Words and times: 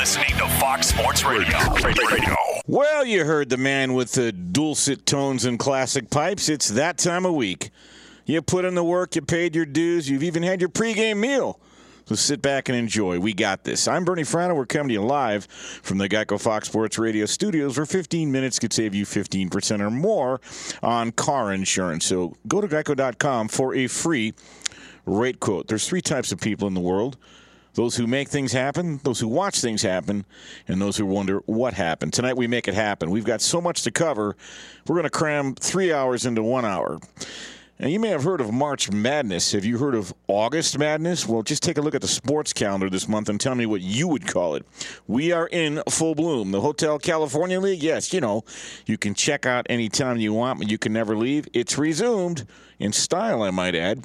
listening 0.00 0.34
to 0.38 0.48
Fox 0.58 0.86
Sports 0.86 1.24
Radio. 1.24 1.58
Radio. 1.84 2.34
Well, 2.66 3.04
you 3.04 3.26
heard 3.26 3.50
the 3.50 3.58
man 3.58 3.92
with 3.92 4.12
the 4.12 4.32
dulcet 4.32 5.04
tones 5.04 5.44
and 5.44 5.58
classic 5.58 6.08
pipes. 6.08 6.48
It's 6.48 6.68
that 6.70 6.96
time 6.96 7.26
of 7.26 7.34
week. 7.34 7.68
You 8.24 8.40
put 8.40 8.64
in 8.64 8.74
the 8.74 8.82
work, 8.82 9.14
you 9.14 9.20
paid 9.20 9.54
your 9.54 9.66
dues, 9.66 10.08
you've 10.08 10.22
even 10.22 10.42
had 10.42 10.62
your 10.62 10.70
pregame 10.70 11.18
meal. 11.18 11.60
So 12.06 12.14
sit 12.14 12.40
back 12.40 12.70
and 12.70 12.78
enjoy. 12.78 13.20
We 13.20 13.34
got 13.34 13.64
this. 13.64 13.86
I'm 13.86 14.06
Bernie 14.06 14.22
Fratto. 14.22 14.56
We're 14.56 14.64
coming 14.64 14.88
to 14.88 14.94
you 14.94 15.02
live 15.02 15.44
from 15.44 15.98
the 15.98 16.08
Geico 16.08 16.40
Fox 16.40 16.68
Sports 16.68 16.98
Radio 16.98 17.26
studios 17.26 17.76
where 17.76 17.84
15 17.84 18.32
minutes 18.32 18.58
could 18.58 18.72
save 18.72 18.94
you 18.94 19.04
15% 19.04 19.80
or 19.80 19.90
more 19.90 20.40
on 20.82 21.12
car 21.12 21.52
insurance. 21.52 22.06
So 22.06 22.38
go 22.48 22.62
to 22.62 22.68
geico.com 22.68 23.48
for 23.48 23.74
a 23.74 23.86
free 23.86 24.32
rate 25.04 25.40
quote. 25.40 25.68
There's 25.68 25.86
three 25.86 26.00
types 26.00 26.32
of 26.32 26.40
people 26.40 26.66
in 26.68 26.72
the 26.72 26.80
world 26.80 27.18
those 27.74 27.96
who 27.96 28.06
make 28.06 28.28
things 28.28 28.52
happen, 28.52 29.00
those 29.04 29.20
who 29.20 29.28
watch 29.28 29.60
things 29.60 29.82
happen, 29.82 30.24
and 30.68 30.80
those 30.80 30.96
who 30.96 31.06
wonder 31.06 31.38
what 31.46 31.74
happened. 31.74 32.12
Tonight 32.12 32.36
we 32.36 32.46
make 32.46 32.68
it 32.68 32.74
happen. 32.74 33.10
We've 33.10 33.24
got 33.24 33.40
so 33.40 33.60
much 33.60 33.82
to 33.82 33.90
cover. 33.90 34.36
We're 34.86 34.96
going 34.96 35.04
to 35.04 35.10
cram 35.10 35.54
three 35.54 35.92
hours 35.92 36.26
into 36.26 36.42
one 36.42 36.64
hour. 36.64 37.00
And 37.78 37.90
you 37.90 37.98
may 37.98 38.08
have 38.08 38.24
heard 38.24 38.42
of 38.42 38.52
March 38.52 38.90
Madness. 38.90 39.52
Have 39.52 39.64
you 39.64 39.78
heard 39.78 39.94
of 39.94 40.12
August 40.28 40.78
Madness? 40.78 41.26
Well, 41.26 41.42
just 41.42 41.62
take 41.62 41.78
a 41.78 41.80
look 41.80 41.94
at 41.94 42.02
the 42.02 42.08
sports 42.08 42.52
calendar 42.52 42.90
this 42.90 43.08
month 43.08 43.30
and 43.30 43.40
tell 43.40 43.54
me 43.54 43.64
what 43.64 43.80
you 43.80 44.06
would 44.06 44.26
call 44.26 44.54
it. 44.54 44.66
We 45.06 45.32
are 45.32 45.46
in 45.46 45.82
full 45.88 46.14
bloom. 46.14 46.50
The 46.50 46.60
Hotel 46.60 46.98
California 46.98 47.58
League, 47.58 47.82
yes, 47.82 48.12
you 48.12 48.20
know, 48.20 48.44
you 48.84 48.98
can 48.98 49.14
check 49.14 49.46
out 49.46 49.66
anytime 49.70 50.18
you 50.18 50.34
want, 50.34 50.58
but 50.58 50.70
you 50.70 50.76
can 50.76 50.92
never 50.92 51.16
leave. 51.16 51.48
It's 51.54 51.78
resumed 51.78 52.46
in 52.78 52.92
style, 52.92 53.42
I 53.42 53.50
might 53.50 53.74
add 53.74 54.04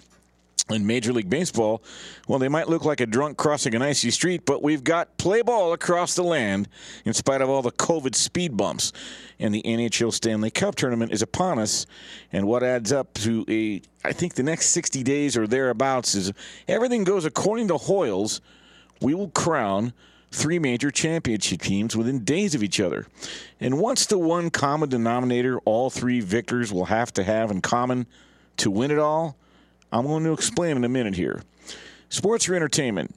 in 0.69 0.87
Major 0.87 1.13
League 1.13 1.29
Baseball, 1.29 1.83
well, 2.27 2.39
they 2.39 2.47
might 2.47 2.67
look 2.67 2.85
like 2.85 2.99
a 2.99 3.05
drunk 3.05 3.37
crossing 3.37 3.75
an 3.75 3.81
icy 3.83 4.09
street, 4.09 4.45
but 4.45 4.63
we've 4.63 4.83
got 4.83 5.17
play 5.17 5.41
ball 5.43 5.73
across 5.73 6.15
the 6.15 6.23
land 6.23 6.67
in 7.05 7.13
spite 7.13 7.41
of 7.41 7.49
all 7.49 7.61
the 7.61 7.71
COVID 7.71 8.15
speed 8.15 8.57
bumps. 8.57 8.91
And 9.39 9.53
the 9.53 9.61
NHL 9.61 10.11
Stanley 10.11 10.49
Cup 10.49 10.75
tournament 10.75 11.11
is 11.11 11.21
upon 11.21 11.59
us. 11.59 11.85
And 12.31 12.47
what 12.47 12.63
adds 12.63 12.91
up 12.91 13.13
to 13.15 13.45
a, 13.47 13.81
I 14.03 14.11
think 14.11 14.33
the 14.33 14.43
next 14.43 14.69
60 14.69 15.03
days 15.03 15.37
or 15.37 15.45
thereabouts 15.45 16.15
is 16.15 16.31
everything 16.67 17.03
goes 17.03 17.25
according 17.25 17.67
to 17.67 17.75
Hoyles. 17.75 18.41
We 19.01 19.13
will 19.13 19.29
crown 19.29 19.93
three 20.31 20.57
major 20.57 20.89
championship 20.89 21.61
teams 21.61 21.95
within 21.95 22.23
days 22.23 22.55
of 22.55 22.63
each 22.63 22.79
other. 22.79 23.05
And 23.59 23.77
what's 23.77 24.07
the 24.07 24.17
one 24.17 24.49
common 24.49 24.89
denominator 24.89 25.59
all 25.59 25.89
three 25.89 26.21
victors 26.21 26.73
will 26.73 26.85
have 26.85 27.13
to 27.13 27.23
have 27.23 27.51
in 27.51 27.61
common 27.61 28.07
to 28.57 28.71
win 28.71 28.89
it 28.89 28.99
all? 28.99 29.37
I'm 29.91 30.05
going 30.05 30.23
to 30.23 30.33
explain 30.33 30.77
in 30.77 30.83
a 30.83 30.89
minute 30.89 31.15
here. 31.15 31.41
Sports 32.09 32.47
are 32.49 32.55
entertainment, 32.55 33.15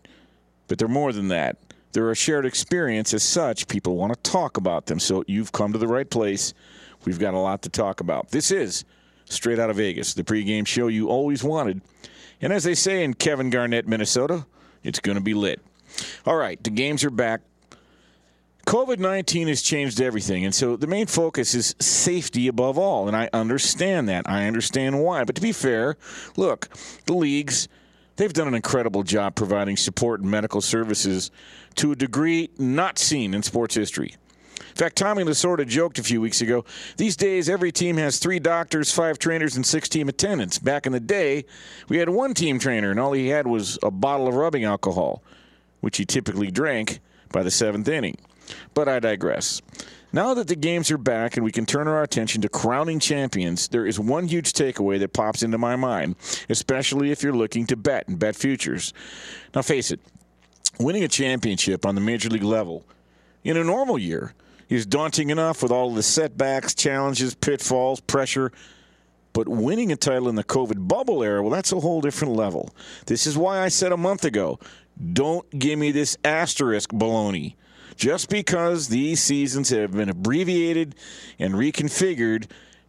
but 0.67 0.79
they're 0.79 0.89
more 0.89 1.13
than 1.13 1.29
that. 1.29 1.57
They're 1.93 2.11
a 2.11 2.17
shared 2.17 2.47
experience. 2.47 3.15
As 3.15 3.23
such, 3.23 3.69
people 3.69 3.97
want 3.97 4.13
to 4.13 4.31
talk 4.31 4.57
about 4.57 4.87
them. 4.87 5.01
So 5.01 5.25
you've 5.27 5.53
come 5.53 5.73
to 5.73 5.79
the 5.79 5.89
right 5.89 6.09
place. 6.09 6.55
We've 7.05 7.19
got 7.19 7.35
a 7.35 7.39
lot 7.39 7.63
to 7.63 7.69
talk 7.69 8.01
about. 8.01 8.31
This 8.31 8.51
is 8.51 8.85
Straight 9.25 9.59
Out 9.59 9.71
of 9.71 9.77
Vegas, 9.77 10.15
the 10.15 10.25
pregame 10.25 10.67
show 10.67 10.89
you 10.89 11.09
always 11.09 11.43
wanted. 11.43 11.81
And 12.41 12.53
as 12.53 12.65
they 12.65 12.75
say 12.75 13.03
in 13.05 13.15
Kevin 13.15 13.51
Garnett, 13.51 13.89
Minnesota, 13.89 14.47
it's 14.83 15.01
going 15.01 15.17
to 15.17 15.23
be 15.23 15.35
lit. 15.35 15.61
All 16.27 16.37
right, 16.37 16.63
the 16.63 16.71
games 16.71 17.05
are 17.05 17.11
back. 17.11 17.41
COVID 18.69 18.99
19 18.99 19.49
has 19.49 19.63
changed 19.63 19.99
everything. 19.99 20.45
And 20.45 20.55
so 20.55 20.77
the 20.77 20.87
main 20.87 21.07
focus 21.07 21.55
is 21.55 21.75
safety 21.81 22.49
above 22.49 22.77
all. 22.77 23.09
And 23.09 23.17
I 23.17 23.31
understand 23.33 24.11
that. 24.11 24.29
I 24.29 24.47
understand 24.47 25.03
why. 25.03 25.25
But 25.25 25.37
to 25.37 25.41
be 25.41 25.53
fair, 25.53 25.97
look, 26.37 26.69
the 27.07 27.15
leagues, 27.15 27.67
they've 28.17 28.31
done 28.31 28.47
an 28.47 28.55
incredible 28.55 29.05
job 29.05 29.37
providing 29.37 29.79
support 29.79 30.21
and 30.21 30.31
medical 30.31 30.61
services 30.61 31.31
to 31.77 31.93
a 31.93 31.97
degree 31.97 32.51
not 32.59 32.99
seen 32.99 33.33
in 33.33 33.43
sports 33.43 33.75
history. 33.75 34.17
In 34.59 34.75
fact, 34.75 34.97
Tommy 34.97 35.25
Lasorda 35.25 35.67
joked 35.67 35.99
a 35.99 36.03
few 36.03 36.21
weeks 36.21 36.43
ago 36.43 36.67
these 36.99 37.17
days, 37.17 37.49
every 37.49 37.73
team 37.73 37.97
has 37.97 38.19
three 38.19 38.39
doctors, 38.39 38.93
five 38.93 39.19
trainers, 39.19 39.57
and 39.57 39.65
six 39.65 39.89
team 39.89 40.11
attendants. 40.11 40.59
Back 40.59 40.85
in 40.85 40.93
the 40.93 41.01
day, 41.01 41.47
we 41.89 41.97
had 41.97 42.11
one 42.11 42.35
team 42.35 42.59
trainer, 42.59 42.91
and 42.91 43.01
all 43.01 43.13
he 43.13 43.29
had 43.29 43.47
was 43.47 43.79
a 43.83 43.91
bottle 43.91 44.29
of 44.29 44.35
rubbing 44.35 44.65
alcohol, 44.65 45.23
which 45.81 45.97
he 45.97 46.05
typically 46.05 46.51
drank 46.51 47.01
by 47.33 47.43
the 47.43 47.51
seventh 47.51 47.89
inning. 47.89 48.19
But 48.75 48.89
I 48.89 48.99
digress. 48.99 49.63
Now 50.13 50.33
that 50.35 50.49
the 50.49 50.57
games 50.57 50.91
are 50.91 50.99
back 50.99 51.37
and 51.37 51.45
we 51.45 51.53
can 51.53 51.67
turn 51.67 51.87
our 51.87 52.03
attention 52.03 52.41
to 52.43 52.49
crowning 52.49 52.99
champions, 52.99 53.69
there 53.69 53.87
is 53.87 54.01
one 54.01 54.27
huge 54.27 54.55
takeaway 54.55 54.99
that 55.01 55.13
pops 55.13 55.43
into 55.43 55.59
my 55.59 55.77
mind, 55.77 56.17
especially 56.49 57.11
if 57.11 57.23
you're 57.23 57.35
looking 57.35 57.67
to 57.67 57.77
bet 57.77 58.09
and 58.09 58.19
bet 58.19 58.35
futures. 58.35 58.95
Now, 59.55 59.61
face 59.61 59.91
it, 59.91 60.01
winning 60.81 61.05
a 61.05 61.09
championship 61.09 61.85
on 61.85 61.95
the 61.95 62.01
major 62.01 62.31
league 62.31 62.43
level 62.43 62.87
in 63.45 63.59
a 63.59 63.65
normal 63.65 63.99
year 63.99 64.35
is 64.71 64.87
daunting 64.87 65.31
enough 65.31 65.63
with 65.63 65.73
all 65.73 65.93
the 65.93 66.03
setbacks, 66.03 66.75
challenges, 66.75 67.35
pitfalls, 67.35 68.01
pressure. 68.01 68.51
But 69.35 69.49
winning 69.49 69.93
a 69.93 69.97
title 69.97 70.29
in 70.29 70.35
the 70.35 70.45
COVID 70.45 70.89
bubble 70.89 71.23
era, 71.23 71.43
well, 71.43 71.51
that's 71.51 71.73
a 71.73 71.81
whole 71.81 72.01
different 72.01 72.35
level. 72.35 72.75
This 73.07 73.27
is 73.27 73.37
why 73.37 73.61
I 73.61 73.69
said 73.69 73.93
a 73.93 73.97
month 73.97 74.25
ago 74.25 74.59
don't 75.13 75.49
give 75.57 75.79
me 75.79 75.93
this 75.93 76.17
asterisk 76.25 76.91
baloney 76.91 77.55
just 77.99 78.31
because 78.31 78.89
these 78.89 79.21
seasons 79.21 79.69
have 79.71 79.93
been 79.93 80.09
abbreviated 80.09 80.95
and 81.39 81.55
reconfigured, 81.55 82.47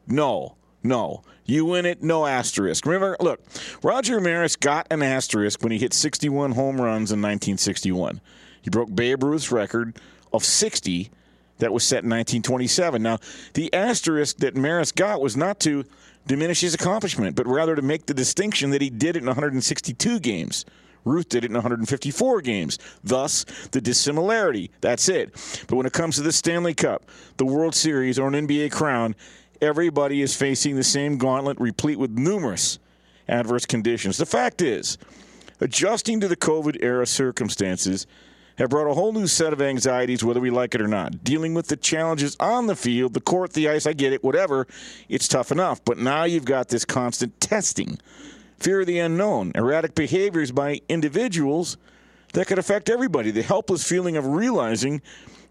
no, 0.07 0.55
no. 0.83 1.23
You 1.45 1.65
win 1.65 1.87
it, 1.87 2.03
no 2.03 2.27
asterisk. 2.27 2.85
Remember, 2.85 3.17
look, 3.19 3.41
Roger 3.81 4.21
Maris 4.21 4.55
got 4.55 4.85
an 4.91 5.01
asterisk 5.01 5.63
when 5.63 5.71
he 5.71 5.79
hit 5.79 5.95
61 5.95 6.51
home 6.51 6.79
runs 6.79 7.11
in 7.11 7.21
1961. 7.21 8.21
He 8.61 8.69
broke 8.69 8.93
Babe 8.93 9.23
Ruth's 9.23 9.51
record 9.51 9.99
of 10.31 10.45
60 10.45 11.09
that 11.57 11.73
was 11.73 11.83
set 11.83 12.03
in 12.03 12.09
1927. 12.11 13.01
Now, 13.01 13.17
the 13.55 13.73
asterisk 13.73 14.37
that 14.37 14.55
Maris 14.55 14.91
got 14.91 15.21
was 15.21 15.35
not 15.35 15.59
to 15.61 15.85
diminish 16.27 16.61
his 16.61 16.75
accomplishment, 16.75 17.35
but 17.35 17.47
rather 17.47 17.75
to 17.75 17.81
make 17.81 18.05
the 18.05 18.13
distinction 18.13 18.69
that 18.69 18.81
he 18.81 18.91
did 18.91 19.15
it 19.15 19.23
in 19.23 19.25
162 19.25 20.19
games. 20.19 20.65
Ruth 21.05 21.29
did 21.29 21.43
it 21.43 21.47
in 21.47 21.53
154 21.53 22.41
games. 22.41 22.77
Thus, 23.03 23.45
the 23.71 23.81
dissimilarity. 23.81 24.71
That's 24.81 25.09
it. 25.09 25.33
But 25.67 25.75
when 25.75 25.85
it 25.85 25.93
comes 25.93 26.15
to 26.15 26.21
the 26.21 26.31
Stanley 26.31 26.73
Cup, 26.73 27.03
the 27.37 27.45
World 27.45 27.75
Series, 27.75 28.19
or 28.19 28.27
an 28.27 28.47
NBA 28.47 28.71
crown, 28.71 29.15
everybody 29.61 30.21
is 30.21 30.35
facing 30.35 30.75
the 30.75 30.83
same 30.83 31.17
gauntlet 31.17 31.59
replete 31.59 31.99
with 31.99 32.11
numerous 32.11 32.79
adverse 33.27 33.65
conditions. 33.65 34.17
The 34.17 34.25
fact 34.25 34.61
is, 34.61 34.97
adjusting 35.59 36.19
to 36.21 36.27
the 36.27 36.35
COVID 36.35 36.77
era 36.81 37.05
circumstances 37.05 38.07
have 38.57 38.69
brought 38.69 38.91
a 38.91 38.93
whole 38.93 39.13
new 39.13 39.27
set 39.27 39.53
of 39.53 39.61
anxieties, 39.61 40.23
whether 40.23 40.41
we 40.41 40.49
like 40.49 40.75
it 40.75 40.81
or 40.81 40.87
not. 40.87 41.23
Dealing 41.23 41.53
with 41.53 41.67
the 41.67 41.77
challenges 41.77 42.35
on 42.41 42.67
the 42.67 42.75
field, 42.75 43.13
the 43.13 43.21
court, 43.21 43.53
the 43.53 43.69
ice, 43.69 43.85
I 43.85 43.93
get 43.93 44.11
it, 44.11 44.21
whatever, 44.21 44.67
it's 45.07 45.29
tough 45.29 45.51
enough. 45.51 45.83
But 45.85 45.97
now 45.97 46.25
you've 46.25 46.45
got 46.45 46.67
this 46.67 46.83
constant 46.83 47.39
testing 47.39 47.99
fear 48.59 48.81
of 48.81 48.87
the 48.87 48.99
unknown, 48.99 49.51
erratic 49.55 49.95
behaviors 49.95 50.51
by 50.51 50.81
individuals 50.89 51.77
that 52.33 52.47
could 52.47 52.59
affect 52.59 52.89
everybody. 52.89 53.31
The 53.31 53.41
helpless 53.41 53.87
feeling 53.87 54.17
of 54.17 54.25
realizing 54.25 55.01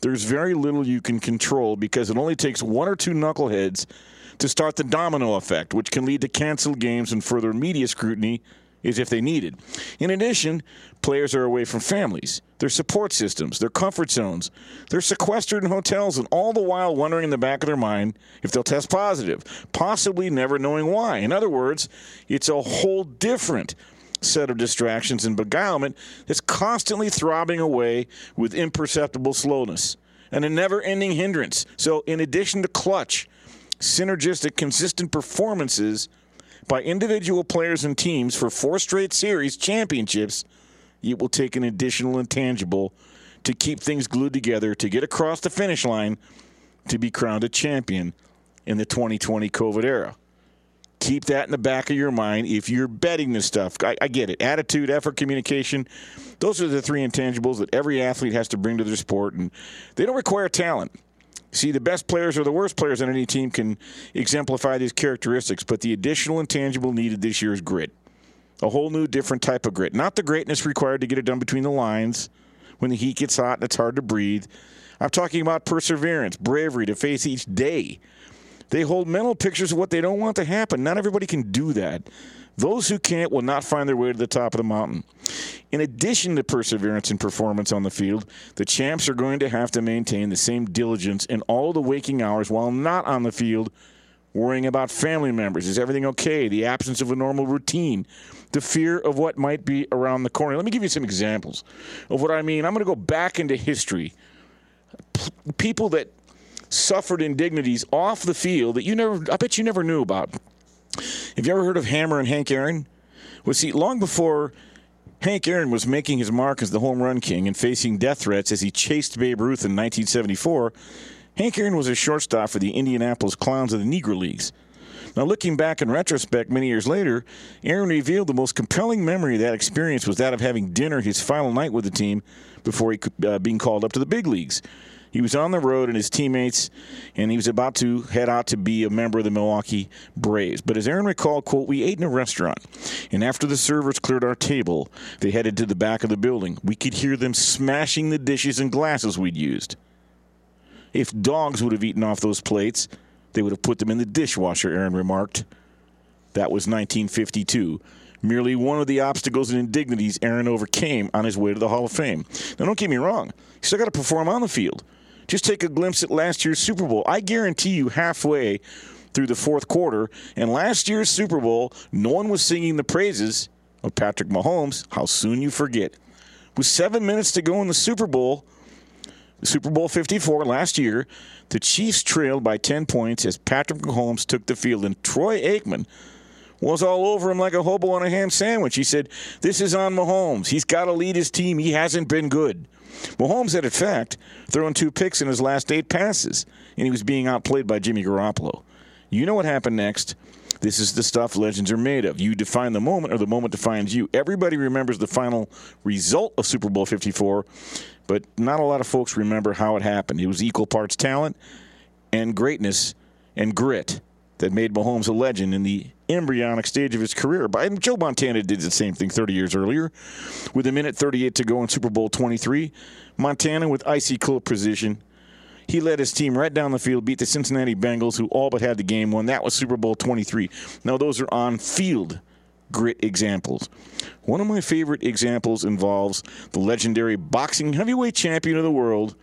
there's 0.00 0.24
very 0.24 0.54
little 0.54 0.86
you 0.86 1.00
can 1.00 1.18
control 1.18 1.76
because 1.76 2.10
it 2.10 2.16
only 2.16 2.36
takes 2.36 2.62
one 2.62 2.88
or 2.88 2.96
two 2.96 3.12
knuckleheads 3.12 3.86
to 4.38 4.48
start 4.48 4.76
the 4.76 4.84
domino 4.84 5.34
effect, 5.34 5.74
which 5.74 5.90
can 5.90 6.04
lead 6.04 6.20
to 6.20 6.28
canceled 6.28 6.78
games 6.78 7.12
and 7.12 7.24
further 7.24 7.52
media 7.52 7.88
scrutiny 7.88 8.40
is 8.82 8.98
if 8.98 9.08
they 9.08 9.20
needed. 9.20 9.56
In 9.98 10.10
addition, 10.10 10.62
players 11.02 11.34
are 11.34 11.44
away 11.44 11.64
from 11.64 11.80
families, 11.80 12.40
their 12.58 12.68
support 12.68 13.12
systems, 13.12 13.58
their 13.58 13.70
comfort 13.70 14.10
zones. 14.10 14.50
They're 14.90 15.00
sequestered 15.00 15.64
in 15.64 15.70
hotels, 15.70 16.18
and 16.18 16.28
all 16.30 16.52
the 16.52 16.62
while 16.62 16.94
wondering 16.94 17.24
in 17.24 17.30
the 17.30 17.38
back 17.38 17.62
of 17.62 17.66
their 17.66 17.76
mind 17.76 18.18
if 18.42 18.50
they'll 18.50 18.64
test 18.64 18.90
positive, 18.90 19.66
possibly 19.72 20.30
never 20.30 20.58
knowing 20.58 20.86
why. 20.86 21.18
In 21.18 21.32
other 21.32 21.48
words, 21.48 21.88
it's 22.28 22.48
a 22.48 22.62
whole 22.62 23.04
different 23.04 23.74
set 24.20 24.50
of 24.50 24.56
distractions 24.56 25.24
and 25.24 25.36
beguilement 25.36 25.96
that's 26.26 26.40
constantly 26.40 27.08
throbbing 27.08 27.60
away 27.60 28.06
with 28.36 28.54
imperceptible 28.54 29.34
slowness 29.34 29.96
and 30.32 30.44
a 30.44 30.50
never 30.50 30.82
ending 30.82 31.12
hindrance. 31.12 31.66
So, 31.76 32.02
in 32.06 32.20
addition 32.20 32.62
to 32.62 32.68
clutch, 32.68 33.28
synergistic, 33.78 34.56
consistent 34.56 35.12
performances, 35.12 36.08
by 36.68 36.82
individual 36.82 37.42
players 37.42 37.84
and 37.84 37.96
teams 37.96 38.34
for 38.34 38.50
four 38.50 38.78
straight 38.78 39.12
series 39.12 39.56
championships, 39.56 40.44
it 41.02 41.18
will 41.18 41.28
take 41.28 41.56
an 41.56 41.64
additional 41.64 42.18
intangible 42.18 42.92
to 43.44 43.54
keep 43.54 43.80
things 43.80 44.06
glued 44.06 44.32
together 44.32 44.74
to 44.74 44.88
get 44.88 45.02
across 45.02 45.40
the 45.40 45.50
finish 45.50 45.84
line 45.84 46.18
to 46.88 46.98
be 46.98 47.10
crowned 47.10 47.44
a 47.44 47.48
champion 47.48 48.12
in 48.66 48.76
the 48.76 48.84
2020 48.84 49.48
COVID 49.48 49.84
era. 49.84 50.16
Keep 51.00 51.26
that 51.26 51.44
in 51.44 51.52
the 51.52 51.58
back 51.58 51.90
of 51.90 51.96
your 51.96 52.10
mind 52.10 52.46
if 52.46 52.68
you're 52.68 52.88
betting 52.88 53.32
this 53.32 53.46
stuff. 53.46 53.76
I, 53.82 53.96
I 54.02 54.08
get 54.08 54.30
it. 54.30 54.42
Attitude, 54.42 54.90
effort, 54.90 55.16
communication. 55.16 55.86
Those 56.40 56.60
are 56.60 56.66
the 56.66 56.82
three 56.82 57.06
intangibles 57.06 57.58
that 57.58 57.72
every 57.72 58.02
athlete 58.02 58.32
has 58.32 58.48
to 58.48 58.56
bring 58.56 58.78
to 58.78 58.84
their 58.84 58.96
sport, 58.96 59.34
and 59.34 59.50
they 59.94 60.04
don't 60.04 60.16
require 60.16 60.48
talent. 60.48 60.92
See, 61.50 61.70
the 61.70 61.80
best 61.80 62.06
players 62.06 62.36
or 62.36 62.44
the 62.44 62.52
worst 62.52 62.76
players 62.76 63.00
on 63.00 63.08
any 63.08 63.24
team 63.24 63.50
can 63.50 63.78
exemplify 64.14 64.78
these 64.78 64.92
characteristics, 64.92 65.62
but 65.62 65.80
the 65.80 65.92
additional 65.92 66.40
intangible 66.40 66.92
needed 66.92 67.22
this 67.22 67.40
year 67.40 67.52
is 67.52 67.60
grit. 67.60 67.90
A 68.62 68.68
whole 68.68 68.90
new, 68.90 69.06
different 69.06 69.42
type 69.42 69.64
of 69.66 69.72
grit. 69.72 69.94
Not 69.94 70.14
the 70.14 70.22
greatness 70.22 70.66
required 70.66 71.00
to 71.00 71.06
get 71.06 71.16
it 71.16 71.24
done 71.24 71.38
between 71.38 71.62
the 71.62 71.70
lines 71.70 72.28
when 72.78 72.90
the 72.90 72.96
heat 72.96 73.16
gets 73.16 73.36
hot 73.36 73.58
and 73.58 73.64
it's 73.64 73.76
hard 73.76 73.96
to 73.96 74.02
breathe. 74.02 74.44
I'm 75.00 75.10
talking 75.10 75.40
about 75.40 75.64
perseverance, 75.64 76.36
bravery 76.36 76.86
to 76.86 76.94
face 76.94 77.24
each 77.26 77.44
day. 77.46 78.00
They 78.70 78.82
hold 78.82 79.08
mental 79.08 79.34
pictures 79.34 79.72
of 79.72 79.78
what 79.78 79.90
they 79.90 80.00
don't 80.00 80.18
want 80.18 80.36
to 80.36 80.44
happen. 80.44 80.82
Not 80.82 80.98
everybody 80.98 81.26
can 81.26 81.50
do 81.50 81.72
that. 81.72 82.02
Those 82.58 82.88
who 82.88 82.98
can't 82.98 83.30
will 83.30 83.42
not 83.42 83.62
find 83.62 83.88
their 83.88 83.96
way 83.96 84.10
to 84.10 84.18
the 84.18 84.26
top 84.26 84.52
of 84.52 84.58
the 84.58 84.64
mountain. 84.64 85.04
In 85.70 85.80
addition 85.80 86.34
to 86.36 86.42
perseverance 86.42 87.08
and 87.08 87.20
performance 87.20 87.70
on 87.70 87.84
the 87.84 87.90
field, 87.90 88.26
the 88.56 88.64
champs 88.64 89.08
are 89.08 89.14
going 89.14 89.38
to 89.38 89.48
have 89.48 89.70
to 89.70 89.80
maintain 89.80 90.28
the 90.28 90.36
same 90.36 90.64
diligence 90.64 91.24
in 91.26 91.40
all 91.42 91.72
the 91.72 91.80
waking 91.80 92.20
hours 92.20 92.50
while 92.50 92.72
not 92.72 93.04
on 93.06 93.22
the 93.22 93.30
field, 93.30 93.70
worrying 94.34 94.66
about 94.66 94.90
family 94.90 95.30
members. 95.30 95.68
Is 95.68 95.78
everything 95.78 96.04
okay? 96.06 96.48
The 96.48 96.66
absence 96.66 97.00
of 97.00 97.12
a 97.12 97.16
normal 97.16 97.46
routine, 97.46 98.08
the 98.50 98.60
fear 98.60 98.98
of 98.98 99.18
what 99.18 99.38
might 99.38 99.64
be 99.64 99.86
around 99.92 100.24
the 100.24 100.30
corner. 100.30 100.56
Let 100.56 100.64
me 100.64 100.72
give 100.72 100.82
you 100.82 100.88
some 100.88 101.04
examples 101.04 101.62
of 102.10 102.20
what 102.20 102.32
I 102.32 102.42
mean. 102.42 102.64
I'm 102.64 102.74
going 102.74 102.84
to 102.84 102.90
go 102.90 102.96
back 102.96 103.38
into 103.38 103.54
history. 103.54 104.14
P- 105.12 105.30
people 105.58 105.90
that 105.90 106.12
suffered 106.70 107.22
indignities 107.22 107.84
off 107.92 108.22
the 108.22 108.34
field 108.34 108.74
that 108.74 108.82
you 108.82 108.96
never, 108.96 109.32
I 109.32 109.36
bet 109.36 109.58
you 109.58 109.62
never 109.62 109.84
knew 109.84 110.02
about. 110.02 110.30
Have 111.36 111.46
you 111.46 111.52
ever 111.52 111.64
heard 111.64 111.76
of 111.76 111.86
Hammerin' 111.86 112.26
Hank 112.26 112.50
Aaron? 112.50 112.86
Well, 113.44 113.54
see, 113.54 113.72
long 113.72 113.98
before 113.98 114.52
Hank 115.22 115.48
Aaron 115.48 115.70
was 115.70 115.86
making 115.86 116.18
his 116.18 116.30
mark 116.30 116.62
as 116.62 116.70
the 116.70 116.80
home 116.80 117.02
run 117.02 117.20
king 117.20 117.46
and 117.46 117.56
facing 117.56 117.98
death 117.98 118.18
threats 118.18 118.52
as 118.52 118.60
he 118.60 118.70
chased 118.70 119.18
Babe 119.18 119.40
Ruth 119.40 119.64
in 119.64 119.74
1974, 119.74 120.72
Hank 121.36 121.58
Aaron 121.58 121.76
was 121.76 121.88
a 121.88 121.94
shortstop 121.94 122.50
for 122.50 122.58
the 122.58 122.70
Indianapolis 122.70 123.34
Clowns 123.34 123.72
of 123.72 123.80
the 123.80 123.86
Negro 123.86 124.16
Leagues. 124.16 124.52
Now, 125.16 125.24
looking 125.24 125.56
back 125.56 125.82
in 125.82 125.90
retrospect 125.90 126.50
many 126.50 126.68
years 126.68 126.86
later, 126.86 127.24
Aaron 127.64 127.88
revealed 127.88 128.28
the 128.28 128.34
most 128.34 128.54
compelling 128.54 129.04
memory 129.04 129.34
of 129.34 129.40
that 129.40 129.54
experience 129.54 130.06
was 130.06 130.18
that 130.18 130.34
of 130.34 130.40
having 130.40 130.72
dinner 130.72 131.00
his 131.00 131.20
final 131.20 131.52
night 131.52 131.72
with 131.72 131.84
the 131.84 131.90
team 131.90 132.22
before 132.62 132.92
he 132.92 133.00
uh, 133.26 133.38
being 133.38 133.58
called 133.58 133.84
up 133.84 133.92
to 133.92 133.98
the 133.98 134.06
big 134.06 134.26
leagues. 134.26 134.62
He 135.10 135.20
was 135.20 135.34
on 135.34 135.50
the 135.50 135.60
road 135.60 135.88
and 135.88 135.96
his 135.96 136.10
teammates, 136.10 136.70
and 137.16 137.30
he 137.30 137.36
was 137.36 137.48
about 137.48 137.74
to 137.76 138.02
head 138.02 138.28
out 138.28 138.46
to 138.48 138.56
be 138.56 138.84
a 138.84 138.90
member 138.90 139.18
of 139.18 139.24
the 139.24 139.30
Milwaukee 139.30 139.88
Braves. 140.16 140.60
But 140.60 140.76
as 140.76 140.86
Aaron 140.86 141.06
recalled, 141.06 141.44
quote, 141.44 141.68
we 141.68 141.82
ate 141.82 141.98
in 141.98 142.04
a 142.04 142.08
restaurant, 142.08 142.58
and 143.10 143.24
after 143.24 143.46
the 143.46 143.56
servers 143.56 143.98
cleared 143.98 144.24
our 144.24 144.34
table, 144.34 144.88
they 145.20 145.30
headed 145.30 145.56
to 145.58 145.66
the 145.66 145.74
back 145.74 146.04
of 146.04 146.10
the 146.10 146.16
building. 146.16 146.58
We 146.62 146.74
could 146.74 146.94
hear 146.94 147.16
them 147.16 147.34
smashing 147.34 148.10
the 148.10 148.18
dishes 148.18 148.60
and 148.60 148.70
glasses 148.70 149.18
we'd 149.18 149.36
used. 149.36 149.76
If 150.92 151.10
dogs 151.10 151.62
would 151.62 151.72
have 151.72 151.84
eaten 151.84 152.02
off 152.04 152.20
those 152.20 152.40
plates, 152.40 152.88
they 153.32 153.42
would 153.42 153.52
have 153.52 153.62
put 153.62 153.78
them 153.78 153.90
in 153.90 153.98
the 153.98 154.06
dishwasher, 154.06 154.70
Aaron 154.70 154.94
remarked. 154.94 155.44
That 156.34 156.50
was 156.50 156.66
1952 156.66 157.80
merely 158.22 158.56
one 158.56 158.80
of 158.80 158.86
the 158.86 159.00
obstacles 159.00 159.50
and 159.50 159.58
indignities 159.58 160.18
Aaron 160.22 160.48
overcame 160.48 161.10
on 161.14 161.24
his 161.24 161.36
way 161.36 161.52
to 161.52 161.60
the 161.60 161.68
Hall 161.68 161.84
of 161.84 161.92
Fame. 161.92 162.24
Now, 162.58 162.66
don't 162.66 162.78
get 162.78 162.90
me 162.90 162.96
wrong, 162.96 163.32
he 163.60 163.66
still 163.66 163.78
got 163.78 163.86
to 163.86 163.90
perform 163.90 164.28
on 164.28 164.40
the 164.40 164.48
field. 164.48 164.82
Just 165.28 165.44
take 165.44 165.62
a 165.62 165.68
glimpse 165.68 166.02
at 166.02 166.10
last 166.10 166.44
year's 166.44 166.58
Super 166.58 166.86
Bowl. 166.86 167.04
I 167.06 167.20
guarantee 167.20 167.70
you, 167.70 167.90
halfway 167.90 168.60
through 169.12 169.26
the 169.26 169.34
fourth 169.34 169.68
quarter, 169.68 170.10
and 170.34 170.50
last 170.50 170.88
year's 170.88 171.10
Super 171.10 171.38
Bowl, 171.38 171.72
no 171.92 172.10
one 172.10 172.28
was 172.30 172.42
singing 172.42 172.76
the 172.76 172.84
praises 172.84 173.48
of 173.82 173.94
Patrick 173.94 174.30
Mahomes. 174.30 174.86
How 174.90 175.04
soon 175.04 175.42
you 175.42 175.50
forget. 175.50 175.94
With 176.56 176.66
seven 176.66 177.06
minutes 177.06 177.30
to 177.32 177.42
go 177.42 177.60
in 177.60 177.68
the 177.68 177.74
Super 177.74 178.06
Bowl, 178.06 178.44
Super 179.42 179.70
Bowl 179.70 179.88
54 179.88 180.44
last 180.44 180.78
year, 180.78 181.06
the 181.50 181.60
Chiefs 181.60 182.02
trailed 182.02 182.42
by 182.42 182.56
10 182.56 182.86
points 182.86 183.24
as 183.24 183.38
Patrick 183.38 183.80
Mahomes 183.80 184.26
took 184.26 184.46
the 184.46 184.56
field, 184.56 184.84
and 184.84 185.00
Troy 185.04 185.40
Aikman 185.40 185.86
was 186.60 186.82
all 186.82 187.06
over 187.06 187.30
him 187.30 187.38
like 187.38 187.52
a 187.52 187.62
hobo 187.62 187.90
on 187.90 188.02
a 188.02 188.10
ham 188.10 188.30
sandwich. 188.30 188.74
He 188.74 188.82
said, 188.82 189.08
This 189.42 189.60
is 189.60 189.74
on 189.74 189.94
Mahomes. 189.94 190.48
He's 190.48 190.64
got 190.64 190.86
to 190.86 190.92
lead 190.92 191.14
his 191.14 191.30
team. 191.30 191.58
He 191.58 191.72
hasn't 191.72 192.08
been 192.08 192.28
good. 192.28 192.66
Mahomes 193.18 193.52
had, 193.52 193.64
in 193.64 193.70
fact, 193.70 194.16
thrown 194.50 194.74
two 194.74 194.90
picks 194.90 195.20
in 195.20 195.28
his 195.28 195.40
last 195.40 195.70
eight 195.72 195.88
passes, 195.88 196.46
and 196.76 196.84
he 196.84 196.90
was 196.90 197.02
being 197.02 197.26
outplayed 197.26 197.66
by 197.66 197.78
Jimmy 197.78 198.04
Garoppolo. 198.04 198.62
You 199.10 199.26
know 199.26 199.34
what 199.34 199.44
happened 199.44 199.76
next. 199.76 200.14
This 200.60 200.80
is 200.80 200.94
the 200.94 201.02
stuff 201.02 201.36
legends 201.36 201.70
are 201.70 201.76
made 201.76 202.04
of. 202.04 202.20
You 202.20 202.34
define 202.34 202.72
the 202.72 202.80
moment, 202.80 203.12
or 203.12 203.18
the 203.18 203.26
moment 203.26 203.52
defines 203.52 203.94
you. 203.94 204.10
Everybody 204.12 204.56
remembers 204.56 204.98
the 204.98 205.06
final 205.06 205.48
result 205.84 206.34
of 206.36 206.46
Super 206.46 206.68
Bowl 206.68 206.84
54, 206.84 207.46
but 208.06 208.24
not 208.36 208.58
a 208.58 208.64
lot 208.64 208.80
of 208.80 208.86
folks 208.86 209.16
remember 209.16 209.52
how 209.52 209.76
it 209.76 209.82
happened. 209.82 210.20
It 210.20 210.26
was 210.26 210.42
equal 210.42 210.66
parts 210.66 210.96
talent 210.96 211.36
and 212.12 212.34
greatness 212.34 212.94
and 213.36 213.54
grit 213.54 214.00
that 214.38 214.52
made 214.52 214.74
Mahomes 214.74 215.08
a 215.08 215.12
legend 215.12 215.54
in 215.54 215.62
the 215.62 215.86
embryonic 216.08 216.66
stage 216.66 216.94
of 216.94 217.00
his 217.00 217.14
career. 217.14 217.48
But 217.48 217.80
Joe 217.80 217.96
Montana 217.96 218.42
did 218.42 218.60
the 218.60 218.70
same 218.70 218.94
thing 218.94 219.10
30 219.10 219.32
years 219.32 219.54
earlier. 219.54 219.92
With 220.54 220.66
a 220.66 220.72
minute 220.72 220.96
38 220.96 221.34
to 221.36 221.44
go 221.44 221.62
in 221.62 221.68
Super 221.68 221.90
Bowl 221.90 222.08
23, 222.08 222.72
Montana 223.16 223.68
with 223.68 223.86
icy 223.86 224.18
cold 224.18 224.44
precision. 224.44 225.02
He 225.66 225.80
led 225.80 225.98
his 225.98 226.12
team 226.12 226.36
right 226.36 226.52
down 226.52 226.72
the 226.72 226.78
field, 226.78 227.04
beat 227.04 227.18
the 227.18 227.26
Cincinnati 227.26 227.74
Bengals, 227.74 228.16
who 228.16 228.26
all 228.28 228.48
but 228.48 228.62
had 228.62 228.78
the 228.78 228.82
game 228.82 229.10
won. 229.10 229.26
That 229.26 229.44
was 229.44 229.52
Super 229.52 229.76
Bowl 229.76 229.94
23. 229.94 230.48
Now, 230.82 230.96
those 230.96 231.20
are 231.20 231.28
on 231.30 231.58
field 231.58 232.20
grit 232.72 232.96
examples. 233.00 233.68
One 234.22 234.40
of 234.40 234.46
my 234.46 234.60
favorite 234.60 235.02
examples 235.02 235.64
involves 235.64 236.22
the 236.52 236.58
legendary 236.58 237.16
boxing 237.16 237.74
heavyweight 237.74 238.14
champion 238.14 238.56
of 238.56 238.64
the 238.64 238.70
world 238.70 239.14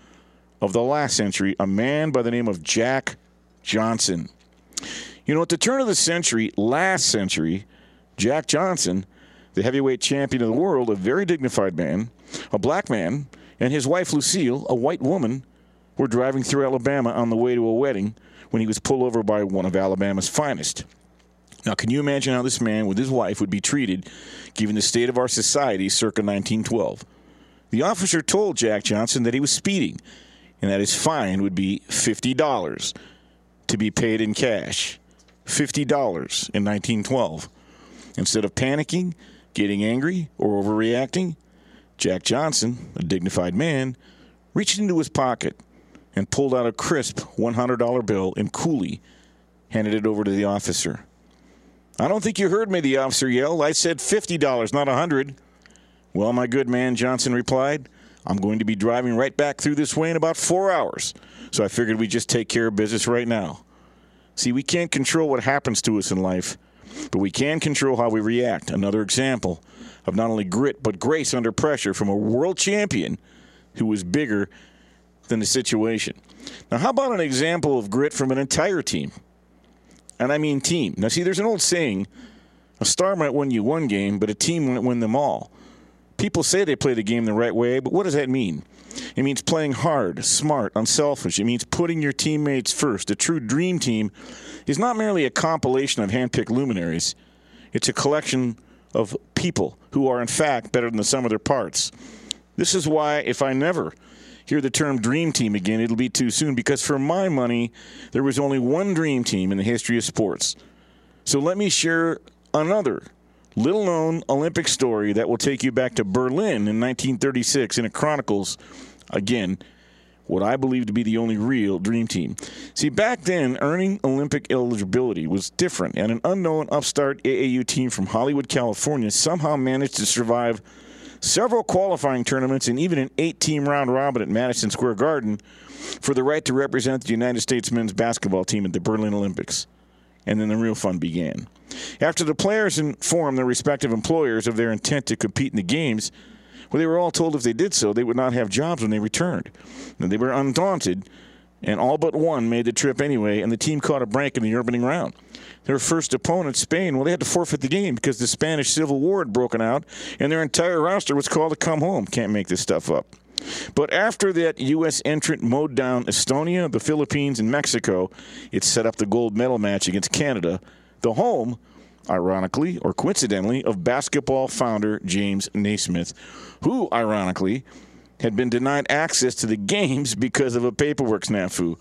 of 0.61 0.73
the 0.73 0.81
last 0.81 1.17
century, 1.17 1.55
a 1.59 1.67
man 1.67 2.11
by 2.11 2.21
the 2.21 2.31
name 2.31 2.47
of 2.47 2.63
Jack 2.63 3.17
Johnson. 3.63 4.29
You 5.25 5.33
know, 5.33 5.41
at 5.41 5.49
the 5.49 5.57
turn 5.57 5.81
of 5.81 5.87
the 5.87 5.95
century, 5.95 6.51
last 6.55 7.07
century, 7.07 7.65
Jack 8.15 8.45
Johnson, 8.45 9.05
the 9.55 9.63
heavyweight 9.63 10.01
champion 10.01 10.43
of 10.43 10.49
the 10.49 10.53
world, 10.53 10.89
a 10.89 10.95
very 10.95 11.25
dignified 11.25 11.75
man, 11.75 12.11
a 12.51 12.59
black 12.59 12.89
man, 12.89 13.27
and 13.59 13.73
his 13.73 13.87
wife 13.87 14.13
Lucille, 14.13 14.65
a 14.69 14.75
white 14.75 15.01
woman, 15.01 15.43
were 15.97 16.07
driving 16.07 16.43
through 16.43 16.65
Alabama 16.65 17.11
on 17.11 17.29
the 17.29 17.35
way 17.35 17.55
to 17.55 17.65
a 17.65 17.73
wedding 17.73 18.15
when 18.51 18.59
he 18.59 18.67
was 18.67 18.79
pulled 18.79 19.01
over 19.01 19.23
by 19.23 19.43
one 19.43 19.65
of 19.65 19.75
Alabama's 19.75 20.29
finest. 20.29 20.83
Now, 21.65 21.73
can 21.73 21.89
you 21.89 21.99
imagine 21.99 22.33
how 22.33 22.43
this 22.43 22.61
man 22.61 22.85
with 22.85 22.97
his 22.97 23.09
wife 23.09 23.41
would 23.41 23.49
be 23.49 23.61
treated 23.61 24.07
given 24.53 24.75
the 24.75 24.81
state 24.81 25.09
of 25.09 25.17
our 25.17 25.27
society 25.27 25.89
circa 25.89 26.21
1912? 26.21 27.03
The 27.71 27.81
officer 27.81 28.21
told 28.21 28.57
Jack 28.57 28.83
Johnson 28.83 29.23
that 29.23 29.33
he 29.33 29.39
was 29.39 29.51
speeding 29.51 29.99
and 30.61 30.69
that 30.69 30.79
his 30.79 30.93
fine 30.93 31.41
would 31.41 31.55
be 31.55 31.81
$50 31.89 32.93
to 33.67 33.77
be 33.77 33.89
paid 33.89 34.21
in 34.21 34.35
cash. 34.35 34.99
$50 35.45 35.81
in 35.81 36.63
1912. 36.63 37.49
Instead 38.17 38.45
of 38.45 38.55
panicking, 38.55 39.13
getting 39.53 39.83
angry, 39.83 40.29
or 40.37 40.61
overreacting, 40.61 41.35
Jack 41.97 42.23
Johnson, 42.23 42.91
a 42.95 43.03
dignified 43.03 43.55
man, 43.55 43.95
reached 44.53 44.79
into 44.79 44.97
his 44.97 45.09
pocket 45.09 45.59
and 46.15 46.29
pulled 46.29 46.53
out 46.53 46.65
a 46.65 46.71
crisp 46.71 47.19
$100 47.37 48.05
bill 48.05 48.33
and 48.37 48.51
coolly 48.51 49.01
handed 49.69 49.93
it 49.93 50.07
over 50.07 50.23
to 50.23 50.31
the 50.31 50.45
officer. 50.45 51.05
I 51.99 52.07
don't 52.07 52.23
think 52.23 52.39
you 52.39 52.49
heard 52.49 52.71
me, 52.71 52.79
the 52.81 52.97
officer 52.97 53.29
yelled. 53.29 53.61
I 53.61 53.71
said 53.71 53.99
$50, 53.99 54.73
not 54.73 54.87
a 54.87 54.91
100 54.91 55.35
Well, 56.13 56.33
my 56.33 56.47
good 56.47 56.69
man, 56.69 56.95
Johnson 56.95 57.33
replied, 57.33 57.89
I'm 58.25 58.37
going 58.37 58.59
to 58.59 58.65
be 58.65 58.75
driving 58.75 59.15
right 59.15 59.35
back 59.35 59.59
through 59.59 59.75
this 59.75 59.95
way 59.95 60.09
in 60.09 60.17
about 60.17 60.37
four 60.37 60.71
hours, 60.71 61.13
so 61.51 61.63
I 61.63 61.67
figured 61.67 61.99
we'd 61.99 62.09
just 62.09 62.29
take 62.29 62.49
care 62.49 62.67
of 62.67 62.75
business 62.75 63.07
right 63.07 63.27
now. 63.27 63.64
See, 64.35 64.51
we 64.51 64.63
can't 64.63 64.91
control 64.91 65.29
what 65.29 65.43
happens 65.43 65.81
to 65.83 65.97
us 65.97 66.11
in 66.11 66.21
life, 66.21 66.57
but 67.11 67.19
we 67.19 67.31
can 67.31 67.59
control 67.59 67.97
how 67.97 68.09
we 68.09 68.19
react. 68.19 68.69
Another 68.69 69.01
example 69.01 69.61
of 70.05 70.15
not 70.15 70.29
only 70.29 70.43
grit, 70.43 70.83
but 70.83 70.99
grace 70.99 71.33
under 71.33 71.51
pressure 71.51 71.93
from 71.93 72.09
a 72.09 72.15
world 72.15 72.57
champion 72.57 73.17
who 73.75 73.85
was 73.85 74.03
bigger 74.03 74.49
than 75.27 75.39
the 75.39 75.45
situation. 75.45 76.19
Now, 76.71 76.77
how 76.77 76.89
about 76.89 77.13
an 77.13 77.19
example 77.19 77.79
of 77.79 77.89
grit 77.89 78.13
from 78.13 78.31
an 78.31 78.37
entire 78.37 78.81
team? 78.81 79.11
And 80.19 80.31
I 80.31 80.37
mean 80.37 80.61
team. 80.61 80.93
Now, 80.97 81.07
see, 81.07 81.23
there's 81.23 81.39
an 81.39 81.45
old 81.45 81.61
saying 81.61 82.07
a 82.79 82.85
star 82.85 83.15
might 83.15 83.33
win 83.33 83.51
you 83.51 83.63
one 83.63 83.87
game, 83.87 84.19
but 84.19 84.29
a 84.29 84.33
team 84.33 84.73
might 84.73 84.83
win 84.83 84.99
them 84.99 85.15
all. 85.15 85.51
People 86.17 86.43
say 86.43 86.63
they 86.63 86.75
play 86.75 86.93
the 86.93 87.03
game 87.03 87.25
the 87.25 87.33
right 87.33 87.55
way, 87.55 87.79
but 87.79 87.91
what 87.91 88.03
does 88.03 88.13
that 88.13 88.29
mean? 88.29 88.63
It 89.15 89.23
means 89.23 89.41
playing 89.41 89.73
hard, 89.73 90.23
smart, 90.25 90.71
unselfish. 90.75 91.39
It 91.39 91.45
means 91.45 91.63
putting 91.63 92.01
your 92.01 92.13
teammates 92.13 92.71
first. 92.71 93.11
A 93.11 93.15
true 93.15 93.39
dream 93.39 93.79
team 93.79 94.11
is 94.67 94.79
not 94.79 94.97
merely 94.97 95.25
a 95.25 95.29
compilation 95.29 96.03
of 96.03 96.11
handpicked 96.11 96.49
luminaries, 96.49 97.15
it's 97.73 97.89
a 97.89 97.93
collection 97.93 98.57
of 98.93 99.17
people 99.35 99.77
who 99.91 100.07
are, 100.07 100.21
in 100.21 100.27
fact, 100.27 100.71
better 100.71 100.89
than 100.89 100.97
the 100.97 101.03
sum 101.03 101.25
of 101.25 101.29
their 101.29 101.37
parts. 101.37 101.91
This 102.55 102.73
is 102.73 102.87
why, 102.87 103.17
if 103.17 103.41
I 103.41 103.51
never 103.51 103.93
hear 104.45 104.61
the 104.61 104.69
term 104.69 105.01
dream 105.01 105.33
team 105.33 105.55
again, 105.55 105.81
it'll 105.81 105.97
be 105.97 106.07
too 106.07 106.29
soon 106.29 106.55
because, 106.55 106.81
for 106.81 106.97
my 106.97 107.27
money, 107.27 107.73
there 108.11 108.23
was 108.23 108.39
only 108.39 108.59
one 108.59 108.93
dream 108.93 109.25
team 109.25 109.51
in 109.51 109.57
the 109.57 109.63
history 109.63 109.97
of 109.97 110.05
sports. 110.05 110.55
So 111.25 111.39
let 111.39 111.57
me 111.57 111.69
share 111.69 112.19
another 112.53 113.03
little 113.55 113.85
known 113.85 114.23
Olympic 114.29 114.67
story 114.67 115.13
that 115.13 115.29
will 115.29 115.37
take 115.37 115.63
you 115.63 115.71
back 115.71 115.95
to 115.95 116.03
Berlin 116.03 116.67
in 116.67 116.79
1936, 116.79 117.77
and 117.77 117.87
it 117.87 117.93
chronicles, 117.93 118.57
again, 119.11 119.57
what 120.27 120.43
I 120.43 120.57
believe 120.57 120.87
to 120.87 120.93
be 120.93 121.03
the 121.03 121.17
only 121.17 121.37
real 121.37 121.79
dream 121.79 122.07
team. 122.07 122.35
See, 122.73 122.89
back 122.89 123.21
then, 123.21 123.57
earning 123.61 123.99
Olympic 124.03 124.51
eligibility 124.51 125.27
was 125.27 125.51
different, 125.51 125.97
and 125.97 126.11
an 126.11 126.21
unknown 126.23 126.67
upstart 126.71 127.21
AAU 127.23 127.65
team 127.65 127.89
from 127.89 128.07
Hollywood, 128.07 128.49
California 128.49 129.11
somehow 129.11 129.55
managed 129.55 129.95
to 129.97 130.05
survive 130.05 130.61
several 131.21 131.63
qualifying 131.63 132.23
tournaments, 132.23 132.67
and 132.67 132.79
even 132.79 132.97
an 132.97 133.11
eight 133.17 133.39
team 133.39 133.67
round 133.67 133.93
robin 133.93 134.21
at 134.21 134.29
Madison 134.29 134.69
Square 134.69 134.95
Garden 134.95 135.39
for 136.01 136.13
the 136.13 136.23
right 136.23 136.43
to 136.45 136.53
represent 136.53 137.03
the 137.03 137.11
United 137.11 137.41
States 137.41 137.71
men's 137.71 137.93
basketball 137.93 138.45
team 138.45 138.65
at 138.65 138.73
the 138.73 138.79
Berlin 138.79 139.13
Olympics. 139.13 139.67
And 140.25 140.39
then 140.39 140.49
the 140.49 140.57
real 140.57 140.75
fun 140.75 140.97
began. 140.97 141.47
After 142.01 142.23
the 142.23 142.35
players 142.35 142.79
informed 142.79 143.37
their 143.37 143.45
respective 143.45 143.91
employers 143.91 144.47
of 144.47 144.55
their 144.55 144.71
intent 144.71 145.05
to 145.07 145.15
compete 145.15 145.51
in 145.51 145.57
the 145.57 145.63
games, 145.63 146.11
well, 146.71 146.79
they 146.79 146.87
were 146.87 146.97
all 146.97 147.11
told 147.11 147.35
if 147.35 147.43
they 147.43 147.53
did 147.53 147.73
so, 147.73 147.93
they 147.93 148.03
would 148.03 148.17
not 148.17 148.33
have 148.33 148.49
jobs 148.49 148.81
when 148.81 148.91
they 148.91 148.99
returned. 148.99 149.51
And 149.99 150.11
they 150.11 150.17
were 150.17 150.31
undaunted, 150.31 151.07
and 151.61 151.79
all 151.79 151.97
but 151.97 152.15
one 152.15 152.49
made 152.49 152.65
the 152.65 152.73
trip 152.73 153.01
anyway, 153.01 153.41
and 153.41 153.51
the 153.51 153.57
team 153.57 153.79
caught 153.79 154.01
a 154.01 154.05
break 154.05 154.37
in 154.37 154.43
the 154.43 154.55
opening 154.55 154.83
round. 154.83 155.13
Their 155.65 155.79
first 155.79 156.13
opponent, 156.13 156.55
Spain, 156.55 156.95
well, 156.95 157.05
they 157.05 157.11
had 157.11 157.19
to 157.19 157.25
forfeit 157.25 157.61
the 157.61 157.67
game 157.67 157.95
because 157.95 158.19
the 158.19 158.27
Spanish 158.27 158.69
Civil 158.69 158.99
War 158.99 159.19
had 159.19 159.33
broken 159.33 159.61
out, 159.61 159.83
and 160.19 160.31
their 160.31 160.41
entire 160.41 160.81
roster 160.81 161.15
was 161.15 161.27
called 161.27 161.51
to 161.51 161.55
come 161.55 161.79
home. 161.79 162.05
Can't 162.05 162.31
make 162.31 162.47
this 162.47 162.61
stuff 162.61 162.89
up. 162.89 163.15
But 163.75 163.93
after 163.93 164.31
that 164.33 164.59
U.S. 164.59 165.01
entrant 165.05 165.41
mowed 165.41 165.75
down 165.75 166.05
Estonia, 166.05 166.71
the 166.71 166.79
Philippines, 166.79 167.39
and 167.39 167.51
Mexico, 167.51 168.09
it 168.51 168.63
set 168.63 168.85
up 168.85 168.95
the 168.95 169.05
gold 169.05 169.37
medal 169.37 169.59
match 169.59 169.87
against 169.87 170.11
Canada, 170.11 170.59
the 171.01 171.13
home, 171.13 171.59
ironically 172.09 172.77
or 172.79 172.93
coincidentally, 172.93 173.63
of 173.63 173.83
basketball 173.83 174.47
founder 174.47 174.99
James 175.05 175.49
Naismith, 175.53 176.13
who, 176.63 176.87
ironically, 176.91 177.63
had 178.21 178.35
been 178.35 178.49
denied 178.49 178.87
access 178.89 179.35
to 179.35 179.47
the 179.47 179.57
games 179.57 180.15
because 180.15 180.55
of 180.55 180.63
a 180.63 180.71
paperwork 180.71 181.23
snafu. 181.23 181.77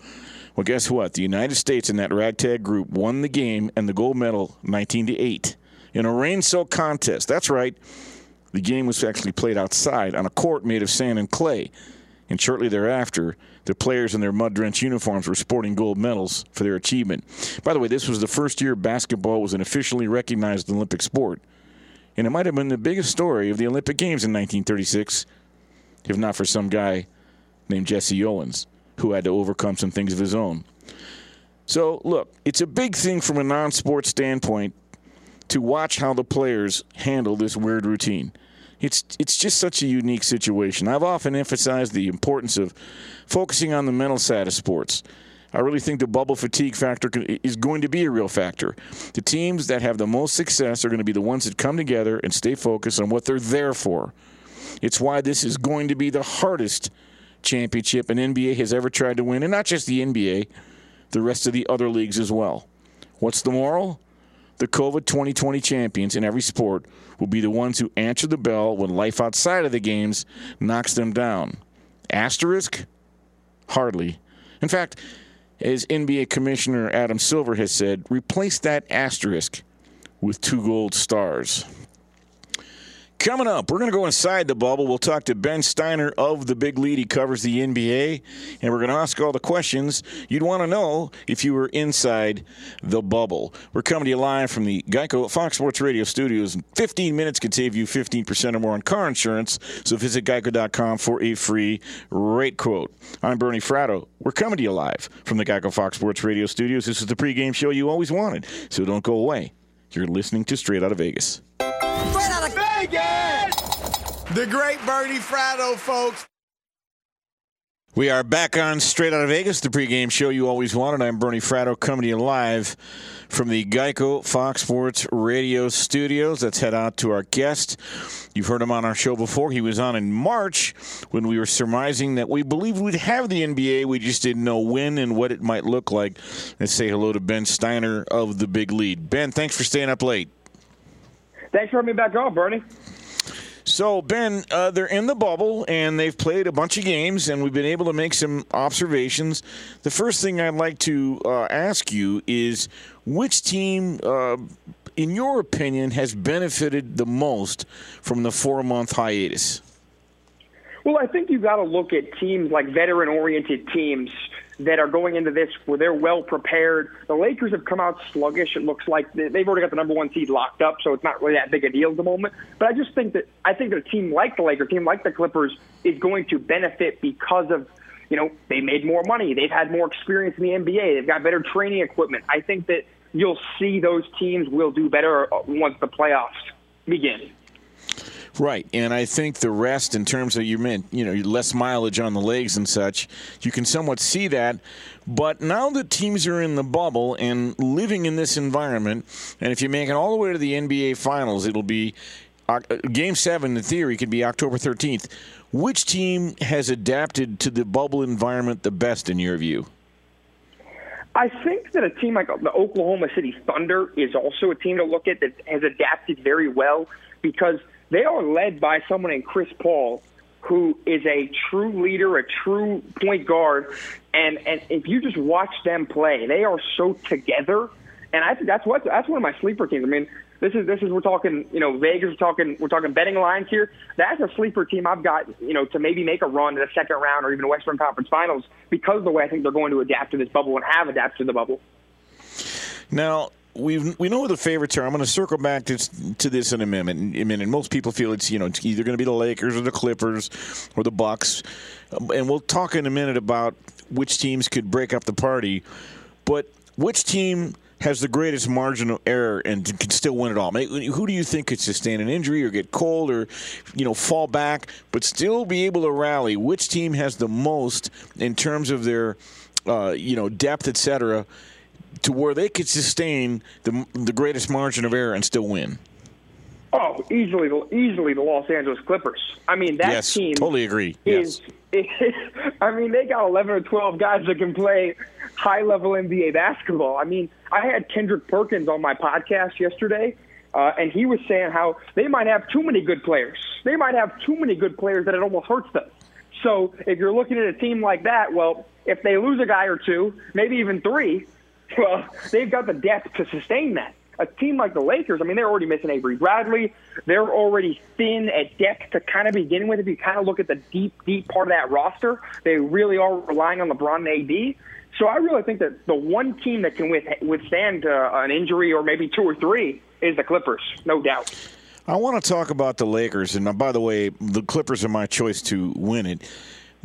Well, 0.55 0.63
guess 0.63 0.89
what? 0.89 1.13
The 1.13 1.21
United 1.21 1.55
States 1.55 1.89
in 1.89 1.97
that 1.97 2.13
ragtag 2.13 2.63
group 2.63 2.89
won 2.89 3.21
the 3.21 3.29
game 3.29 3.71
and 3.75 3.89
the 3.89 3.93
gold 3.93 4.17
medal 4.17 4.57
19 4.63 5.07
to 5.07 5.17
8 5.17 5.55
in 5.93 6.05
a 6.05 6.13
rain 6.13 6.41
soaked 6.41 6.71
contest. 6.71 7.27
That's 7.27 7.49
right. 7.49 7.75
The 8.55 8.61
game 8.61 8.87
was 8.87 9.03
actually 9.03 9.33
played 9.33 9.57
outside 9.57 10.15
on 10.15 10.25
a 10.25 10.29
court 10.29 10.63
made 10.63 10.81
of 10.81 10.89
sand 10.89 11.19
and 11.19 11.29
clay. 11.29 11.71
And 12.29 12.39
shortly 12.39 12.69
thereafter, 12.69 13.35
the 13.65 13.75
players 13.75 14.15
in 14.15 14.21
their 14.21 14.31
mud 14.31 14.53
drenched 14.53 14.81
uniforms 14.81 15.27
were 15.27 15.35
sporting 15.35 15.75
gold 15.75 15.97
medals 15.97 16.45
for 16.53 16.63
their 16.63 16.77
achievement. 16.77 17.25
By 17.65 17.73
the 17.73 17.79
way, 17.79 17.89
this 17.89 18.07
was 18.07 18.21
the 18.21 18.27
first 18.27 18.61
year 18.61 18.77
basketball 18.77 19.41
was 19.41 19.53
an 19.53 19.59
officially 19.59 20.07
recognized 20.07 20.69
Olympic 20.69 21.01
sport. 21.01 21.41
And 22.15 22.25
it 22.25 22.29
might 22.29 22.45
have 22.45 22.55
been 22.55 22.69
the 22.69 22.77
biggest 22.77 23.11
story 23.11 23.49
of 23.49 23.57
the 23.57 23.67
Olympic 23.67 23.97
Games 23.97 24.23
in 24.23 24.31
1936, 24.31 25.25
if 26.05 26.15
not 26.15 26.37
for 26.37 26.45
some 26.45 26.69
guy 26.69 27.07
named 27.67 27.87
Jesse 27.87 28.23
Owens, 28.23 28.67
who 29.01 29.11
had 29.11 29.25
to 29.25 29.31
overcome 29.31 29.75
some 29.75 29.91
things 29.91 30.13
of 30.13 30.19
his 30.19 30.33
own. 30.33 30.63
So, 31.65 31.99
look, 32.05 32.31
it's 32.45 32.61
a 32.61 32.67
big 32.67 32.95
thing 32.95 33.19
from 33.19 33.37
a 33.37 33.43
non 33.43 33.73
sport 33.73 34.05
standpoint 34.05 34.73
to 35.49 35.61
watch 35.61 35.97
how 35.97 36.13
the 36.13 36.23
players 36.23 36.83
handle 36.95 37.35
this 37.35 37.55
weird 37.55 37.85
routine 37.85 38.31
it's 38.79 39.03
it's 39.19 39.37
just 39.37 39.57
such 39.57 39.81
a 39.81 39.87
unique 39.87 40.23
situation. 40.23 40.87
I've 40.87 41.03
often 41.03 41.35
emphasized 41.35 41.93
the 41.93 42.07
importance 42.07 42.57
of 42.57 42.73
focusing 43.25 43.73
on 43.73 43.85
the 43.85 43.91
mental 43.91 44.17
side 44.17 44.47
of 44.47 44.53
sports. 44.53 45.03
I 45.53 45.59
really 45.59 45.79
think 45.79 46.01
the 46.01 46.07
bubble 46.07 46.35
fatigue 46.35 46.75
factor 46.75 47.09
is 47.41 47.55
going 47.55 47.81
to 47.81 47.87
be 47.87 48.03
a 48.03 48.11
real 48.11 48.27
factor. 48.27 48.75
The 49.13 49.21
teams 49.21 49.67
that 49.67 49.81
have 49.81 49.97
the 49.97 50.07
most 50.07 50.35
success 50.35 50.83
are 50.83 50.89
going 50.89 50.99
to 50.99 51.05
be 51.05 51.13
the 51.13 51.21
ones 51.21 51.45
that 51.45 51.57
come 51.57 51.77
together 51.77 52.19
and 52.19 52.33
stay 52.33 52.55
focused 52.55 52.99
on 52.99 53.09
what 53.09 53.23
they're 53.23 53.39
there 53.39 53.73
for. 53.73 54.13
It's 54.81 54.99
why 54.99 55.21
this 55.21 55.45
is 55.45 55.55
going 55.55 55.87
to 55.87 55.95
be 55.95 56.09
the 56.09 56.23
hardest 56.23 56.91
championship 57.41 58.09
an 58.09 58.17
NBA 58.17 58.57
has 58.57 58.73
ever 58.73 58.89
tried 58.89 59.17
to 59.17 59.23
win, 59.23 59.43
and 59.43 59.51
not 59.51 59.65
just 59.65 59.87
the 59.87 60.01
NBA, 60.01 60.47
the 61.11 61.21
rest 61.21 61.47
of 61.47 61.53
the 61.53 61.65
other 61.69 61.89
leagues 61.89 62.19
as 62.19 62.31
well. 62.33 62.67
What's 63.19 63.41
the 63.41 63.51
moral? 63.51 64.01
The 64.57 64.67
COVID 64.67 65.05
2020 65.05 65.59
champions 65.59 66.15
in 66.15 66.23
every 66.23 66.41
sport 66.41 66.85
will 67.19 67.27
be 67.27 67.41
the 67.41 67.49
ones 67.49 67.79
who 67.79 67.91
answer 67.97 68.27
the 68.27 68.37
bell 68.37 68.75
when 68.75 68.89
life 68.89 69.19
outside 69.19 69.65
of 69.65 69.71
the 69.71 69.79
games 69.79 70.25
knocks 70.59 70.93
them 70.93 71.11
down. 71.11 71.57
Asterisk? 72.09 72.85
Hardly. 73.69 74.19
In 74.61 74.69
fact, 74.69 74.99
as 75.59 75.85
NBA 75.87 76.29
Commissioner 76.29 76.89
Adam 76.91 77.19
Silver 77.19 77.55
has 77.55 77.71
said, 77.71 78.05
replace 78.09 78.59
that 78.59 78.85
asterisk 78.89 79.61
with 80.21 80.39
two 80.41 80.63
gold 80.63 80.93
stars. 80.93 81.65
Coming 83.17 83.47
up, 83.47 83.71
we're 83.71 83.79
going 83.79 83.89
to 83.89 83.97
go 83.97 84.05
inside 84.05 84.47
the 84.47 84.53
bubble. 84.55 84.85
We'll 84.85 84.99
talk 84.99 85.23
to 85.23 85.35
Ben 85.35 85.63
Steiner 85.63 86.13
of 86.15 86.45
the 86.45 86.55
Big 86.55 86.77
Lead. 86.77 86.99
He 86.99 87.05
covers 87.05 87.41
the 87.41 87.59
NBA, 87.59 88.21
and 88.61 88.71
we're 88.71 88.77
going 88.77 88.89
to 88.89 88.95
ask 88.95 89.19
all 89.19 89.31
the 89.31 89.39
questions 89.39 90.03
you'd 90.29 90.43
want 90.43 90.61
to 90.61 90.67
know 90.67 91.09
if 91.25 91.43
you 91.43 91.55
were 91.55 91.67
inside 91.67 92.45
the 92.83 93.01
bubble. 93.01 93.51
We're 93.73 93.81
coming 93.81 94.03
to 94.03 94.09
you 94.11 94.17
live 94.17 94.51
from 94.51 94.65
the 94.65 94.83
Geico 94.83 95.31
Fox 95.31 95.57
Sports 95.57 95.81
Radio 95.81 96.03
studios. 96.03 96.55
15 96.75 97.15
minutes 97.15 97.39
can 97.39 97.51
save 97.51 97.75
you 97.75 97.85
15% 97.85 98.53
or 98.55 98.59
more 98.59 98.73
on 98.73 98.83
car 98.83 99.07
insurance, 99.07 99.57
so 99.85 99.95
visit 99.97 100.23
geico.com 100.23 100.99
for 100.99 101.23
a 101.23 101.33
free 101.33 101.81
rate 102.11 102.57
quote. 102.57 102.93
I'm 103.23 103.39
Bernie 103.39 103.59
Fratto. 103.59 104.07
We're 104.19 104.33
coming 104.33 104.57
to 104.57 104.63
you 104.63 104.71
live 104.71 105.09
from 105.23 105.37
the 105.37 105.45
Geico 105.45 105.73
Fox 105.73 105.97
Sports 105.97 106.23
Radio 106.23 106.45
studios. 106.45 106.85
This 106.85 107.01
is 107.01 107.07
the 107.07 107.15
pregame 107.15 107.55
show 107.55 107.71
you 107.71 107.89
always 107.89 108.11
wanted, 108.11 108.45
so 108.69 108.85
don't 108.85 109.03
go 109.03 109.15
away. 109.15 109.53
You're 109.91 110.05
listening 110.05 110.45
to 110.45 110.57
Straight 110.57 110.83
Out 110.83 110.91
of 110.91 110.99
Vegas. 110.99 111.41
Straight 112.09 112.31
out 112.31 112.47
of 112.47 112.53
Vegas! 112.53 114.23
The 114.35 114.47
great 114.47 114.79
Bernie 114.85 115.19
Fratto, 115.19 115.75
folks. 115.75 116.27
We 117.95 118.09
are 118.09 118.25
back 118.25 118.57
on 118.57 118.81
Straight 118.81 119.13
Out 119.13 119.21
of 119.21 119.29
Vegas, 119.29 119.61
the 119.61 119.69
pregame 119.69 120.11
show 120.11 120.27
you 120.27 120.49
always 120.49 120.75
wanted. 120.75 121.01
I'm 121.01 121.17
Bernie 121.17 121.39
Fratto 121.39 121.79
coming 121.79 122.01
to 122.01 122.09
you 122.09 122.17
live 122.17 122.75
from 123.29 123.47
the 123.47 123.63
Geico 123.63 124.21
Fox 124.25 124.63
Sports 124.63 125.07
Radio 125.13 125.69
studios. 125.69 126.43
Let's 126.43 126.59
head 126.59 126.73
out 126.73 126.97
to 126.97 127.11
our 127.11 127.23
guest. 127.23 127.79
You've 128.33 128.47
heard 128.47 128.61
him 128.61 128.69
on 128.69 128.83
our 128.83 128.95
show 128.95 129.15
before. 129.15 129.49
He 129.51 129.61
was 129.61 129.79
on 129.79 129.95
in 129.95 130.11
March 130.11 130.73
when 131.11 131.25
we 131.25 131.39
were 131.39 131.45
surmising 131.45 132.15
that 132.15 132.27
we 132.27 132.43
believed 132.43 132.81
we'd 132.81 132.95
have 132.95 133.29
the 133.29 133.43
NBA. 133.43 133.85
We 133.85 133.99
just 133.99 134.21
didn't 134.21 134.43
know 134.43 134.59
when 134.59 134.97
and 134.97 135.15
what 135.15 135.31
it 135.31 135.41
might 135.41 135.63
look 135.63 135.89
like. 135.89 136.19
Let's 136.59 136.73
say 136.73 136.89
hello 136.89 137.13
to 137.13 137.21
Ben 137.21 137.45
Steiner 137.45 138.03
of 138.11 138.39
the 138.39 138.47
Big 138.47 138.73
Lead. 138.73 139.09
Ben, 139.09 139.31
thanks 139.31 139.55
for 139.55 139.63
staying 139.63 139.89
up 139.89 140.03
late. 140.03 140.27
Thanks 141.55 141.71
for 141.71 141.77
having 141.77 141.87
me 141.87 141.93
back 141.93 142.13
on, 142.15 142.33
Bernie. 142.33 142.61
So, 143.63 144.01
Ben, 144.01 144.43
uh, 144.51 144.71
they're 144.71 144.87
in 144.87 145.07
the 145.07 145.15
bubble 145.15 145.63
and 145.69 145.97
they've 145.97 146.15
played 146.15 146.47
a 146.47 146.51
bunch 146.51 146.77
of 146.77 146.83
games, 146.83 147.29
and 147.29 147.41
we've 147.41 147.53
been 147.53 147.63
able 147.63 147.85
to 147.85 147.93
make 147.93 148.13
some 148.13 148.45
observations. 148.51 149.41
The 149.83 149.89
first 149.89 150.21
thing 150.21 150.41
I'd 150.41 150.55
like 150.55 150.79
to 150.79 151.21
uh, 151.23 151.45
ask 151.45 151.93
you 151.93 152.21
is 152.27 152.67
which 153.05 153.41
team, 153.41 154.01
uh, 154.03 154.35
in 154.97 155.11
your 155.11 155.39
opinion, 155.39 155.91
has 155.91 156.13
benefited 156.13 156.97
the 156.97 157.05
most 157.05 157.65
from 158.01 158.23
the 158.23 158.31
four 158.31 158.61
month 158.61 158.91
hiatus? 158.91 159.61
Well, 160.83 160.97
I 160.97 161.07
think 161.07 161.29
you've 161.29 161.41
got 161.41 161.55
to 161.55 161.63
look 161.63 161.93
at 161.93 162.03
teams 162.19 162.51
like 162.51 162.67
veteran 162.67 163.07
oriented 163.07 163.65
teams 163.69 164.09
that 164.59 164.79
are 164.79 164.87
going 164.87 165.15
into 165.15 165.31
this 165.31 165.49
where 165.65 165.77
they're 165.77 165.93
well 165.93 166.23
prepared. 166.23 166.95
The 167.07 167.15
Lakers 167.15 167.51
have 167.51 167.65
come 167.65 167.79
out 167.79 167.99
sluggish. 168.13 168.55
It 168.55 168.63
looks 168.63 168.87
like 168.87 169.11
they've 169.13 169.47
already 169.47 169.61
got 169.61 169.69
the 169.69 169.75
number 169.75 169.93
one 169.93 170.11
seed 170.13 170.29
locked 170.29 170.61
up, 170.61 170.77
so 170.81 170.93
it's 170.93 171.03
not 171.03 171.21
really 171.21 171.35
that 171.35 171.51
big 171.51 171.63
a 171.65 171.69
deal 171.69 171.91
at 171.91 171.97
the 171.97 172.03
moment. 172.03 172.33
But 172.57 172.69
I 172.69 172.73
just 172.73 172.93
think 172.93 173.13
that 173.13 173.27
I 173.43 173.53
think 173.53 173.71
that 173.71 173.77
a 173.77 173.81
team 173.81 174.13
like 174.13 174.37
the 174.37 174.43
Lakers, 174.43 174.69
team 174.69 174.85
like 174.85 175.03
the 175.03 175.11
Clippers, 175.11 175.57
is 175.83 175.99
going 175.99 176.25
to 176.25 176.39
benefit 176.39 177.01
because 177.01 177.51
of 177.51 177.67
you 178.09 178.17
know 178.17 178.31
they 178.47 178.61
made 178.61 178.85
more 178.85 179.03
money, 179.05 179.33
they've 179.33 179.51
had 179.51 179.71
more 179.71 179.87
experience 179.87 180.37
in 180.37 180.43
the 180.43 180.49
NBA, 180.51 180.95
they've 180.95 181.07
got 181.07 181.23
better 181.23 181.41
training 181.41 181.81
equipment. 181.81 182.23
I 182.29 182.41
think 182.41 182.67
that 182.67 182.85
you'll 183.13 183.39
see 183.59 183.79
those 183.79 184.03
teams 184.19 184.47
will 184.47 184.71
do 184.71 184.89
better 184.89 185.33
uh, 185.33 185.41
once 185.47 185.75
the 185.79 185.87
playoffs 185.87 186.31
begin. 186.85 187.31
Right, 188.39 188.67
and 188.73 188.93
I 188.93 189.05
think 189.05 189.37
the 189.37 189.49
rest, 189.49 189.95
in 189.95 190.03
terms 190.03 190.35
of 190.35 190.43
you 190.43 190.57
meant, 190.57 190.87
you 190.91 191.05
know, 191.05 191.13
less 191.27 191.53
mileage 191.53 191.99
on 191.99 192.13
the 192.13 192.19
legs 192.21 192.57
and 192.57 192.67
such, 192.67 193.07
you 193.41 193.51
can 193.51 193.63
somewhat 193.63 193.99
see 193.99 194.27
that. 194.27 194.59
But 195.07 195.39
now 195.39 195.69
that 195.69 195.89
teams 195.89 196.27
are 196.27 196.41
in 196.41 196.55
the 196.55 196.63
bubble 196.63 197.15
and 197.19 197.57
living 197.59 198.05
in 198.05 198.17
this 198.17 198.35
environment, 198.35 199.05
and 199.39 199.51
if 199.51 199.61
you 199.61 199.69
make 199.69 199.87
it 199.87 199.93
all 199.93 200.11
the 200.11 200.17
way 200.17 200.33
to 200.33 200.37
the 200.37 200.53
NBA 200.53 200.97
Finals, 200.97 201.45
it'll 201.45 201.63
be 201.63 201.93
uh, 202.49 202.59
Game 202.91 203.15
Seven. 203.15 203.55
In 203.55 203.63
theory, 203.63 203.95
could 203.95 204.09
be 204.09 204.23
October 204.23 204.57
thirteenth. 204.57 205.07
Which 205.53 205.85
team 205.85 206.35
has 206.41 206.69
adapted 206.69 207.39
to 207.41 207.49
the 207.49 207.63
bubble 207.63 208.03
environment 208.03 208.63
the 208.63 208.71
best, 208.71 209.09
in 209.09 209.19
your 209.19 209.37
view? 209.37 209.67
I 211.13 211.29
think 211.29 211.71
that 211.71 211.85
a 211.85 211.89
team 211.89 212.15
like 212.15 212.27
the 212.27 212.51
Oklahoma 212.51 213.07
City 213.15 213.33
Thunder 213.47 213.93
is 213.95 214.13
also 214.15 214.51
a 214.51 214.55
team 214.55 214.77
to 214.77 214.83
look 214.83 215.07
at 215.07 215.21
that 215.21 215.33
has 215.45 215.63
adapted 215.63 216.19
very 216.19 216.49
well 216.49 216.87
because– 217.21 217.59
they 217.89 218.03
are 218.03 218.23
led 218.23 218.59
by 218.59 218.81
someone 218.87 219.11
named 219.11 219.25
Chris 219.25 219.49
Paul, 219.59 220.01
who 220.41 220.77
is 220.85 221.05
a 221.05 221.29
true 221.49 221.81
leader, 221.81 222.17
a 222.17 222.23
true 222.43 222.83
point 223.01 223.25
guard, 223.25 223.73
and 224.13 224.37
and 224.47 224.61
if 224.69 224.87
you 224.87 225.01
just 225.01 225.17
watch 225.17 225.53
them 225.63 225.85
play, 225.85 226.27
they 226.27 226.43
are 226.43 226.59
so 226.77 226.93
together. 226.93 227.69
And 228.13 228.23
I 228.23 228.33
think 228.35 228.47
that's 228.47 228.65
what 228.65 228.83
that's 228.83 229.07
one 229.09 229.17
of 229.17 229.23
my 229.23 229.37
sleeper 229.41 229.67
teams. 229.67 229.83
I 229.83 229.87
mean, 229.87 230.07
this 230.39 230.53
is 230.53 230.67
this 230.67 230.81
is 230.81 230.91
we're 230.91 231.01
talking 231.01 231.45
you 231.51 231.59
know 231.59 231.77
Vegas, 231.77 232.11
we're 232.11 232.15
talking 232.15 232.57
we're 232.59 232.67
talking 232.67 232.93
betting 232.93 233.15
lines 233.15 233.47
here. 233.49 233.71
That's 233.97 234.21
a 234.21 234.29
sleeper 234.35 234.65
team 234.65 234.87
I've 234.87 235.03
got 235.03 235.27
you 235.41 235.53
know 235.53 235.65
to 235.65 235.79
maybe 235.79 236.03
make 236.03 236.21
a 236.21 236.27
run 236.27 236.55
to 236.55 236.61
the 236.61 236.67
second 236.73 236.97
round 236.97 237.25
or 237.25 237.33
even 237.33 237.47
Western 237.47 237.77
Conference 237.77 238.09
Finals 238.09 238.43
because 238.69 238.97
of 238.97 239.03
the 239.03 239.11
way 239.11 239.23
I 239.23 239.27
think 239.27 239.43
they're 239.43 239.51
going 239.51 239.71
to 239.71 239.81
adapt 239.81 240.11
to 240.11 240.17
this 240.17 240.29
bubble 240.29 240.55
and 240.55 240.65
have 240.67 240.87
adapted 240.87 241.19
to 241.19 241.23
the 241.25 241.33
bubble. 241.33 241.59
Now, 242.91 243.31
we 243.55 243.93
we 243.93 244.09
know 244.09 244.21
who 244.21 244.27
the 244.27 244.37
favorites 244.37 244.77
are. 244.77 244.83
I'm 244.83 244.91
going 244.91 245.03
to 245.03 245.09
circle 245.09 245.37
back 245.37 245.65
to, 245.65 245.77
to 246.15 246.29
this 246.29 246.51
in 246.51 246.61
a 246.61 246.65
minute. 246.65 246.97
In 246.97 247.27
minute, 247.27 247.47
most 247.47 247.71
people 247.71 247.91
feel 247.91 248.11
it's 248.11 248.29
you 248.29 248.39
know 248.39 248.45
it's 248.45 248.65
either 248.65 248.83
going 248.83 248.93
to 248.93 248.97
be 248.97 249.05
the 249.05 249.11
Lakers 249.11 249.55
or 249.55 249.61
the 249.61 249.71
Clippers 249.71 250.69
or 250.75 250.83
the 250.83 250.91
Bucks, 250.91 251.43
and 251.91 252.29
we'll 252.29 252.39
talk 252.39 252.75
in 252.75 252.85
a 252.85 252.89
minute 252.89 253.17
about 253.17 253.55
which 253.89 254.17
teams 254.17 254.47
could 254.47 254.69
break 254.69 254.93
up 254.93 255.05
the 255.05 255.13
party. 255.13 255.63
But 256.25 256.49
which 256.75 257.03
team 257.03 257.55
has 257.81 257.99
the 257.99 258.07
greatest 258.07 258.49
margin 258.49 258.89
of 258.89 258.99
error 259.05 259.41
and 259.45 259.63
can 259.79 259.89
still 259.89 260.15
win 260.15 260.31
it 260.31 260.37
all? 260.37 260.51
Who 260.51 261.05
do 261.05 261.13
you 261.13 261.23
think 261.23 261.47
could 261.47 261.59
sustain 261.59 262.01
an 262.01 262.09
injury 262.09 262.43
or 262.43 262.49
get 262.49 262.71
cold 262.71 263.11
or, 263.11 263.27
you 263.75 263.85
know, 263.85 263.93
fall 263.93 264.27
back 264.27 264.67
but 264.91 265.03
still 265.03 265.45
be 265.45 265.65
able 265.65 265.83
to 265.83 265.91
rally? 265.91 266.35
Which 266.35 266.69
team 266.69 266.93
has 266.93 267.17
the 267.17 267.27
most 267.27 267.91
in 268.17 268.33
terms 268.33 268.71
of 268.71 268.85
their, 268.85 269.17
uh, 269.67 269.91
you 269.91 270.15
know, 270.15 270.29
depth, 270.29 270.67
et 270.67 270.77
cetera, 270.77 271.25
to 272.01 272.11
where 272.11 272.33
they 272.33 272.49
could 272.49 272.67
sustain 272.67 273.43
the 273.63 273.85
the 273.93 274.13
greatest 274.13 274.49
margin 274.49 274.85
of 274.85 274.93
error 274.93 275.13
and 275.13 275.23
still 275.23 275.47
win? 275.47 275.79
Oh, 276.73 277.05
easily, 277.09 277.47
easily 277.71 278.13
the 278.13 278.21
Los 278.21 278.49
Angeles 278.49 278.79
Clippers. 278.85 279.37
I 279.47 279.55
mean, 279.55 279.77
that 279.77 279.91
yes, 279.91 280.13
team 280.13 280.35
totally 280.35 280.65
agree. 280.65 280.97
Yes. 281.05 281.39
Is, 281.71 281.85
I 282.61 282.71
mean, 282.71 282.91
they 282.91 283.05
got 283.05 283.27
11 283.27 283.51
or 283.51 283.61
12 283.61 283.97
guys 283.97 284.25
that 284.25 284.37
can 284.37 284.53
play 284.53 284.95
high 285.35 285.61
level 285.61 285.91
NBA 285.91 286.33
basketball. 286.33 286.97
I 286.97 287.05
mean, 287.05 287.29
I 287.51 287.65
had 287.65 287.87
Kendrick 287.89 288.27
Perkins 288.27 288.67
on 288.67 288.81
my 288.81 288.93
podcast 288.93 289.59
yesterday, 289.59 290.17
uh, 290.53 290.73
and 290.77 290.91
he 290.91 291.05
was 291.05 291.19
saying 291.27 291.51
how 291.51 291.77
they 291.95 292.07
might 292.07 292.27
have 292.27 292.47
too 292.49 292.63
many 292.63 292.81
good 292.81 293.03
players. 293.03 293.37
They 293.63 293.75
might 293.77 293.95
have 293.95 294.19
too 294.21 294.35
many 294.35 294.55
good 294.55 294.77
players 294.77 295.05
that 295.05 295.15
it 295.15 295.21
almost 295.21 295.47
hurts 295.47 295.71
them. 295.71 295.89
So 296.43 296.73
if 296.85 296.99
you're 296.99 297.13
looking 297.13 297.37
at 297.37 297.45
a 297.45 297.53
team 297.53 297.81
like 297.81 298.03
that, 298.03 298.33
well, 298.33 298.65
if 298.85 299.01
they 299.01 299.17
lose 299.17 299.39
a 299.39 299.45
guy 299.45 299.65
or 299.65 299.77
two, 299.77 300.13
maybe 300.33 300.57
even 300.57 300.81
three, 300.81 301.25
well, 301.77 302.07
they've 302.31 302.49
got 302.49 302.65
the 302.65 302.73
depth 302.73 303.13
to 303.15 303.25
sustain 303.29 303.75
that 303.75 303.95
a 304.19 304.25
team 304.25 304.57
like 304.57 304.73
the 304.73 304.81
Lakers, 304.81 305.21
I 305.21 305.25
mean, 305.25 305.35
they're 305.35 305.49
already 305.49 305.65
missing 305.65 305.89
Avery 305.89 306.15
Bradley. 306.15 306.73
They're 307.05 307.27
already 307.27 307.81
thin 307.97 308.29
at 308.29 308.57
depth 308.57 308.91
to 308.91 308.99
kind 308.99 309.27
of 309.27 309.33
begin 309.33 309.67
with. 309.67 309.79
If 309.79 309.87
you 309.87 309.97
kind 309.97 310.17
of 310.17 310.25
look 310.25 310.39
at 310.39 310.47
the 310.47 310.55
deep, 310.55 310.93
deep 311.05 311.27
part 311.27 311.47
of 311.47 311.51
that 311.51 311.69
roster, 311.71 312.21
they 312.43 312.55
really 312.57 312.97
are 312.97 313.17
relying 313.17 313.61
on 313.61 313.69
LeBron 313.69 314.09
and 314.09 314.29
AD. 314.31 314.55
So 314.97 315.07
I 315.07 315.17
really 315.17 315.43
think 315.43 315.59
that 315.59 315.85
the 315.87 315.95
one 315.95 316.39
team 316.39 316.61
that 316.61 316.75
can 316.75 316.89
withstand 316.89 317.85
uh, 317.85 318.11
an 318.13 318.31
injury 318.31 318.71
or 318.71 318.81
maybe 318.81 319.09
two 319.09 319.23
or 319.23 319.35
three 319.35 319.81
is 320.01 320.15
the 320.15 320.23
Clippers, 320.23 320.61
no 320.85 321.01
doubt. 321.01 321.33
I 321.87 321.97
want 321.97 322.23
to 322.23 322.27
talk 322.27 322.49
about 322.49 322.77
the 322.77 322.85
Lakers, 322.85 323.35
and 323.35 323.47
uh, 323.47 323.53
by 323.53 323.71
the 323.71 323.81
way, 323.81 324.09
the 324.09 324.41
Clippers 324.41 324.83
are 324.85 324.89
my 324.89 325.05
choice 325.05 325.41
to 325.43 325.73
win 325.75 326.05
it. 326.05 326.23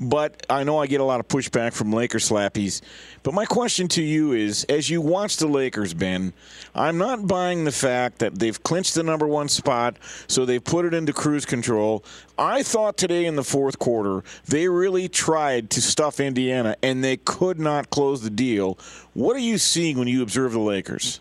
But 0.02 0.46
I 0.48 0.64
know 0.64 0.78
I 0.78 0.86
get 0.86 1.02
a 1.02 1.04
lot 1.04 1.20
of 1.20 1.28
pushback 1.28 1.74
from 1.74 1.92
Laker 1.92 2.18
slappies. 2.18 2.80
But 3.22 3.34
my 3.34 3.44
question 3.44 3.86
to 3.88 4.02
you 4.02 4.32
is 4.32 4.64
as 4.64 4.88
you 4.88 5.02
watch 5.02 5.36
the 5.36 5.46
Lakers, 5.46 5.92
Ben, 5.92 6.32
I'm 6.74 6.96
not 6.96 7.26
buying 7.26 7.64
the 7.64 7.72
fact 7.72 8.20
that 8.20 8.38
they've 8.38 8.60
clinched 8.62 8.94
the 8.94 9.02
number 9.02 9.26
one 9.26 9.50
spot, 9.50 9.98
so 10.26 10.46
they've 10.46 10.64
put 10.64 10.86
it 10.86 10.94
into 10.94 11.12
cruise 11.12 11.44
control. 11.44 12.02
I 12.38 12.62
thought 12.62 12.96
today 12.96 13.26
in 13.26 13.36
the 13.36 13.44
fourth 13.44 13.78
quarter 13.78 14.24
they 14.46 14.68
really 14.68 15.06
tried 15.06 15.68
to 15.70 15.82
stuff 15.82 16.18
Indiana, 16.18 16.76
and 16.82 17.04
they 17.04 17.18
could 17.18 17.60
not 17.60 17.90
close 17.90 18.22
the 18.22 18.30
deal. 18.30 18.78
What 19.12 19.36
are 19.36 19.40
you 19.40 19.58
seeing 19.58 19.98
when 19.98 20.08
you 20.08 20.22
observe 20.22 20.52
the 20.52 20.60
Lakers? 20.60 21.20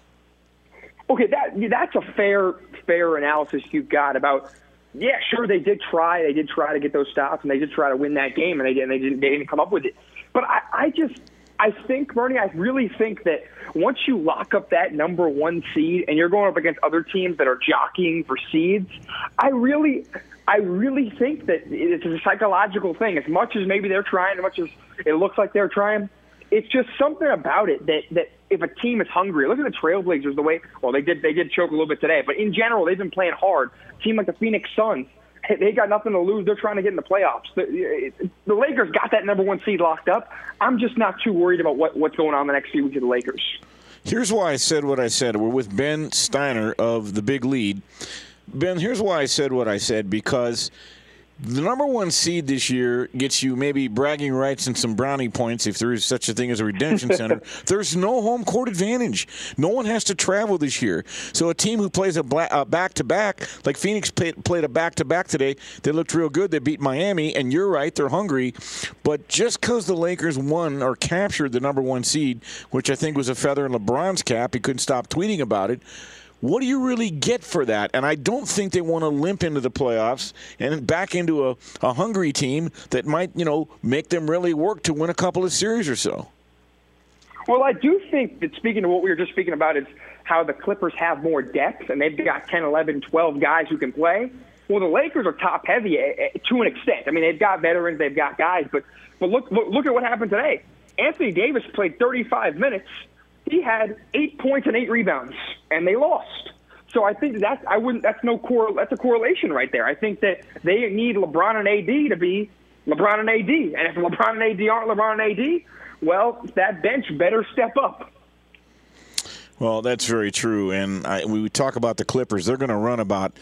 Okay, 1.09 1.27
that 1.27 1.69
that's 1.69 1.95
a 1.95 2.13
fair 2.13 2.53
fair 2.86 3.17
analysis 3.17 3.62
you've 3.71 3.89
got 3.89 4.15
about 4.15 4.51
yeah, 4.93 5.19
sure, 5.29 5.48
they 5.48 5.60
did 5.60 5.81
try. 5.89 6.24
They 6.24 6.34
did 6.34 6.50
try 6.50 6.74
to 6.74 6.79
get 6.79 6.93
those 6.93 7.08
stops, 7.12 7.43
and 7.43 7.51
they 7.51 7.60
did 7.60 7.72
try 7.72 7.89
to 7.89 7.98
win 7.98 8.15
that 8.15 8.36
game, 8.36 8.60
and 8.60 8.67
they 8.67 8.74
didn't. 8.74 8.89
They 8.89 8.98
didn't. 8.98 9.19
They 9.19 9.29
didn't 9.29 9.48
come 9.48 9.60
up 9.60 9.72
with 9.72 9.86
it. 9.86 9.96
But 10.34 10.46
I, 10.46 10.62
I 10.74 10.89
just, 10.89 11.19
I 11.60 11.72
think, 11.72 12.13
Bernie, 12.13 12.38
I 12.38 12.46
really 12.55 12.89
think 12.89 13.24
that 13.24 13.43
once 13.75 14.00
you 14.08 14.17
lock 14.17 14.53
up 14.53 14.72
that 14.72 14.93
number 14.93 15.29
one 15.29 15.63
seed, 15.74 16.05
and 16.08 16.17
you're 16.17 16.29
going 16.29 16.50
up 16.50 16.58
against 16.58 16.79
other 16.81 17.03
teams 17.03 17.38
that 17.38 17.48
are 17.48 17.58
jockeying 17.58 18.24
for 18.24 18.36
seeds, 18.51 18.89
I 19.38 19.50
really, 19.50 20.05
I 20.48 20.58
really 20.58 21.12
think 21.12 21.46
that 21.46 21.62
it's 21.67 22.05
a 22.05 22.19
psychological 22.24 22.93
thing. 22.96 23.17
As 23.17 23.27
much 23.27 23.55
as 23.55 23.67
maybe 23.67 23.89
they're 23.89 24.03
trying, 24.03 24.38
as 24.38 24.41
much 24.41 24.58
as 24.58 24.69
it 25.05 25.13
looks 25.13 25.38
like 25.38 25.53
they're 25.53 25.69
trying, 25.69 26.10
it's 26.51 26.68
just 26.70 26.89
something 26.98 27.27
about 27.27 27.70
it 27.70 27.85
that 27.85 28.01
that 28.12 28.31
if 28.50 28.62
a 28.62 28.68
team 28.68 29.01
is 29.01 29.07
hungry, 29.07 29.48
look 29.48 29.59
at 29.59 29.66
the 29.66 29.77
Trailblazers. 29.77 30.35
The 30.35 30.42
way 30.42 30.62
well 30.81 30.92
they 30.92 31.01
did 31.01 31.22
they 31.22 31.33
did 31.33 31.51
choke 31.51 31.70
a 31.70 31.74
little 31.74 31.88
bit 31.88 32.01
today, 32.01 32.24
but 32.25 32.38
in 32.38 32.53
general 32.53 32.85
they've 32.85 32.98
been 32.98 33.12
playing 33.12 33.33
hard. 33.33 33.72
A 33.98 34.03
team 34.03 34.16
like 34.16 34.25
the 34.25 34.33
Phoenix 34.33 34.70
Suns, 34.75 35.07
they 35.59 35.72
got 35.72 35.90
nothing 35.90 36.12
to 36.14 36.20
lose. 36.20 36.46
They're 36.46 36.55
trying 36.55 36.77
to 36.77 36.81
get 36.81 36.90
in 36.90 36.96
the 36.96 37.03
playoffs. 37.03 37.53
The, 37.55 38.29
the 38.46 38.53
Lakers 38.53 38.92
got 38.92 39.12
that 39.12 39.25
number 39.25 39.44
one 39.44 39.62
seed 39.66 39.79
locked 39.81 40.09
up. 40.09 40.31
I'm 40.62 40.79
just 40.79 40.98
not 40.98 41.16
too 41.24 41.33
worried 41.33 41.59
about 41.59 41.77
what, 41.77 41.98
what's 41.98 42.16
going 42.16 42.35
on 42.35 42.48
the 42.48 42.53
next 42.53 42.72
few 42.72 42.85
weeks 42.85 42.98
of 42.98 43.01
the 43.01 43.07
Lakers. 43.07 43.42
Here's 44.03 44.31
why 44.31 44.51
I 44.51 44.55
said 44.55 44.85
what 44.85 45.00
I 45.00 45.07
said. 45.07 45.35
We're 45.35 45.50
with 45.50 45.75
Ben 45.75 46.12
Steiner 46.12 46.74
of 46.74 47.14
the 47.14 47.22
Big 47.22 47.46
Lead. 47.46 47.81
Ben, 48.48 48.79
here's 48.79 49.01
why 49.01 49.20
I 49.20 49.25
said 49.25 49.53
what 49.53 49.68
I 49.68 49.77
said 49.77 50.09
because 50.09 50.72
the 51.41 51.61
number 51.61 51.85
one 51.85 52.11
seed 52.11 52.47
this 52.47 52.69
year 52.69 53.07
gets 53.15 53.41
you 53.41 53.55
maybe 53.55 53.87
bragging 53.87 54.33
rights 54.33 54.67
and 54.67 54.77
some 54.77 54.95
brownie 54.95 55.29
points 55.29 55.67
if 55.67 55.79
there 55.79 55.93
is 55.93 56.03
such 56.03 56.27
a 56.27 56.33
thing 56.33 56.51
as 56.51 56.59
a 56.59 56.65
redemption 56.65 57.13
center. 57.13 57.41
There's 57.65 57.95
no 57.95 58.21
home 58.21 58.43
court 58.43 58.67
advantage. 58.67 59.27
No 59.57 59.69
one 59.69 59.85
has 59.85 60.03
to 60.05 60.15
travel 60.15 60.57
this 60.57 60.81
year. 60.81 61.05
So 61.31 61.49
a 61.49 61.53
team 61.53 61.79
who 61.79 61.89
plays 61.89 62.17
a 62.17 62.23
back 62.23 62.93
to 62.95 63.03
back, 63.05 63.47
like 63.65 63.77
Phoenix 63.77 64.11
played, 64.11 64.43
played 64.43 64.65
a 64.65 64.69
back 64.69 64.95
to 64.95 65.05
back 65.05 65.27
today, 65.27 65.55
they 65.83 65.91
looked 65.91 66.13
real 66.13 66.29
good. 66.29 66.51
They 66.51 66.59
beat 66.59 66.81
Miami, 66.81 67.33
and 67.35 67.53
you're 67.53 67.69
right, 67.69 67.95
they're 67.95 68.09
hungry. 68.09 68.53
But 69.03 69.29
just 69.29 69.61
because 69.61 69.85
the 69.85 69.95
Lakers 69.95 70.37
won 70.37 70.83
or 70.83 70.95
captured 70.95 71.53
the 71.53 71.61
number 71.61 71.81
one 71.81 72.03
seed, 72.03 72.41
which 72.71 72.89
I 72.89 72.95
think 72.95 73.15
was 73.15 73.29
a 73.29 73.35
feather 73.35 73.65
in 73.65 73.71
LeBron's 73.71 74.23
cap, 74.23 74.53
he 74.53 74.59
couldn't 74.59 74.79
stop 74.79 75.07
tweeting 75.07 75.39
about 75.39 75.71
it 75.71 75.81
what 76.41 76.61
do 76.61 76.65
you 76.65 76.85
really 76.85 77.09
get 77.09 77.43
for 77.43 77.65
that? 77.65 77.91
And 77.93 78.05
I 78.05 78.15
don't 78.15 78.47
think 78.47 78.73
they 78.73 78.81
want 78.81 79.03
to 79.03 79.09
limp 79.09 79.43
into 79.43 79.59
the 79.59 79.71
playoffs 79.71 80.33
and 80.59 80.85
back 80.85 81.15
into 81.15 81.49
a, 81.49 81.55
a 81.81 81.93
hungry 81.93 82.31
team 82.31 82.71
that 82.91 83.05
might, 83.05 83.31
you 83.35 83.45
know, 83.45 83.67
make 83.83 84.09
them 84.09 84.29
really 84.29 84.53
work 84.53 84.83
to 84.83 84.93
win 84.93 85.09
a 85.09 85.13
couple 85.13 85.43
of 85.43 85.51
series 85.51 85.89
or 85.89 85.95
so. 85.95 86.29
Well, 87.47 87.63
I 87.63 87.73
do 87.73 87.99
think 88.11 88.41
that 88.41 88.55
speaking 88.55 88.83
to 88.83 88.89
what 88.89 89.01
we 89.01 89.09
were 89.09 89.15
just 89.15 89.31
speaking 89.31 89.53
about, 89.53 89.75
is 89.75 89.87
how 90.23 90.43
the 90.43 90.53
Clippers 90.53 90.93
have 90.97 91.23
more 91.23 91.41
depth 91.41 91.89
and 91.89 91.99
they've 91.99 92.15
got 92.15 92.47
10, 92.47 92.63
11, 92.63 93.01
12 93.01 93.39
guys 93.39 93.65
who 93.67 93.77
can 93.77 93.91
play. 93.91 94.31
Well, 94.67 94.79
the 94.79 94.85
Lakers 94.85 95.25
are 95.25 95.33
top 95.33 95.65
heavy 95.65 95.97
eh, 95.97 96.13
eh, 96.17 96.37
to 96.49 96.61
an 96.61 96.67
extent. 96.67 97.05
I 97.07 97.11
mean, 97.11 97.23
they've 97.23 97.39
got 97.39 97.61
veterans, 97.61 97.97
they've 97.97 98.15
got 98.15 98.37
guys, 98.37 98.67
but 98.71 98.83
but 99.19 99.29
look 99.29 99.49
look, 99.49 99.67
look 99.69 99.85
at 99.87 99.93
what 99.93 100.03
happened 100.03 100.29
today. 100.29 100.61
Anthony 100.99 101.31
Davis 101.31 101.63
played 101.73 101.97
35 101.97 102.57
minutes 102.57 102.87
he 103.51 103.62
had 103.62 103.98
eight 104.14 104.38
points 104.40 104.68
and 104.68 104.75
eight 104.75 104.90
rebounds, 104.90 105.35
and 105.72 105.88
they 105.88 105.96
lost. 105.96 106.51
So 106.94 107.03
I 107.03 107.14
think 107.14 107.40
that's 107.40 107.64
I 107.68 107.77
wouldn't 107.77 108.03
that's 108.03 108.24
no 108.24 108.38
core 108.38 108.74
that's 108.74 108.92
a 108.92 108.98
correlation 108.98 109.53
right 109.53 109.72
there. 109.72 109.85
I 109.85 109.96
think 109.96 110.22
that 110.22 110.42
they 110.64 110.90
need 110.90 111.16
LeBron 111.16 111.55
and 111.55 111.68
AD 111.68 112.09
to 112.09 112.16
be 112.16 112.50
LeBron 112.88 113.20
and 113.20 113.29
AD, 113.29 113.50
and 113.50 113.88
if 113.88 113.96
LeBron 113.96 114.42
and 114.42 114.44
AD 114.44 114.68
aren't 114.70 114.90
LeBron 114.90 115.22
and 115.22 115.40
AD, 115.40 115.62
well, 116.01 116.46
that 116.55 116.81
bench 116.81 117.05
better 117.18 117.46
step 117.53 117.75
up. 117.77 118.12
Well, 119.59 119.81
that's 119.81 120.07
very 120.07 120.31
true, 120.31 120.72
and 120.72 121.05
I, 121.05 121.25
we 121.25 121.50
talk 121.50 121.75
about 121.75 121.98
the 121.98 122.05
Clippers. 122.05 122.46
They're 122.46 122.57
going 122.57 122.70
to 122.70 122.77
run 122.77 123.01
about 123.01 123.33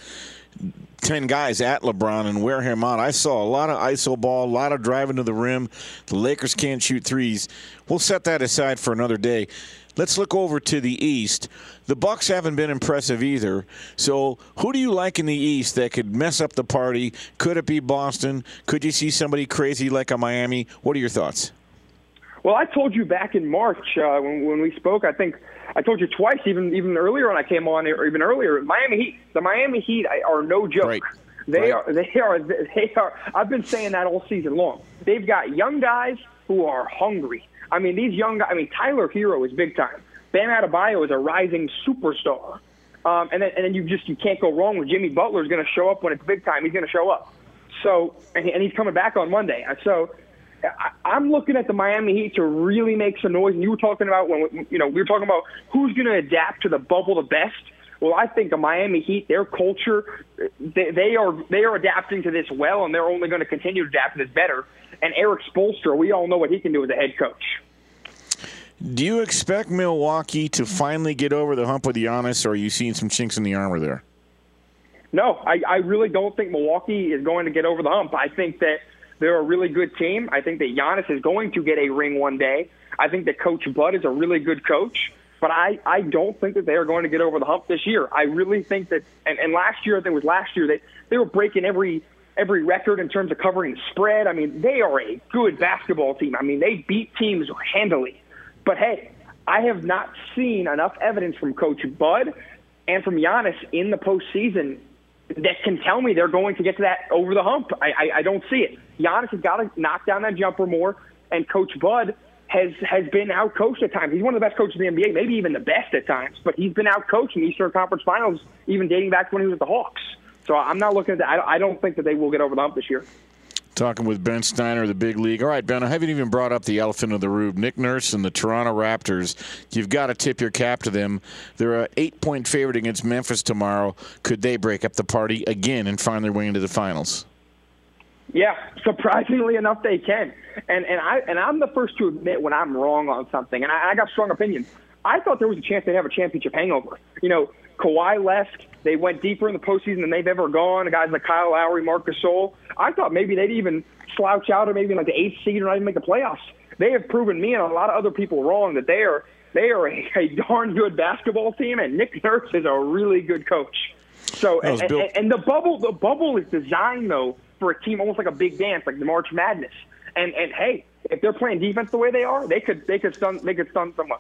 10 1.02 1.28
guys 1.28 1.62
at 1.62 1.84
LeBron 1.84 2.26
and 2.26 2.42
wear 2.42 2.62
him 2.62 2.84
out. 2.84 3.00
I 3.00 3.12
saw 3.12 3.44
a 3.44 3.46
lot 3.46 3.70
of 3.70 3.78
ISO 3.78 4.20
ball, 4.20 4.46
a 4.46 4.52
lot 4.52 4.72
of 4.72 4.82
driving 4.82 5.18
to 5.18 5.24
the 5.24 5.34
rim. 5.34 5.70
The 6.08 6.16
Lakers 6.16 6.56
can't 6.56 6.82
shoot 6.82 7.04
threes. 7.04 7.48
We'll 7.88 8.00
set 8.00 8.24
that 8.24 8.42
aside 8.42 8.80
for 8.80 8.92
another 8.92 9.18
day. 9.18 9.48
Let's 9.98 10.18
look 10.18 10.36
over 10.36 10.60
to 10.60 10.80
the 10.80 11.04
East. 11.04 11.50
The 11.88 11.96
Bucks 11.96 12.28
haven't 12.28 12.56
been 12.56 12.70
impressive 12.70 13.24
either. 13.24 13.66
So, 13.96 14.38
who 14.60 14.72
do 14.72 14.78
you 14.80 14.92
like 14.92 15.18
in 15.18 15.26
the 15.26 15.36
East 15.36 15.76
that 15.76 15.92
could 15.92 16.16
mess 16.16 16.40
up 16.40 16.54
the 16.54 16.64
party? 16.64 17.14
Could 17.40 17.58
it 17.58 17.66
be 17.66 17.80
Boston? 17.80 18.44
Could 18.68 18.86
you 18.86 18.92
see 18.92 19.10
somebody 19.10 19.46
crazy 19.46 19.90
like 19.90 20.12
a 20.12 20.18
Miami? 20.18 20.68
What 20.84 20.96
are 20.96 21.00
your 21.00 21.10
thoughts? 21.10 21.52
Well, 22.44 22.56
I 22.56 22.66
told 22.66 22.96
you 22.96 23.06
back 23.06 23.36
in 23.36 23.48
March 23.48 23.98
uh, 23.98 24.20
when, 24.22 24.46
when 24.46 24.62
we 24.62 24.74
spoke. 24.76 25.04
I 25.04 25.12
think 25.12 25.36
I 25.76 25.82
told 25.82 26.00
you 26.00 26.08
twice, 26.08 26.40
even 26.46 26.76
even 26.76 26.96
earlier 26.96 27.28
when 27.28 27.38
I 27.38 27.44
came 27.44 27.68
on, 27.68 27.88
or 27.88 28.06
even 28.06 28.22
earlier. 28.22 28.62
Miami 28.62 28.98
Heat, 28.98 29.20
the 29.34 29.42
Miami 29.42 29.80
Heat 29.80 30.06
are 30.28 30.44
no 30.44 30.68
joke. 30.68 30.86
Right. 30.86 31.04
They 31.48 31.72
right. 31.72 31.72
are. 31.72 31.94
They 31.94 32.20
are. 32.20 32.40
They 32.40 32.94
are. 32.96 33.20
I've 33.34 33.50
been 33.50 33.64
saying 33.64 33.94
that 33.94 34.06
all 34.06 34.24
season 34.30 34.56
long. 34.56 34.82
They've 35.06 35.26
got 35.26 35.56
young 35.56 35.80
guys 35.80 36.18
who 36.48 36.66
are 36.66 36.88
hungry. 36.88 37.48
I 37.72 37.80
mean, 37.80 37.96
these 37.96 38.14
young 38.14 38.38
guys, 38.38 38.48
I 38.52 38.56
mean, 38.56 38.70
Tyler 38.70 39.08
Herro 39.08 39.46
is 39.46 39.52
big 39.54 39.76
time. 39.76 40.02
Bam 40.32 40.50
Adebayo 40.50 41.04
is 41.04 41.12
a 41.12 41.18
rising 41.18 41.70
superstar. 41.86 42.60
Um, 43.06 43.30
and 43.32 43.42
then, 43.42 43.52
and 43.56 43.66
then 43.66 43.74
you 43.74 43.84
just 43.84 44.08
you 44.10 44.16
can't 44.16 44.40
go 44.40 44.52
wrong 44.52 44.78
with 44.78 44.90
Jimmy 44.90 45.10
Butler 45.10 45.42
is 45.42 45.48
going 45.48 45.64
to 45.64 45.72
show 45.72 45.90
up 45.90 46.04
when 46.04 46.12
it's 46.12 46.24
big 46.26 46.44
time. 46.44 46.64
He's 46.64 46.74
going 46.74 46.86
to 46.86 46.92
show 46.92 47.10
up. 47.10 47.34
So 47.84 48.16
and, 48.36 48.46
he, 48.46 48.52
and 48.52 48.62
he's 48.62 48.74
coming 48.74 48.94
back 48.94 49.16
on 49.16 49.30
Monday. 49.30 49.66
So 49.84 50.14
I, 50.64 50.92
I'm 51.06 51.32
looking 51.32 51.56
at 51.56 51.68
the 51.68 51.74
Miami 51.74 52.14
Heat 52.14 52.36
to 52.36 52.44
really 52.44 52.96
make 52.96 53.20
some 53.22 53.34
noise. 53.34 53.54
And 53.54 53.64
you 53.64 53.70
were 53.70 53.78
talking 53.78 54.08
about 54.08 54.28
when 54.28 54.68
you 54.70 54.78
know 54.78 54.88
we 54.88 55.00
were 55.00 55.06
talking 55.06 55.24
about 55.24 55.44
who's 55.72 55.94
going 55.94 56.08
to 56.08 56.16
adapt 56.16 56.64
to 56.64 56.70
the 56.70 56.80
bubble 56.80 57.16
the 57.16 57.22
best. 57.22 57.56
Well, 58.00 58.14
I 58.14 58.28
think 58.28 58.52
the 58.52 58.58
Miami 58.58 59.02
Heat, 59.02 59.28
their 59.28 59.46
culture, 59.46 60.26
they, 60.60 60.92
they 60.92 61.16
are 61.16 61.36
they 61.50 61.64
are 61.64 61.76
adapting 61.76 62.24
to 62.24 62.32
this 62.32 62.46
well, 62.52 62.86
and 62.86 62.94
they're 62.94 63.08
only 63.08 63.28
going 63.28 63.40
to 63.42 63.46
continue 63.46 63.84
to 63.84 63.90
adapt 63.90 64.18
to 64.18 64.26
this 64.26 64.34
better. 64.34 64.66
And 65.02 65.14
Erik 65.16 65.42
Spoelstra, 65.54 65.96
we 65.98 66.12
all 66.12 66.28
know 66.28 66.38
what 66.38 66.52
he 66.52 66.60
can 66.60 66.72
do 66.72 66.84
as 66.84 66.90
a 66.90 66.96
head 66.96 67.18
coach. 67.18 67.44
Do 68.94 69.04
you 69.04 69.22
expect 69.22 69.70
Milwaukee 69.70 70.50
to 70.50 70.66
finally 70.66 71.16
get 71.16 71.34
over 71.34 71.56
the 71.56 71.66
hump 71.66 71.88
with 71.88 71.96
Giannis, 71.96 72.46
or 72.46 72.50
are 72.50 72.56
you 72.56 72.70
seeing 72.70 72.94
some 72.94 73.10
chinks 73.10 73.38
in 73.38 73.44
the 73.44 73.56
armor 73.56 73.80
there? 73.80 74.04
No, 75.12 75.36
I, 75.36 75.62
I 75.68 75.76
really 75.78 76.10
don't 76.10 76.36
think 76.36 76.52
Milwaukee 76.52 77.12
is 77.12 77.24
going 77.24 77.46
to 77.46 77.52
get 77.52 77.66
over 77.66 77.82
the 77.82 77.90
hump. 77.90 78.14
I 78.14 78.28
think 78.28 78.60
that 78.60 78.78
they're 79.20 79.38
a 79.38 79.42
really 79.42 79.70
good 79.70 79.96
team. 79.98 80.30
I 80.32 80.42
think 80.42 80.60
that 80.60 80.76
Giannis 80.76 81.10
is 81.10 81.22
going 81.22 81.54
to 81.54 81.64
get 81.64 81.80
a 81.80 81.90
ring 81.90 82.20
one 82.20 82.38
day. 82.38 82.70
I 83.00 83.08
think 83.08 83.26
that 83.26 83.40
Coach 83.40 83.64
Bud 83.74 83.96
is 83.96 84.06
a 84.06 84.10
really 84.10 84.40
good 84.40 84.68
coach, 84.68 85.12
but 85.40 85.52
I, 85.52 85.80
I 85.86 86.02
don't 86.02 86.40
think 86.40 86.56
that 86.56 86.66
they 86.66 86.74
are 86.74 86.86
going 86.86 87.04
to 87.04 87.10
get 87.10 87.22
over 87.22 87.40
the 87.40 87.46
hump 87.46 87.68
this 87.68 87.86
year. 87.86 88.08
I 88.12 88.24
really 88.24 88.64
think 88.64 88.90
that, 88.90 89.04
and, 89.26 89.38
and 89.40 89.54
last 89.54 89.86
year, 89.86 89.98
I 89.98 90.00
think 90.00 90.12
it 90.12 90.16
was 90.16 90.24
last 90.24 90.56
year, 90.56 90.68
that 90.68 90.82
they 91.10 91.18
were 91.18 91.26
breaking 91.26 91.66
every 91.66 92.04
every 92.38 92.64
record 92.64 93.00
in 93.00 93.10
terms 93.10 93.32
of 93.32 93.38
covering 93.40 93.76
spread. 93.90 94.28
I 94.28 94.34
mean, 94.34 94.62
they 94.62 94.82
are 94.82 95.02
a 95.02 95.20
good 95.32 95.58
basketball 95.58 96.14
team. 96.14 96.36
I 96.36 96.44
mean, 96.44 96.60
they 96.60 96.86
beat 96.88 97.12
teams 97.16 97.50
handily. 97.74 98.22
But 98.64 98.78
hey, 98.78 99.12
I 99.48 99.62
have 99.62 99.84
not 99.84 100.12
seen 100.36 100.68
enough 100.68 100.96
evidence 101.02 101.36
from 101.38 101.56
Coach 101.56 101.82
Bud 101.98 102.34
and 102.88 103.04
from 103.04 103.16
Giannis 103.16 103.56
in 103.72 103.90
the 103.90 103.98
postseason 103.98 104.78
that 105.30 105.64
can 105.64 105.80
tell 105.80 106.02
me 106.02 106.14
they're 106.14 106.28
going 106.28 106.56
to 106.56 106.64
get 106.64 106.78
to 106.78 106.84
that 106.84 107.00
over 107.12 107.34
the 107.34 107.44
hump. 107.44 107.72
I, 107.82 107.88
I, 107.88 108.18
I 108.18 108.22
don't 108.22 108.44
see 108.50 108.58
it. 108.58 108.78
Giannis 109.00 109.30
has 109.30 109.42
got 109.42 109.58
to 109.58 109.72
knock 109.76 110.06
down 110.06 110.22
that 110.22 110.36
jumper 110.36 110.66
more, 110.66 110.96
and 111.32 111.48
Coach 111.50 111.78
Bud 111.80 112.16
has 112.48 112.72
has 112.82 113.08
been 113.10 113.32
out 113.32 113.56
coached 113.56 113.84
at 113.84 113.94
times. 113.94 114.14
He's 114.14 114.24
one 114.24 114.34
of 114.34 114.40
the 114.40 114.46
best 114.46 114.58
coaches 114.58 114.80
in 114.80 114.96
the 114.96 115.02
NBA, 115.02 115.14
maybe 115.14 115.36
even 115.36 115.54
the 115.54 115.60
best 115.60 115.94
at 115.94 116.08
times. 116.08 116.38
But 116.44 116.56
he's 116.56 116.74
been 116.74 116.88
out 116.88 117.08
coached 117.08 117.36
in 117.36 117.44
Eastern 117.44 117.72
Conference 117.72 118.04
Finals, 118.04 118.42
even 118.68 118.88
dating 118.88 119.10
back 119.10 119.30
to 119.30 119.36
when 119.36 119.44
he 119.44 119.48
was 119.48 119.54
at 119.54 119.60
the 119.60 119.66
Hawks. 119.66 120.02
So 120.46 120.56
I'm 120.56 120.78
not 120.78 120.94
looking 120.94 121.14
at 121.14 121.18
that. 121.20 121.46
I 121.46 121.58
don't 121.58 121.82
think 121.82 121.98
that 121.98 122.06
they 122.06 122.16
will 122.16 122.32
get 122.32 122.40
over 122.40 122.56
the 122.56 122.62
hump 122.62 122.76
this 122.76 122.90
year. 122.90 123.04
Talking 123.76 124.08
with 124.08 124.24
Ben 124.24 124.42
Steiner, 124.42 124.84
of 124.84 124.88
the 124.88 124.96
Big 124.96 125.20
Lead. 125.20 125.44
All 125.44 125.50
right, 125.50 125.64
Ben, 125.64 125.84
I 125.84 125.88
haven't 125.88 126.10
even 126.10 126.30
brought 126.30 126.52
up 126.52 126.66
the 126.66 126.80
elephant 126.80 127.14
in 127.14 127.20
the 127.20 127.30
room. 127.30 127.58
Nick 127.58 127.78
Nurse 127.78 128.14
and 128.14 128.26
the 128.26 128.32
Toronto 128.32 128.74
Raptors. 128.74 129.36
You've 129.70 129.90
got 129.90 130.08
to 130.08 130.16
tip 130.16 130.42
your 130.42 130.50
cap 130.50 130.82
to 130.84 130.90
them. 130.90 131.22
They're 131.58 131.82
an 131.82 131.88
eight 131.96 132.20
point 132.20 132.48
favorite 132.48 132.76
against 132.76 133.04
Memphis 133.04 133.44
tomorrow. 133.44 133.96
Could 134.24 134.42
they 134.42 134.58
break 134.58 134.84
up 134.84 134.94
the 134.94 135.04
party 135.04 135.44
again 135.46 135.86
and 135.86 136.02
find 136.02 136.24
their 136.24 136.32
way 136.32 136.48
into 136.48 136.60
the 136.60 136.68
finals? 136.68 137.26
Yeah, 138.34 138.56
surprisingly 138.84 139.56
enough, 139.56 139.84
they 139.84 139.98
can. 139.98 140.34
And 140.68 140.86
and 140.86 141.00
I 141.00 141.20
and 141.28 141.40
I'm 141.40 141.60
the 141.60 141.68
first 141.68 141.98
to 141.98 142.08
admit 142.08 142.42
when 142.42 142.54
I'm 142.54 142.76
wrong 142.76 143.10
on 143.10 143.30
something, 143.32 143.64
and 143.64 143.72
I, 143.72 143.92
I 143.92 143.96
got 143.96 144.10
strong 144.10 144.32
opinions. 144.32 144.68
I 145.06 145.20
thought 145.22 145.40
there 145.40 145.48
was 145.48 145.58
a 145.58 145.62
chance 145.62 145.86
they'd 145.86 145.96
have 145.96 146.06
a 146.06 146.10
championship 146.10 146.54
hangover. 146.54 147.00
You 147.22 147.30
know, 147.30 147.52
Kawhi 147.78 148.24
left. 148.24 148.66
They 148.84 148.96
went 148.96 149.22
deeper 149.22 149.48
in 149.48 149.54
the 149.54 149.60
postseason 149.60 150.02
than 150.02 150.10
they've 150.10 150.28
ever 150.28 150.50
gone. 150.50 150.90
Guys 150.92 151.10
like 151.12 151.24
Kyle 151.24 151.52
Lowry, 151.52 151.84
Marc 151.84 152.06
Gasol. 152.06 152.54
I 152.78 152.92
thought 152.92 153.14
maybe 153.14 153.36
they'd 153.36 153.52
even 153.52 153.84
slouch 154.16 154.50
out 154.50 154.68
or 154.68 154.74
maybe 154.74 154.94
like 154.94 155.06
the 155.06 155.14
eighth 155.18 155.38
seed 155.46 155.62
or 155.62 155.66
not 155.66 155.76
even 155.76 155.86
make 155.86 155.96
the 155.96 156.02
playoffs. 156.02 156.38
They 156.78 156.92
have 156.92 157.08
proven 157.08 157.40
me 157.40 157.54
and 157.54 157.64
a 157.64 157.68
lot 157.68 157.90
of 157.90 157.96
other 157.96 158.12
people 158.12 158.44
wrong 158.44 158.76
that 158.76 158.88
they 158.88 159.04
are 159.04 159.26
they 159.54 159.70
are 159.70 159.88
a, 159.88 160.12
a 160.16 160.28
darn 160.48 160.76
good 160.76 160.98
basketball 160.98 161.54
team, 161.54 161.80
and 161.80 161.98
Nick 161.98 162.24
Nurse 162.24 162.50
is 162.54 162.66
a 162.66 162.80
really 162.80 163.22
good 163.22 163.48
coach. 163.48 163.76
So 164.34 164.62
and, 164.62 164.82
and, 164.82 165.12
and 165.16 165.32
the 165.32 165.38
bubble 165.38 165.80
the 165.80 165.92
bubble 165.92 166.38
is 166.38 166.46
designed 166.52 167.10
though 167.10 167.38
for 167.60 167.72
a 167.72 167.84
team 167.84 168.00
almost 168.00 168.18
like 168.18 168.28
a 168.28 168.32
big 168.32 168.58
dance, 168.58 168.86
like 168.86 169.00
the 169.00 169.06
March 169.06 169.32
Madness. 169.32 169.74
And 170.16 170.34
and 170.34 170.52
hey, 170.52 170.86
if 171.10 171.22
they're 171.22 171.34
playing 171.34 171.60
defense 171.60 171.92
the 171.92 171.98
way 171.98 172.12
they 172.12 172.24
are, 172.24 172.48
they 172.48 172.60
could 172.60 172.86
they 172.88 173.00
could 173.00 173.16
stun 173.16 173.40
they 173.44 173.54
could 173.54 173.70
stun 173.70 173.94
someone. 173.96 174.20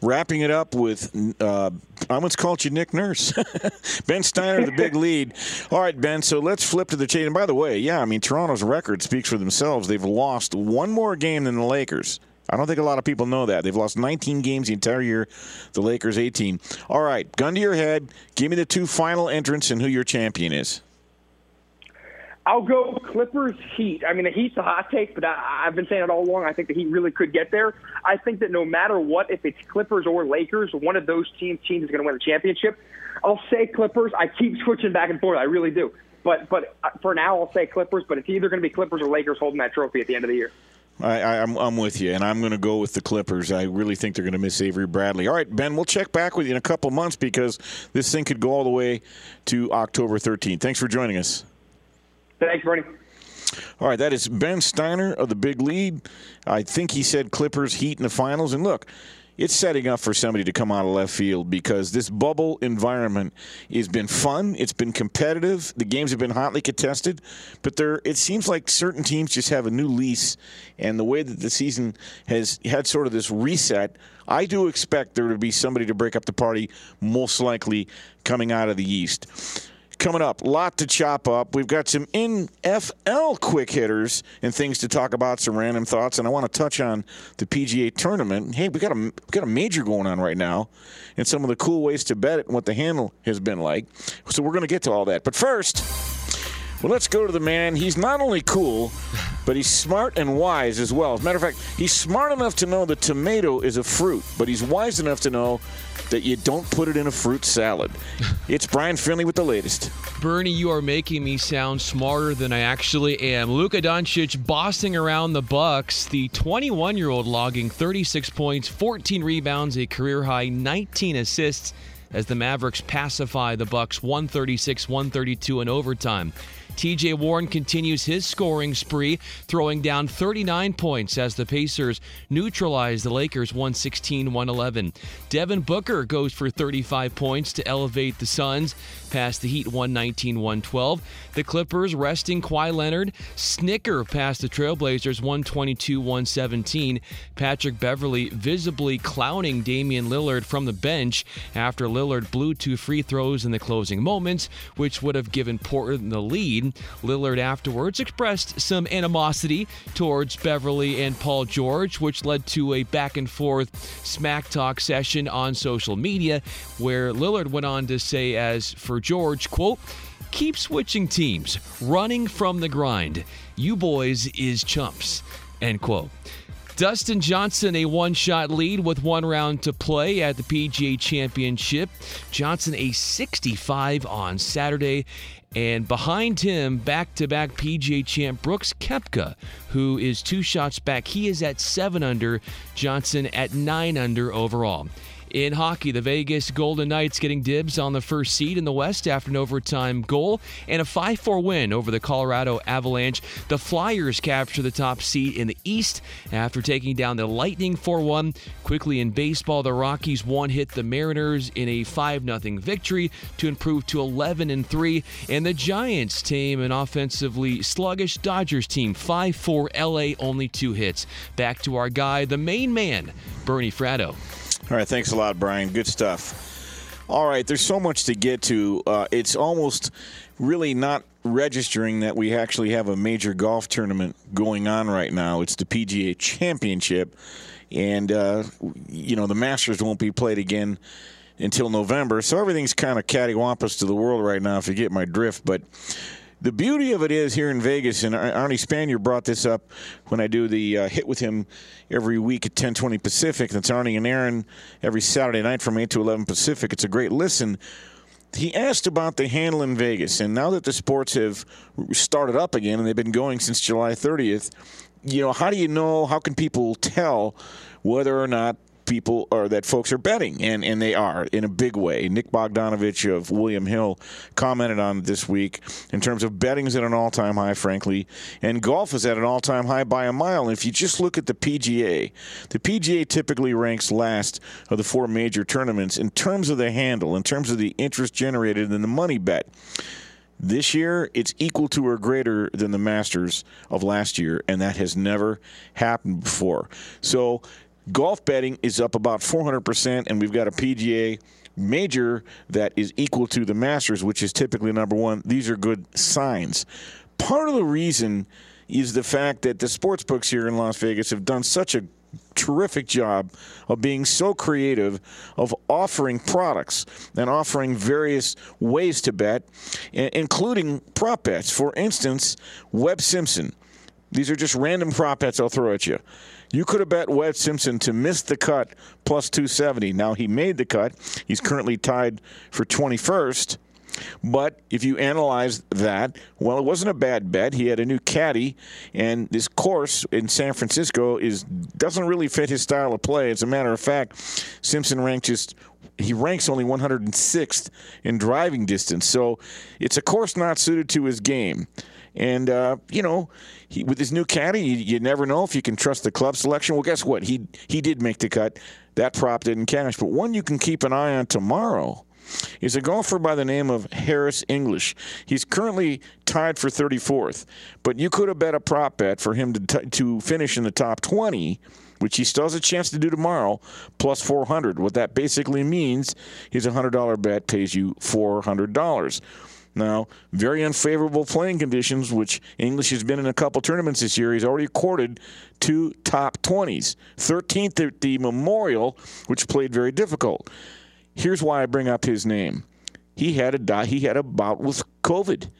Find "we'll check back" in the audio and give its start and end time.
45.76-46.36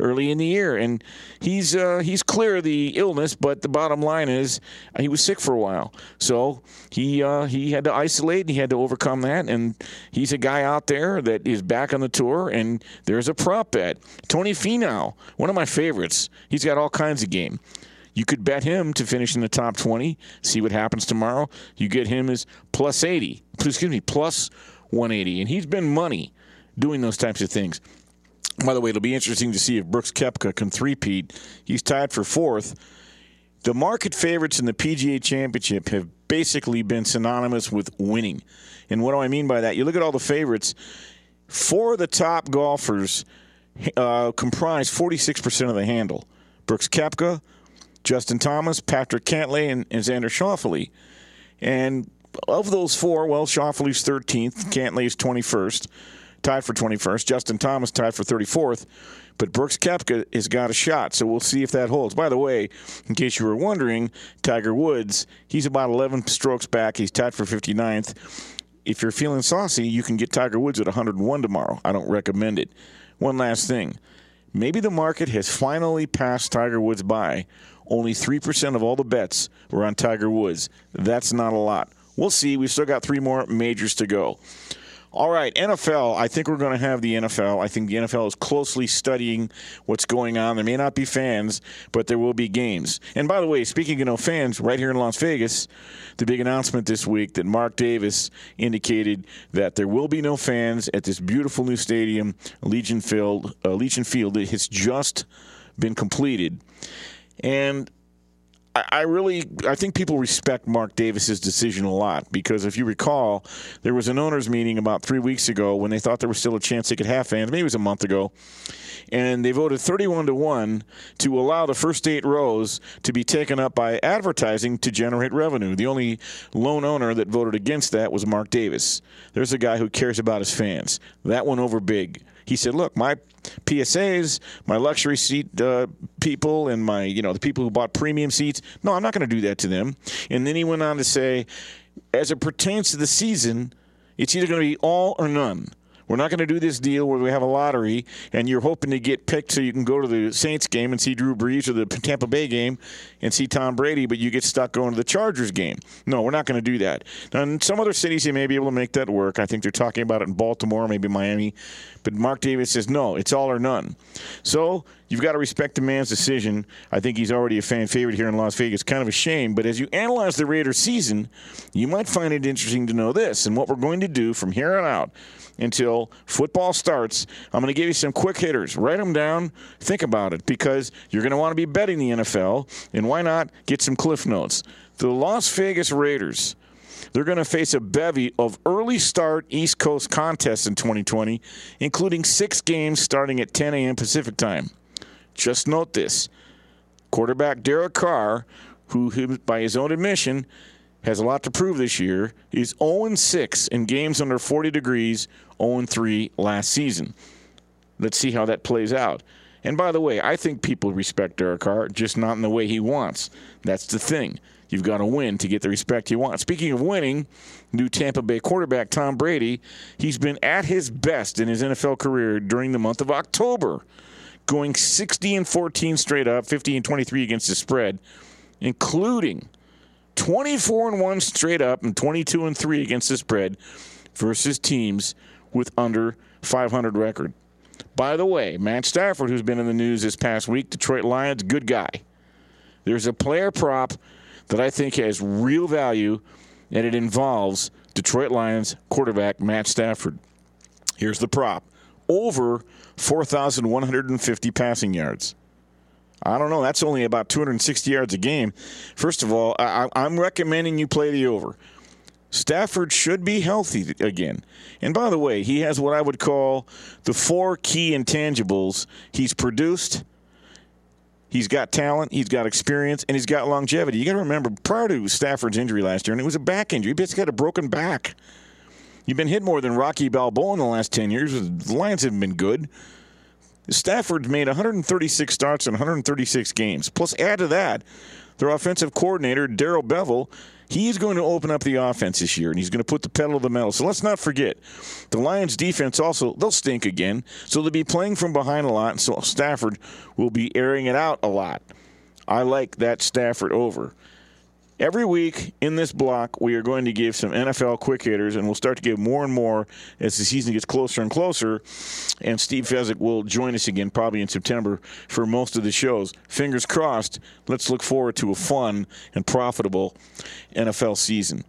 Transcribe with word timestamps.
early 0.00 0.30
in 0.30 0.38
the 0.38 0.46
year, 0.46 0.76
and 0.76 1.02
he's 1.40 1.76
uh, 1.76 1.98
he's 1.98 2.22
clear 2.22 2.56
of 2.56 2.64
the 2.64 2.88
illness. 2.96 3.34
But 3.34 3.62
the 3.62 3.68
bottom 3.68 4.02
line 4.02 4.28
is 4.28 4.60
he 4.98 5.08
was 5.08 5.22
sick 5.22 5.40
for 5.40 5.54
a 5.54 5.58
while, 5.58 5.92
so 6.18 6.62
he 6.90 7.22
uh, 7.22 7.44
he 7.44 7.72
had 7.72 7.84
to 7.84 7.92
isolate 7.92 8.42
and 8.42 8.50
he 8.50 8.56
had 8.56 8.70
to 8.70 8.80
overcome 8.80 9.20
that. 9.22 9.48
And 9.48 9.74
he's 10.10 10.32
a 10.32 10.38
guy 10.38 10.62
out 10.62 10.86
there 10.86 11.22
that 11.22 11.46
is 11.46 11.62
back 11.62 11.94
on 11.94 12.00
the 12.00 12.08
tour, 12.08 12.48
and 12.48 12.84
there's 13.04 13.28
a 13.28 13.34
prop 13.34 13.72
bet. 13.72 13.98
Tony 14.28 14.52
Finau, 14.52 15.14
one 15.36 15.50
of 15.50 15.56
my 15.56 15.64
favorites. 15.66 16.28
He's 16.48 16.64
got 16.64 16.78
all 16.78 16.90
kinds 16.90 17.22
of 17.22 17.30
game. 17.30 17.60
You 18.14 18.24
could 18.24 18.44
bet 18.44 18.64
him 18.64 18.92
to 18.94 19.06
finish 19.06 19.34
in 19.34 19.40
the 19.40 19.48
top 19.48 19.76
20, 19.76 20.18
see 20.42 20.60
what 20.60 20.72
happens 20.72 21.06
tomorrow. 21.06 21.48
You 21.76 21.88
get 21.88 22.08
him 22.08 22.28
as 22.28 22.44
plus 22.72 23.04
80, 23.04 23.42
excuse 23.54 23.90
me, 23.90 24.00
plus 24.00 24.50
180. 24.90 25.40
And 25.40 25.48
he's 25.48 25.66
been 25.66 25.94
money 25.94 26.32
doing 26.78 27.00
those 27.00 27.16
types 27.16 27.40
of 27.40 27.50
things. 27.50 27.80
By 28.64 28.74
the 28.74 28.80
way, 28.80 28.90
it'll 28.90 29.00
be 29.00 29.14
interesting 29.14 29.52
to 29.52 29.58
see 29.58 29.78
if 29.78 29.86
Brooks 29.86 30.12
Koepka 30.12 30.54
can 30.54 30.70
threepeat. 30.70 31.38
He's 31.64 31.82
tied 31.82 32.12
for 32.12 32.24
fourth. 32.24 32.74
The 33.62 33.74
market 33.74 34.14
favorites 34.14 34.58
in 34.58 34.66
the 34.66 34.72
PGA 34.72 35.22
Championship 35.22 35.88
have 35.90 36.08
basically 36.28 36.82
been 36.82 37.04
synonymous 37.04 37.72
with 37.72 37.90
winning. 37.98 38.42
And 38.88 39.02
what 39.02 39.12
do 39.12 39.18
I 39.18 39.28
mean 39.28 39.46
by 39.46 39.60
that? 39.62 39.76
You 39.76 39.84
look 39.84 39.96
at 39.96 40.02
all 40.02 40.12
the 40.12 40.18
favorites. 40.18 40.74
Four 41.48 41.94
of 41.94 41.98
the 41.98 42.06
top 42.06 42.50
golfers 42.50 43.24
uh, 43.96 44.32
comprise 44.32 44.90
46% 44.90 45.68
of 45.68 45.74
the 45.74 45.84
handle. 45.84 46.24
Brooks 46.66 46.88
Koepka, 46.88 47.40
Justin 48.04 48.38
Thomas, 48.38 48.80
Patrick 48.80 49.24
Cantlay, 49.24 49.70
and, 49.70 49.86
and 49.90 50.02
Xander 50.02 50.30
Schauffele. 50.30 50.90
And 51.60 52.10
of 52.46 52.70
those 52.70 52.94
four, 52.94 53.26
well, 53.26 53.46
Schauffele's 53.46 54.04
13th, 54.04 54.70
Cantlay's 54.70 55.16
21st 55.16 55.86
tied 56.42 56.64
for 56.64 56.72
21st. 56.74 57.26
Justin 57.26 57.58
Thomas 57.58 57.90
tied 57.90 58.14
for 58.14 58.22
34th. 58.22 58.86
But 59.38 59.52
Brooks 59.52 59.78
Koepka 59.78 60.32
has 60.34 60.48
got 60.48 60.68
a 60.68 60.74
shot, 60.74 61.14
so 61.14 61.24
we'll 61.24 61.40
see 61.40 61.62
if 61.62 61.70
that 61.70 61.88
holds. 61.88 62.14
By 62.14 62.28
the 62.28 62.36
way, 62.36 62.68
in 63.06 63.14
case 63.14 63.38
you 63.38 63.46
were 63.46 63.56
wondering, 63.56 64.10
Tiger 64.42 64.74
Woods, 64.74 65.26
he's 65.48 65.64
about 65.64 65.88
11 65.88 66.26
strokes 66.26 66.66
back. 66.66 66.98
He's 66.98 67.10
tied 67.10 67.32
for 67.32 67.44
59th. 67.44 68.14
If 68.84 69.00
you're 69.00 69.12
feeling 69.12 69.42
saucy, 69.42 69.88
you 69.88 70.02
can 70.02 70.18
get 70.18 70.30
Tiger 70.30 70.58
Woods 70.58 70.78
at 70.78 70.86
101 70.86 71.42
tomorrow. 71.42 71.80
I 71.84 71.92
don't 71.92 72.08
recommend 72.08 72.58
it. 72.58 72.70
One 73.18 73.38
last 73.38 73.66
thing. 73.66 73.98
Maybe 74.52 74.80
the 74.80 74.90
market 74.90 75.28
has 75.30 75.54
finally 75.54 76.06
passed 76.06 76.52
Tiger 76.52 76.80
Woods 76.80 77.02
by. 77.02 77.46
Only 77.86 78.12
3% 78.12 78.74
of 78.74 78.82
all 78.82 78.96
the 78.96 79.04
bets 79.04 79.48
were 79.70 79.84
on 79.84 79.94
Tiger 79.94 80.28
Woods. 80.28 80.68
That's 80.92 81.32
not 81.32 81.52
a 81.52 81.58
lot. 81.58 81.90
We'll 82.16 82.30
see. 82.30 82.56
We've 82.56 82.70
still 82.70 82.84
got 82.84 83.02
three 83.02 83.20
more 83.20 83.46
majors 83.46 83.94
to 83.96 84.06
go. 84.06 84.38
All 85.12 85.28
right, 85.28 85.52
NFL. 85.56 86.16
I 86.16 86.28
think 86.28 86.46
we're 86.46 86.56
going 86.56 86.70
to 86.70 86.78
have 86.78 87.02
the 87.02 87.14
NFL. 87.14 87.60
I 87.60 87.66
think 87.66 87.88
the 87.88 87.96
NFL 87.96 88.28
is 88.28 88.36
closely 88.36 88.86
studying 88.86 89.50
what's 89.86 90.04
going 90.04 90.38
on. 90.38 90.54
There 90.54 90.64
may 90.64 90.76
not 90.76 90.94
be 90.94 91.04
fans, 91.04 91.60
but 91.90 92.06
there 92.06 92.18
will 92.18 92.32
be 92.32 92.46
games. 92.46 93.00
And 93.16 93.26
by 93.26 93.40
the 93.40 93.48
way, 93.48 93.64
speaking 93.64 94.00
of 94.00 94.06
no 94.06 94.16
fans, 94.16 94.60
right 94.60 94.78
here 94.78 94.88
in 94.88 94.96
Las 94.96 95.16
Vegas, 95.16 95.66
the 96.18 96.26
big 96.26 96.38
announcement 96.38 96.86
this 96.86 97.08
week 97.08 97.34
that 97.34 97.44
Mark 97.44 97.74
Davis 97.74 98.30
indicated 98.56 99.26
that 99.50 99.74
there 99.74 99.88
will 99.88 100.06
be 100.06 100.22
no 100.22 100.36
fans 100.36 100.88
at 100.94 101.02
this 101.02 101.18
beautiful 101.18 101.64
new 101.64 101.76
stadium, 101.76 102.36
Legion 102.62 103.00
Field. 103.00 103.56
Uh, 103.64 103.70
Legion 103.70 104.04
Field. 104.04 104.36
It 104.36 104.50
has 104.50 104.68
just 104.68 105.24
been 105.76 105.96
completed, 105.96 106.60
and 107.42 107.90
I 108.76 109.00
really, 109.00 109.44
I 109.66 109.74
think 109.74 109.96
people 109.96 110.18
respect 110.18 110.68
Mark 110.68 110.94
Davis's 110.94 111.40
decision 111.40 111.84
a 111.84 111.92
lot 111.92 112.30
because 112.30 112.64
if 112.64 112.76
you 112.76 112.84
recall, 112.84 113.44
there 113.82 113.94
was 113.94 114.06
an 114.06 114.16
owners' 114.16 114.48
meeting 114.48 114.78
about 114.78 115.02
three 115.02 115.18
weeks 115.18 115.48
ago 115.48 115.74
when 115.74 115.90
they 115.90 115.98
thought 115.98 116.20
there 116.20 116.28
was 116.28 116.38
still 116.38 116.54
a 116.54 116.60
chance 116.60 116.88
they 116.88 116.94
could 116.94 117.06
have 117.06 117.26
fans. 117.26 117.50
Maybe 117.50 117.62
it 117.62 117.64
was 117.64 117.74
a 117.74 117.80
month 117.80 118.04
ago, 118.04 118.30
and 119.10 119.44
they 119.44 119.50
voted 119.50 119.80
31 119.80 120.26
to 120.26 120.34
one 120.36 120.84
to 121.18 121.38
allow 121.40 121.66
the 121.66 121.74
first 121.74 122.06
eight 122.06 122.24
rows 122.24 122.80
to 123.02 123.12
be 123.12 123.24
taken 123.24 123.58
up 123.58 123.74
by 123.74 123.98
advertising 124.04 124.78
to 124.78 124.92
generate 124.92 125.32
revenue. 125.32 125.74
The 125.74 125.86
only 125.86 126.20
lone 126.54 126.84
owner 126.84 127.12
that 127.12 127.26
voted 127.26 127.56
against 127.56 127.90
that 127.90 128.12
was 128.12 128.24
Mark 128.24 128.50
Davis. 128.50 129.02
There's 129.32 129.52
a 129.52 129.58
guy 129.58 129.78
who 129.78 129.90
cares 129.90 130.20
about 130.20 130.42
his 130.42 130.54
fans. 130.54 131.00
That 131.24 131.44
went 131.44 131.60
over 131.60 131.80
big. 131.80 132.22
He 132.50 132.56
said, 132.56 132.74
"Look, 132.74 132.96
my 132.96 133.14
PSAs, 133.64 134.40
my 134.66 134.76
luxury 134.76 135.16
seat 135.16 135.60
uh, 135.60 135.86
people, 136.20 136.66
and 136.66 136.84
my 136.84 137.04
you 137.04 137.22
know 137.22 137.32
the 137.32 137.38
people 137.38 137.62
who 137.62 137.70
bought 137.70 137.92
premium 137.92 138.32
seats. 138.32 138.60
No, 138.82 138.92
I'm 138.92 139.04
not 139.04 139.14
going 139.14 139.26
to 139.26 139.32
do 139.32 139.40
that 139.42 139.58
to 139.58 139.68
them." 139.68 139.94
And 140.30 140.44
then 140.44 140.56
he 140.56 140.64
went 140.64 140.82
on 140.82 140.96
to 140.96 141.04
say, 141.04 141.46
"As 142.12 142.32
it 142.32 142.40
pertains 142.40 142.90
to 142.90 142.96
the 142.96 143.06
season, 143.06 143.72
it's 144.18 144.34
either 144.34 144.48
going 144.48 144.60
to 144.60 144.66
be 144.66 144.76
all 144.78 145.14
or 145.16 145.28
none." 145.28 145.68
We're 146.10 146.16
not 146.16 146.28
going 146.28 146.40
to 146.40 146.46
do 146.46 146.58
this 146.58 146.80
deal 146.80 147.06
where 147.06 147.20
we 147.20 147.30
have 147.30 147.40
a 147.40 147.46
lottery 147.46 148.04
and 148.32 148.48
you're 148.48 148.62
hoping 148.62 148.90
to 148.90 148.98
get 148.98 149.26
picked 149.26 149.52
so 149.52 149.60
you 149.60 149.72
can 149.72 149.84
go 149.84 150.00
to 150.00 150.08
the 150.08 150.32
Saints 150.32 150.66
game 150.66 150.90
and 150.90 151.00
see 151.00 151.14
Drew 151.14 151.36
Brees 151.36 151.68
or 151.68 151.72
the 151.72 151.86
Tampa 151.86 152.26
Bay 152.26 152.48
game 152.48 152.78
and 153.22 153.32
see 153.32 153.46
Tom 153.46 153.76
Brady, 153.76 154.06
but 154.06 154.18
you 154.18 154.28
get 154.32 154.42
stuck 154.42 154.72
going 154.72 154.90
to 154.90 154.96
the 154.96 155.04
Chargers 155.04 155.52
game. 155.52 155.78
No, 156.06 156.22
we're 156.22 156.32
not 156.32 156.46
going 156.46 156.58
to 156.58 156.68
do 156.68 156.78
that. 156.78 157.04
Now, 157.32 157.42
in 157.42 157.60
some 157.60 157.78
other 157.78 157.92
cities, 157.92 158.24
they 158.24 158.32
may 158.32 158.48
be 158.48 158.56
able 158.56 158.66
to 158.66 158.72
make 158.72 158.90
that 158.94 159.08
work. 159.08 159.38
I 159.38 159.46
think 159.46 159.62
they're 159.62 159.70
talking 159.70 160.02
about 160.02 160.20
it 160.20 160.26
in 160.26 160.34
Baltimore, 160.34 160.88
maybe 160.88 161.06
Miami. 161.06 161.54
But 162.02 162.14
Mark 162.14 162.40
Davis 162.40 162.72
says, 162.72 162.90
no, 162.90 163.14
it's 163.14 163.32
all 163.32 163.48
or 163.48 163.60
none. 163.60 163.94
So 164.42 164.84
you've 165.10 165.20
got 165.20 165.32
to 165.32 165.38
respect 165.38 165.76
the 165.76 165.82
man's 165.82 166.08
decision. 166.08 166.66
I 166.90 166.98
think 166.98 167.18
he's 167.18 167.30
already 167.30 167.58
a 167.58 167.62
fan 167.62 167.86
favorite 167.86 168.16
here 168.16 168.28
in 168.28 168.36
Las 168.36 168.56
Vegas. 168.56 168.82
Kind 168.82 169.02
of 169.02 169.06
a 169.06 169.12
shame. 169.12 169.54
But 169.54 169.64
as 169.64 169.78
you 169.78 169.86
analyze 169.92 170.34
the 170.34 170.46
Raiders 170.46 170.76
season, 170.76 171.28
you 171.72 171.86
might 171.86 172.08
find 172.08 172.34
it 172.34 172.44
interesting 172.46 172.88
to 172.88 172.94
know 172.94 173.12
this. 173.12 173.46
And 173.46 173.56
what 173.56 173.68
we're 173.68 173.76
going 173.76 174.00
to 174.00 174.08
do 174.08 174.34
from 174.34 174.50
here 174.50 174.76
on 174.76 174.84
out 174.84 175.12
until 175.60 176.10
football 176.26 176.72
starts. 176.72 177.26
I'm 177.52 177.60
going 177.60 177.72
to 177.72 177.78
give 177.78 177.86
you 177.86 177.92
some 177.92 178.12
quick 178.12 178.38
hitters. 178.38 178.76
Write 178.76 178.98
them 178.98 179.12
down. 179.12 179.52
Think 179.78 180.02
about 180.02 180.32
it 180.32 180.46
because 180.46 180.90
you're 181.10 181.22
going 181.22 181.30
to 181.30 181.36
want 181.36 181.52
to 181.52 181.56
be 181.56 181.66
betting 181.66 181.98
the 181.98 182.10
NFL. 182.10 182.68
And 182.92 183.08
why 183.08 183.22
not 183.22 183.50
get 183.66 183.82
some 183.82 183.96
cliff 183.96 184.26
notes? 184.26 184.62
The 184.98 185.08
Las 185.08 185.54
Vegas 185.54 185.92
Raiders. 185.92 186.56
They're 187.12 187.24
going 187.24 187.38
to 187.38 187.44
face 187.44 187.74
a 187.74 187.80
bevy 187.80 188.32
of 188.38 188.58
early 188.66 188.98
start 188.98 189.46
East 189.48 189.78
Coast 189.78 190.10
contests 190.10 190.66
in 190.66 190.74
2020, 190.74 191.40
including 191.80 192.24
six 192.24 192.60
games 192.60 193.00
starting 193.00 193.40
at 193.40 193.54
10 193.54 193.74
a.m. 193.74 193.96
Pacific 193.96 194.36
time. 194.36 194.70
Just 195.34 195.66
note 195.66 195.92
this 195.94 196.28
quarterback 197.10 197.62
Derek 197.62 197.94
Carr, 197.94 198.46
who, 198.88 199.38
by 199.38 199.60
his 199.60 199.76
own 199.76 199.92
admission, 199.92 200.46
has 201.02 201.18
a 201.18 201.24
lot 201.24 201.42
to 201.44 201.50
prove 201.50 201.78
this 201.78 201.98
year. 201.98 202.32
He's 202.50 202.74
0 202.78 203.14
6 203.14 203.68
in 203.68 203.86
games 203.86 204.20
under 204.20 204.38
40 204.38 204.70
degrees, 204.70 205.28
0 205.60 205.86
3 205.86 206.30
last 206.36 206.70
season. 206.70 207.14
Let's 207.98 208.18
see 208.18 208.30
how 208.32 208.46
that 208.46 208.62
plays 208.62 208.92
out. 208.92 209.22
And 209.62 209.76
by 209.76 209.92
the 209.92 210.00
way, 210.00 210.20
I 210.20 210.36
think 210.36 210.62
people 210.62 210.92
respect 210.92 211.36
Derek 211.36 211.60
Carr, 211.60 211.88
just 211.88 212.16
not 212.16 212.32
in 212.32 212.42
the 212.42 212.50
way 212.50 212.66
he 212.66 212.80
wants. 212.80 213.30
That's 213.62 213.86
the 213.86 213.98
thing. 213.98 214.38
You've 214.70 214.82
got 214.84 214.98
to 214.98 215.06
win 215.06 215.36
to 215.38 215.48
get 215.48 215.62
the 215.62 215.68
respect 215.68 216.10
you 216.10 216.18
want. 216.18 216.40
Speaking 216.40 216.72
of 216.72 216.80
winning, 216.80 217.26
new 217.72 217.88
Tampa 217.88 218.22
Bay 218.22 218.40
quarterback 218.40 218.88
Tom 218.88 219.16
Brady, 219.16 219.60
he's 219.98 220.16
been 220.16 220.38
at 220.42 220.64
his 220.64 220.90
best 220.90 221.40
in 221.40 221.48
his 221.48 221.62
NFL 221.62 221.98
career 221.98 222.40
during 222.40 222.72
the 222.72 222.78
month 222.78 223.00
of 223.00 223.10
October, 223.10 223.84
going 224.46 224.74
60 224.74 225.34
and 225.34 225.46
14 225.46 225.96
straight 225.96 226.28
up, 226.28 226.46
50 226.46 226.76
and 226.76 226.84
23 226.84 227.22
against 227.22 227.48
the 227.48 227.54
spread, 227.54 227.98
including 228.60 229.48
24 230.16 230.90
and 230.90 231.00
1 231.00 231.20
straight 231.20 231.62
up 231.62 231.82
and 231.82 231.96
22 231.96 232.46
and 232.46 232.56
3 232.56 232.82
against 232.82 233.08
the 233.08 233.16
spread 233.16 233.56
versus 234.14 234.58
teams 234.58 235.14
with 235.52 235.70
under 235.78 236.16
500 236.42 236.96
record. 236.96 237.32
By 237.96 238.16
the 238.16 238.26
way, 238.26 238.56
Matt 238.56 238.84
Stafford, 238.84 239.30
who's 239.30 239.42
been 239.42 239.58
in 239.58 239.66
the 239.66 239.74
news 239.74 240.02
this 240.02 240.16
past 240.16 240.48
week, 240.48 240.70
Detroit 240.70 241.04
Lions, 241.04 241.42
good 241.42 241.66
guy. 241.66 241.88
There's 242.84 243.06
a 243.06 243.12
player 243.12 243.50
prop 243.50 243.92
that 244.48 244.60
I 244.60 244.70
think 244.70 244.96
has 244.96 245.20
real 245.20 245.66
value, 245.66 246.20
and 246.70 246.86
it 246.86 246.94
involves 246.94 247.70
Detroit 247.94 248.30
Lions 248.30 248.76
quarterback 248.88 249.40
Matt 249.40 249.66
Stafford. 249.66 250.18
Here's 250.96 251.18
the 251.18 251.28
prop 251.28 251.64
over 252.08 252.62
4,150 252.96 254.50
passing 254.50 254.94
yards. 254.94 255.34
I 256.22 256.38
don't 256.38 256.50
know. 256.50 256.62
That's 256.62 256.82
only 256.82 257.04
about 257.04 257.28
260 257.28 257.90
yards 257.90 258.14
a 258.14 258.18
game. 258.18 258.52
First 258.94 259.22
of 259.22 259.32
all, 259.32 259.56
I, 259.58 259.88
am 259.94 260.20
recommending 260.20 260.78
you 260.78 260.86
play 260.86 261.10
the 261.10 261.26
over. 261.26 261.56
Stafford 262.30 262.92
should 262.92 263.24
be 263.24 263.40
healthy 263.40 263.94
again. 264.00 264.44
And 264.80 264.94
by 264.94 265.10
the 265.10 265.18
way, 265.18 265.42
he 265.42 265.60
has 265.60 265.80
what 265.80 265.94
I 265.94 266.00
would 266.00 266.18
call 266.18 266.66
the 267.04 267.12
four 267.12 267.56
key 267.56 267.90
intangibles. 267.90 268.86
He's 269.12 269.34
produced, 269.34 270.04
he's 271.28 271.48
got 271.48 271.72
talent, 271.72 272.12
he's 272.12 272.28
got 272.28 272.46
experience, 272.46 273.04
and 273.08 273.16
he's 273.16 273.26
got 273.26 273.48
longevity. 273.48 273.98
You 273.98 274.04
got 274.04 274.12
to 274.12 274.18
remember, 274.18 274.50
prior 274.62 274.88
to 274.88 275.08
Stafford's 275.08 275.56
injury 275.56 275.82
last 275.82 276.06
year, 276.06 276.12
and 276.12 276.20
it 276.20 276.24
was 276.24 276.36
a 276.36 276.40
back 276.40 276.72
injury, 276.72 276.90
he 276.90 276.94
basically 276.94 277.22
had 277.22 277.28
a 277.28 277.32
broken 277.32 277.68
back. 277.68 278.14
You've 279.06 279.16
been 279.16 279.28
hit 279.28 279.42
more 279.42 279.60
than 279.60 279.74
Rocky 279.74 280.08
Balboa 280.08 280.52
in 280.52 280.58
the 280.60 280.64
last 280.66 280.92
10 280.92 281.10
years. 281.10 281.32
The 281.32 281.74
Lions 281.74 282.02
haven't 282.02 282.20
been 282.20 282.34
good. 282.34 282.68
Stafford's 283.68 284.28
made 284.28 284.48
136 284.48 285.32
starts 285.32 285.66
in 285.66 285.74
136 285.74 286.52
games. 286.52 286.88
Plus, 286.88 287.18
add 287.18 287.38
to 287.38 287.46
that, 287.48 287.82
their 288.38 288.48
offensive 288.48 288.94
coordinator, 288.94 289.46
Darrell 289.46 289.82
Bevell, 289.82 290.28
he's 290.68 290.98
going 290.98 291.16
to 291.16 291.22
open 291.22 291.50
up 291.50 291.62
the 291.62 291.76
offense 291.76 292.20
this 292.20 292.38
year, 292.38 292.50
and 292.50 292.58
he's 292.58 292.70
going 292.70 292.78
to 292.78 292.84
put 292.84 293.02
the 293.02 293.08
pedal 293.08 293.38
to 293.38 293.42
the 293.42 293.50
metal. 293.50 293.72
So 293.72 293.84
let's 293.84 294.02
not 294.02 294.18
forget, 294.18 294.56
the 295.10 295.18
Lions' 295.18 295.56
defense 295.56 296.00
also, 296.00 296.34
they'll 296.34 296.50
stink 296.50 296.86
again. 296.86 297.24
So 297.44 297.60
they'll 297.60 297.70
be 297.70 297.84
playing 297.84 298.16
from 298.16 298.32
behind 298.32 298.66
a 298.66 298.70
lot, 298.70 298.92
and 298.92 299.00
so 299.00 299.20
Stafford 299.20 299.78
will 300.16 300.30
be 300.30 300.54
airing 300.56 300.86
it 300.86 300.96
out 300.96 301.18
a 301.22 301.28
lot. 301.28 301.62
I 302.26 302.42
like 302.42 302.76
that 302.76 303.02
Stafford 303.02 303.52
over. 303.52 303.94
Every 304.80 305.04
week 305.04 305.52
in 305.60 305.76
this 305.76 305.92
block, 305.92 306.40
we 306.40 306.54
are 306.54 306.62
going 306.62 306.86
to 306.86 306.92
give 306.92 307.14
some 307.14 307.32
NFL 307.32 307.80
quick 307.80 308.02
hitters, 308.02 308.36
and 308.36 308.46
we'll 308.46 308.54
start 308.54 308.78
to 308.78 308.82
give 308.82 308.98
more 308.98 309.24
and 309.24 309.32
more 309.32 309.66
as 310.00 310.16
the 310.16 310.24
season 310.24 310.54
gets 310.54 310.64
closer 310.64 311.02
and 311.02 311.10
closer. 311.10 311.60
And 312.22 312.40
Steve 312.40 312.64
Fezzik 312.64 312.98
will 312.98 313.22
join 313.22 313.54
us 313.54 313.68
again 313.68 313.90
probably 313.90 314.22
in 314.22 314.28
September 314.28 314.80
for 315.06 315.26
most 315.26 315.54
of 315.58 315.64
the 315.64 315.70
shows. 315.70 316.14
Fingers 316.28 316.64
crossed. 316.64 317.20
Let's 317.46 317.68
look 317.68 317.82
forward 317.82 318.16
to 318.16 318.30
a 318.30 318.34
fun 318.34 318.86
and 319.14 319.26
profitable 319.26 319.94
NFL 320.56 320.96
season. 320.96 321.44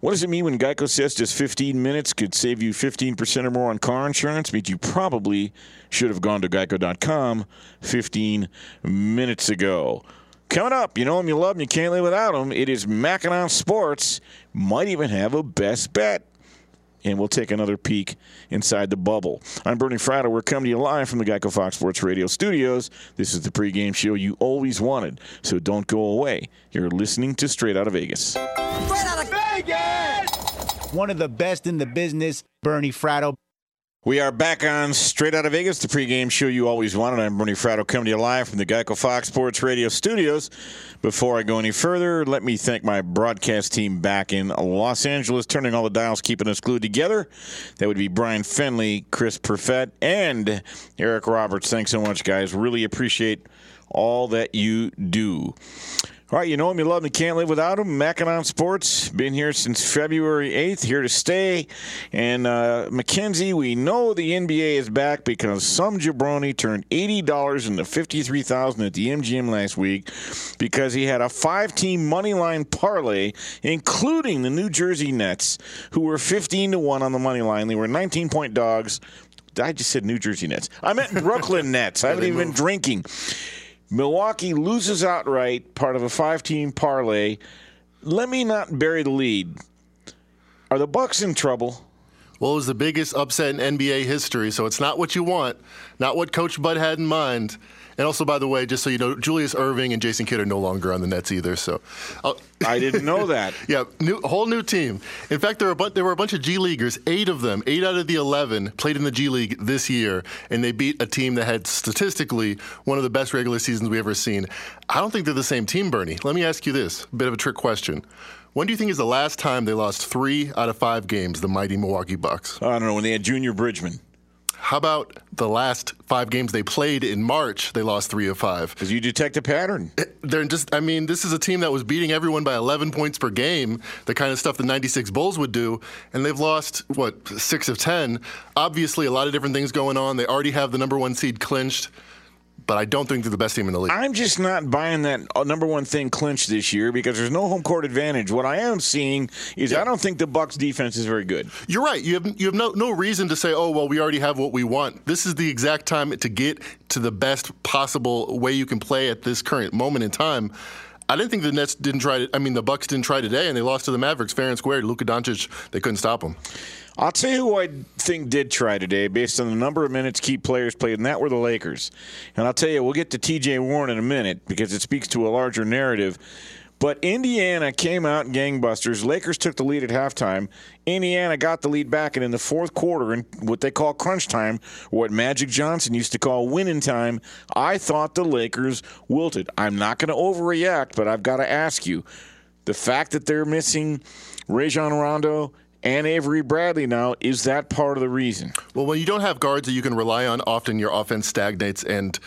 What 0.00 0.12
does 0.12 0.22
it 0.22 0.30
mean 0.30 0.46
when 0.46 0.58
Geico 0.58 0.88
says 0.88 1.14
just 1.14 1.36
15 1.36 1.82
minutes 1.82 2.14
could 2.14 2.34
save 2.34 2.62
you 2.62 2.70
15% 2.70 3.44
or 3.44 3.50
more 3.50 3.68
on 3.68 3.78
car 3.78 4.06
insurance? 4.06 4.48
It 4.48 4.54
means 4.54 4.70
you 4.70 4.78
probably 4.78 5.52
should 5.90 6.08
have 6.08 6.22
gone 6.22 6.40
to 6.40 6.48
geico.com 6.48 7.44
15 7.82 8.48
minutes 8.82 9.50
ago. 9.50 10.02
Coming 10.50 10.72
up, 10.72 10.98
you 10.98 11.04
know 11.04 11.16
them, 11.16 11.28
you 11.28 11.38
love 11.38 11.54
them, 11.54 11.60
you 11.60 11.68
can't 11.68 11.92
live 11.92 12.02
without 12.02 12.32
them. 12.32 12.50
It 12.50 12.68
is 12.68 12.84
Mackinac 12.84 13.50
Sports. 13.50 14.20
Might 14.52 14.88
even 14.88 15.08
have 15.08 15.32
a 15.32 15.44
best 15.44 15.92
bet. 15.92 16.26
And 17.04 17.20
we'll 17.20 17.28
take 17.28 17.52
another 17.52 17.76
peek 17.76 18.16
inside 18.50 18.90
the 18.90 18.96
bubble. 18.96 19.40
I'm 19.64 19.78
Bernie 19.78 19.94
Fratto. 19.94 20.28
We're 20.28 20.42
coming 20.42 20.64
to 20.64 20.70
you 20.70 20.78
live 20.78 21.08
from 21.08 21.20
the 21.20 21.24
Geico 21.24 21.52
Fox 21.52 21.76
Sports 21.76 22.02
Radio 22.02 22.26
studios. 22.26 22.90
This 23.14 23.32
is 23.32 23.42
the 23.42 23.52
pregame 23.52 23.94
show 23.94 24.14
you 24.14 24.36
always 24.40 24.80
wanted, 24.80 25.20
so 25.40 25.60
don't 25.60 25.86
go 25.86 26.02
away. 26.02 26.48
You're 26.72 26.90
listening 26.90 27.36
to 27.36 27.48
Straight 27.48 27.76
Outta 27.76 27.90
Vegas. 27.90 28.30
Straight 28.30 28.50
Outta 28.50 29.30
Vegas! 29.30 30.92
One 30.92 31.10
of 31.10 31.18
the 31.18 31.28
best 31.28 31.68
in 31.68 31.78
the 31.78 31.86
business, 31.86 32.42
Bernie 32.64 32.90
Fratto. 32.90 33.36
We 34.02 34.18
are 34.18 34.32
back 34.32 34.64
on 34.64 34.94
Straight 34.94 35.34
Outta 35.34 35.50
Vegas, 35.50 35.78
the 35.78 35.86
pregame 35.86 36.30
show 36.30 36.46
you 36.46 36.68
always 36.68 36.96
wanted. 36.96 37.20
I'm 37.20 37.36
Bernie 37.36 37.52
Fratto 37.52 37.86
coming 37.86 38.06
to 38.06 38.12
you 38.12 38.16
live 38.16 38.48
from 38.48 38.56
the 38.56 38.64
Geico 38.64 38.96
Fox 38.96 39.28
Sports 39.28 39.62
Radio 39.62 39.90
studios. 39.90 40.48
Before 41.02 41.38
I 41.38 41.42
go 41.42 41.58
any 41.58 41.70
further, 41.70 42.24
let 42.24 42.42
me 42.42 42.56
thank 42.56 42.82
my 42.82 43.02
broadcast 43.02 43.74
team 43.74 44.00
back 44.00 44.32
in 44.32 44.48
Los 44.48 45.04
Angeles, 45.04 45.44
turning 45.44 45.74
all 45.74 45.84
the 45.84 45.90
dials, 45.90 46.22
keeping 46.22 46.48
us 46.48 46.60
glued 46.60 46.80
together. 46.80 47.28
That 47.76 47.88
would 47.88 47.98
be 47.98 48.08
Brian 48.08 48.42
Finley, 48.42 49.04
Chris 49.10 49.36
Perfett, 49.36 49.90
and 50.00 50.62
Eric 50.98 51.26
Roberts. 51.26 51.68
Thanks 51.68 51.90
so 51.90 52.00
much, 52.00 52.24
guys. 52.24 52.54
Really 52.54 52.84
appreciate 52.84 53.48
all 53.90 54.28
that 54.28 54.54
you 54.54 54.92
do. 54.92 55.54
All 56.32 56.38
right, 56.38 56.46
you 56.46 56.56
know 56.56 56.70
him, 56.70 56.78
you 56.78 56.84
love 56.84 57.02
him, 57.02 57.06
you 57.06 57.10
can't 57.10 57.36
live 57.36 57.48
without 57.48 57.80
him. 57.80 57.98
Mackinon 57.98 58.44
Sports, 58.44 59.08
been 59.08 59.34
here 59.34 59.52
since 59.52 59.92
February 59.92 60.50
8th, 60.50 60.84
here 60.84 61.02
to 61.02 61.08
stay. 61.08 61.66
And 62.12 62.46
uh, 62.46 62.86
Mackenzie, 62.88 63.52
we 63.52 63.74
know 63.74 64.14
the 64.14 64.30
NBA 64.30 64.76
is 64.76 64.88
back 64.88 65.24
because 65.24 65.66
some 65.66 65.98
jabroni 65.98 66.56
turned 66.56 66.88
$80 66.90 67.66
into 67.66 67.84
53,000 67.84 68.84
at 68.84 68.94
the 68.94 69.08
MGM 69.08 69.48
last 69.48 69.76
week 69.76 70.08
because 70.58 70.94
he 70.94 71.02
had 71.06 71.20
a 71.20 71.28
five-team 71.28 72.08
money 72.08 72.34
line 72.34 72.64
parlay, 72.64 73.32
including 73.64 74.42
the 74.42 74.50
New 74.50 74.70
Jersey 74.70 75.10
Nets, 75.10 75.58
who 75.90 76.02
were 76.02 76.16
15 76.16 76.70
to 76.70 76.78
1 76.78 77.02
on 77.02 77.10
the 77.10 77.18
money 77.18 77.42
line. 77.42 77.66
They 77.66 77.74
were 77.74 77.88
19-point 77.88 78.54
dogs. 78.54 79.00
I 79.60 79.72
just 79.72 79.90
said 79.90 80.04
New 80.04 80.20
Jersey 80.20 80.46
Nets. 80.46 80.68
I 80.80 80.92
meant 80.92 81.12
Brooklyn 81.24 81.72
Nets. 81.72 82.04
I 82.04 82.10
haven't 82.10 82.22
even 82.22 82.38
been 82.38 82.52
drinking. 82.52 83.04
Milwaukee 83.90 84.54
loses 84.54 85.02
outright, 85.02 85.74
part 85.74 85.96
of 85.96 86.02
a 86.02 86.08
five-team 86.08 86.70
parlay. 86.72 87.38
Let 88.02 88.28
me 88.28 88.44
not 88.44 88.78
bury 88.78 89.02
the 89.02 89.10
lead. 89.10 89.56
Are 90.70 90.78
the 90.78 90.86
Bucks 90.86 91.22
in 91.22 91.34
trouble? 91.34 91.84
Well, 92.38 92.52
it 92.52 92.54
was 92.54 92.66
the 92.66 92.74
biggest 92.74 93.14
upset 93.14 93.58
in 93.58 93.76
NBA 93.78 94.04
history, 94.04 94.52
so 94.52 94.64
it's 94.64 94.80
not 94.80 94.96
what 94.96 95.14
you 95.14 95.24
want, 95.24 95.58
not 95.98 96.16
what 96.16 96.32
Coach 96.32 96.62
Bud 96.62 96.76
had 96.76 96.98
in 96.98 97.06
mind. 97.06 97.58
And 98.00 98.06
also, 98.06 98.24
by 98.24 98.38
the 98.38 98.48
way, 98.48 98.64
just 98.64 98.82
so 98.82 98.88
you 98.88 98.96
know, 98.96 99.14
Julius 99.14 99.52
Erving 99.54 99.92
and 99.92 100.00
Jason 100.00 100.24
Kidd 100.24 100.40
are 100.40 100.46
no 100.46 100.58
longer 100.58 100.90
on 100.90 101.02
the 101.02 101.06
Nets 101.06 101.30
either. 101.30 101.54
So, 101.54 101.82
uh, 102.24 102.32
I 102.66 102.78
didn't 102.78 103.04
know 103.04 103.26
that. 103.26 103.52
yeah, 103.68 103.84
new, 104.00 104.18
whole 104.22 104.46
new 104.46 104.62
team. 104.62 105.02
In 105.28 105.38
fact, 105.38 105.58
there 105.58 105.68
were, 105.68 105.74
bu- 105.74 105.90
there 105.90 106.02
were 106.02 106.12
a 106.12 106.16
bunch 106.16 106.32
of 106.32 106.40
G 106.40 106.56
Leaguers. 106.56 106.98
Eight 107.06 107.28
of 107.28 107.42
them, 107.42 107.62
eight 107.66 107.84
out 107.84 107.96
of 107.96 108.06
the 108.06 108.14
eleven, 108.14 108.70
played 108.78 108.96
in 108.96 109.04
the 109.04 109.10
G 109.10 109.28
League 109.28 109.58
this 109.60 109.90
year, 109.90 110.24
and 110.48 110.64
they 110.64 110.72
beat 110.72 111.02
a 111.02 111.04
team 111.04 111.34
that 111.34 111.44
had 111.44 111.66
statistically 111.66 112.54
one 112.84 112.96
of 112.96 113.04
the 113.04 113.10
best 113.10 113.34
regular 113.34 113.58
seasons 113.58 113.90
we've 113.90 113.98
ever 113.98 114.14
seen. 114.14 114.46
I 114.88 114.98
don't 114.98 115.10
think 115.10 115.26
they're 115.26 115.34
the 115.34 115.44
same 115.44 115.66
team, 115.66 115.90
Bernie. 115.90 116.16
Let 116.24 116.34
me 116.34 116.42
ask 116.42 116.64
you 116.64 116.72
this: 116.72 117.04
a 117.04 117.16
bit 117.16 117.28
of 117.28 117.34
a 117.34 117.36
trick 117.36 117.56
question. 117.56 118.02
When 118.54 118.66
do 118.66 118.72
you 118.72 118.78
think 118.78 118.90
is 118.90 118.96
the 118.96 119.04
last 119.04 119.38
time 119.38 119.66
they 119.66 119.74
lost 119.74 120.06
three 120.06 120.52
out 120.56 120.70
of 120.70 120.78
five 120.78 121.06
games, 121.06 121.42
the 121.42 121.48
mighty 121.48 121.76
Milwaukee 121.76 122.16
Bucks? 122.16 122.62
I 122.62 122.78
don't 122.78 122.88
know, 122.88 122.94
when 122.94 123.04
they 123.04 123.12
had 123.12 123.22
Junior 123.22 123.52
Bridgeman. 123.52 124.00
How 124.60 124.76
about 124.76 125.16
the 125.32 125.48
last 125.48 125.94
five 126.06 126.28
games 126.28 126.52
they 126.52 126.62
played 126.62 127.02
in 127.02 127.22
March? 127.22 127.72
They 127.72 127.82
lost 127.82 128.10
three 128.10 128.28
of 128.28 128.38
five. 128.38 128.74
Because 128.74 128.92
you 128.92 129.00
detect 129.00 129.36
a 129.38 129.42
pattern. 129.42 129.90
They're 130.20 130.44
just, 130.44 130.72
I 130.74 130.80
mean, 130.80 131.06
this 131.06 131.24
is 131.24 131.32
a 131.32 131.38
team 131.38 131.60
that 131.60 131.72
was 131.72 131.82
beating 131.82 132.12
everyone 132.12 132.44
by 132.44 132.54
11 132.54 132.90
points 132.90 133.18
per 133.18 133.30
game, 133.30 133.82
the 134.04 134.14
kind 134.14 134.30
of 134.30 134.38
stuff 134.38 134.58
the 134.58 134.64
96 134.64 135.10
Bulls 135.10 135.38
would 135.38 135.50
do, 135.50 135.80
and 136.12 136.24
they've 136.24 136.38
lost, 136.38 136.84
what, 136.94 137.26
six 137.26 137.68
of 137.68 137.78
10. 137.78 138.20
Obviously, 138.54 139.06
a 139.06 139.10
lot 139.10 139.26
of 139.26 139.32
different 139.32 139.54
things 139.54 139.72
going 139.72 139.96
on. 139.96 140.18
They 140.18 140.26
already 140.26 140.50
have 140.50 140.72
the 140.72 140.78
number 140.78 140.98
one 140.98 141.14
seed 141.14 141.40
clinched 141.40 141.88
but 142.66 142.78
I 142.78 142.84
don't 142.84 143.08
think 143.08 143.24
they're 143.24 143.30
the 143.30 143.36
best 143.36 143.56
team 143.56 143.66
in 143.66 143.72
the 143.72 143.80
league. 143.80 143.92
I'm 143.92 144.12
just 144.12 144.38
not 144.38 144.70
buying 144.70 145.02
that 145.02 145.20
uh, 145.34 145.44
number 145.44 145.66
one 145.66 145.84
thing 145.84 146.10
clinched 146.10 146.48
this 146.48 146.72
year 146.72 146.92
because 146.92 147.18
there's 147.18 147.30
no 147.30 147.48
home 147.48 147.62
court 147.62 147.84
advantage. 147.84 148.30
What 148.30 148.46
I 148.46 148.56
am 148.58 148.80
seeing 148.80 149.30
is 149.56 149.72
yeah. 149.72 149.80
I 149.80 149.84
don't 149.84 150.00
think 150.00 150.18
the 150.18 150.26
Bucks 150.26 150.56
defense 150.56 150.96
is 150.96 151.06
very 151.06 151.24
good. 151.24 151.50
You're 151.68 151.84
right. 151.84 152.02
You 152.02 152.14
have 152.14 152.40
you 152.40 152.46
have 152.46 152.54
no 152.54 152.70
no 152.70 152.90
reason 152.90 153.28
to 153.28 153.36
say, 153.36 153.52
oh 153.52 153.70
well, 153.70 153.88
we 153.88 154.00
already 154.00 154.20
have 154.20 154.38
what 154.38 154.52
we 154.52 154.64
want. 154.64 155.06
This 155.06 155.26
is 155.26 155.34
the 155.34 155.48
exact 155.48 155.86
time 155.86 156.16
to 156.16 156.28
get 156.28 156.62
to 156.90 156.98
the 156.98 157.12
best 157.12 157.50
possible 157.62 158.38
way 158.38 158.52
you 158.52 158.66
can 158.66 158.80
play 158.80 159.10
at 159.10 159.22
this 159.22 159.42
current 159.42 159.72
moment 159.72 160.04
in 160.04 160.10
time. 160.10 160.52
I 161.10 161.16
didn't 161.16 161.30
think 161.30 161.42
the 161.42 161.50
Nets 161.50 161.74
didn't 161.74 162.00
try. 162.00 162.18
To, 162.18 162.30
I 162.32 162.38
mean, 162.38 162.54
the 162.54 162.62
Bucks 162.62 162.86
didn't 162.86 163.04
try 163.04 163.20
today, 163.20 163.48
and 163.48 163.56
they 163.56 163.62
lost 163.62 163.86
to 163.86 163.90
the 163.90 163.98
Mavericks 163.98 164.32
fair 164.32 164.48
and 164.48 164.56
square. 164.56 164.80
Luka 164.82 165.04
Doncic, 165.04 165.48
they 165.72 165.80
couldn't 165.80 165.96
stop 165.96 166.20
them. 166.20 166.36
I'll 167.00 167.10
tell 167.10 167.30
you 167.30 167.36
who 167.38 167.58
I 167.58 167.68
think 167.96 168.28
did 168.28 168.50
try 168.50 168.76
today, 168.76 169.08
based 169.08 169.40
on 169.40 169.48
the 169.48 169.54
number 169.54 169.86
of 169.86 169.90
minutes 169.90 170.20
key 170.20 170.36
players 170.36 170.74
played, 170.74 170.98
and 170.98 171.06
that 171.06 171.18
were 171.18 171.30
the 171.30 171.36
Lakers. 171.36 171.90
And 172.36 172.46
I'll 172.46 172.52
tell 172.52 172.68
you, 172.68 172.84
we'll 172.84 172.92
get 172.92 173.08
to 173.12 173.18
T.J. 173.18 173.58
Warren 173.58 173.88
in 173.88 173.96
a 173.96 174.02
minute 174.02 174.46
because 174.46 174.74
it 174.74 174.82
speaks 174.82 175.08
to 175.08 175.26
a 175.26 175.30
larger 175.30 175.64
narrative. 175.64 176.18
But 176.78 176.98
Indiana 177.00 177.72
came 177.72 178.04
out 178.04 178.26
gangbusters. 178.26 179.02
Lakers 179.02 179.38
took 179.38 179.56
the 179.56 179.64
lead 179.64 179.82
at 179.82 179.88
halftime. 179.88 180.48
Indiana 180.84 181.38
got 181.38 181.62
the 181.62 181.70
lead 181.70 181.90
back, 181.90 182.18
and 182.18 182.24
in 182.24 182.32
the 182.32 182.38
fourth 182.38 182.74
quarter, 182.74 183.14
in 183.14 183.24
what 183.40 183.62
they 183.62 183.70
call 183.70 183.94
crunch 183.94 184.28
time, 184.28 184.60
what 184.90 185.10
Magic 185.10 185.48
Johnson 185.48 185.94
used 185.94 186.12
to 186.12 186.18
call 186.18 186.50
winning 186.50 186.80
time, 186.80 187.22
I 187.56 187.78
thought 187.78 188.14
the 188.14 188.26
Lakers 188.26 188.82
wilted. 189.08 189.48
I'm 189.56 189.76
not 189.76 189.98
going 189.98 190.08
to 190.08 190.14
overreact, 190.14 190.96
but 190.96 191.08
I've 191.08 191.22
got 191.22 191.38
to 191.38 191.50
ask 191.50 191.86
you 191.86 192.04
the 192.66 192.74
fact 192.74 193.12
that 193.12 193.24
they're 193.24 193.46
missing 193.46 194.02
Rajon 194.48 194.92
Rondo 194.92 195.54
and 195.82 196.06
Avery 196.06 196.42
Bradley 196.42 196.86
now. 196.86 197.14
Is 197.20 197.44
that 197.44 197.68
part 197.70 197.96
of 197.96 198.00
the 198.00 198.08
reason? 198.08 198.52
Well, 198.74 198.86
when 198.86 198.98
you 198.98 199.06
don't 199.06 199.20
have 199.20 199.40
guards 199.40 199.66
that 199.66 199.72
you 199.72 199.82
can 199.82 199.94
rely 199.94 200.26
on, 200.26 200.40
often 200.42 200.78
your 200.78 200.92
offense 200.92 201.26
stagnates 201.26 201.82
and 201.84 202.18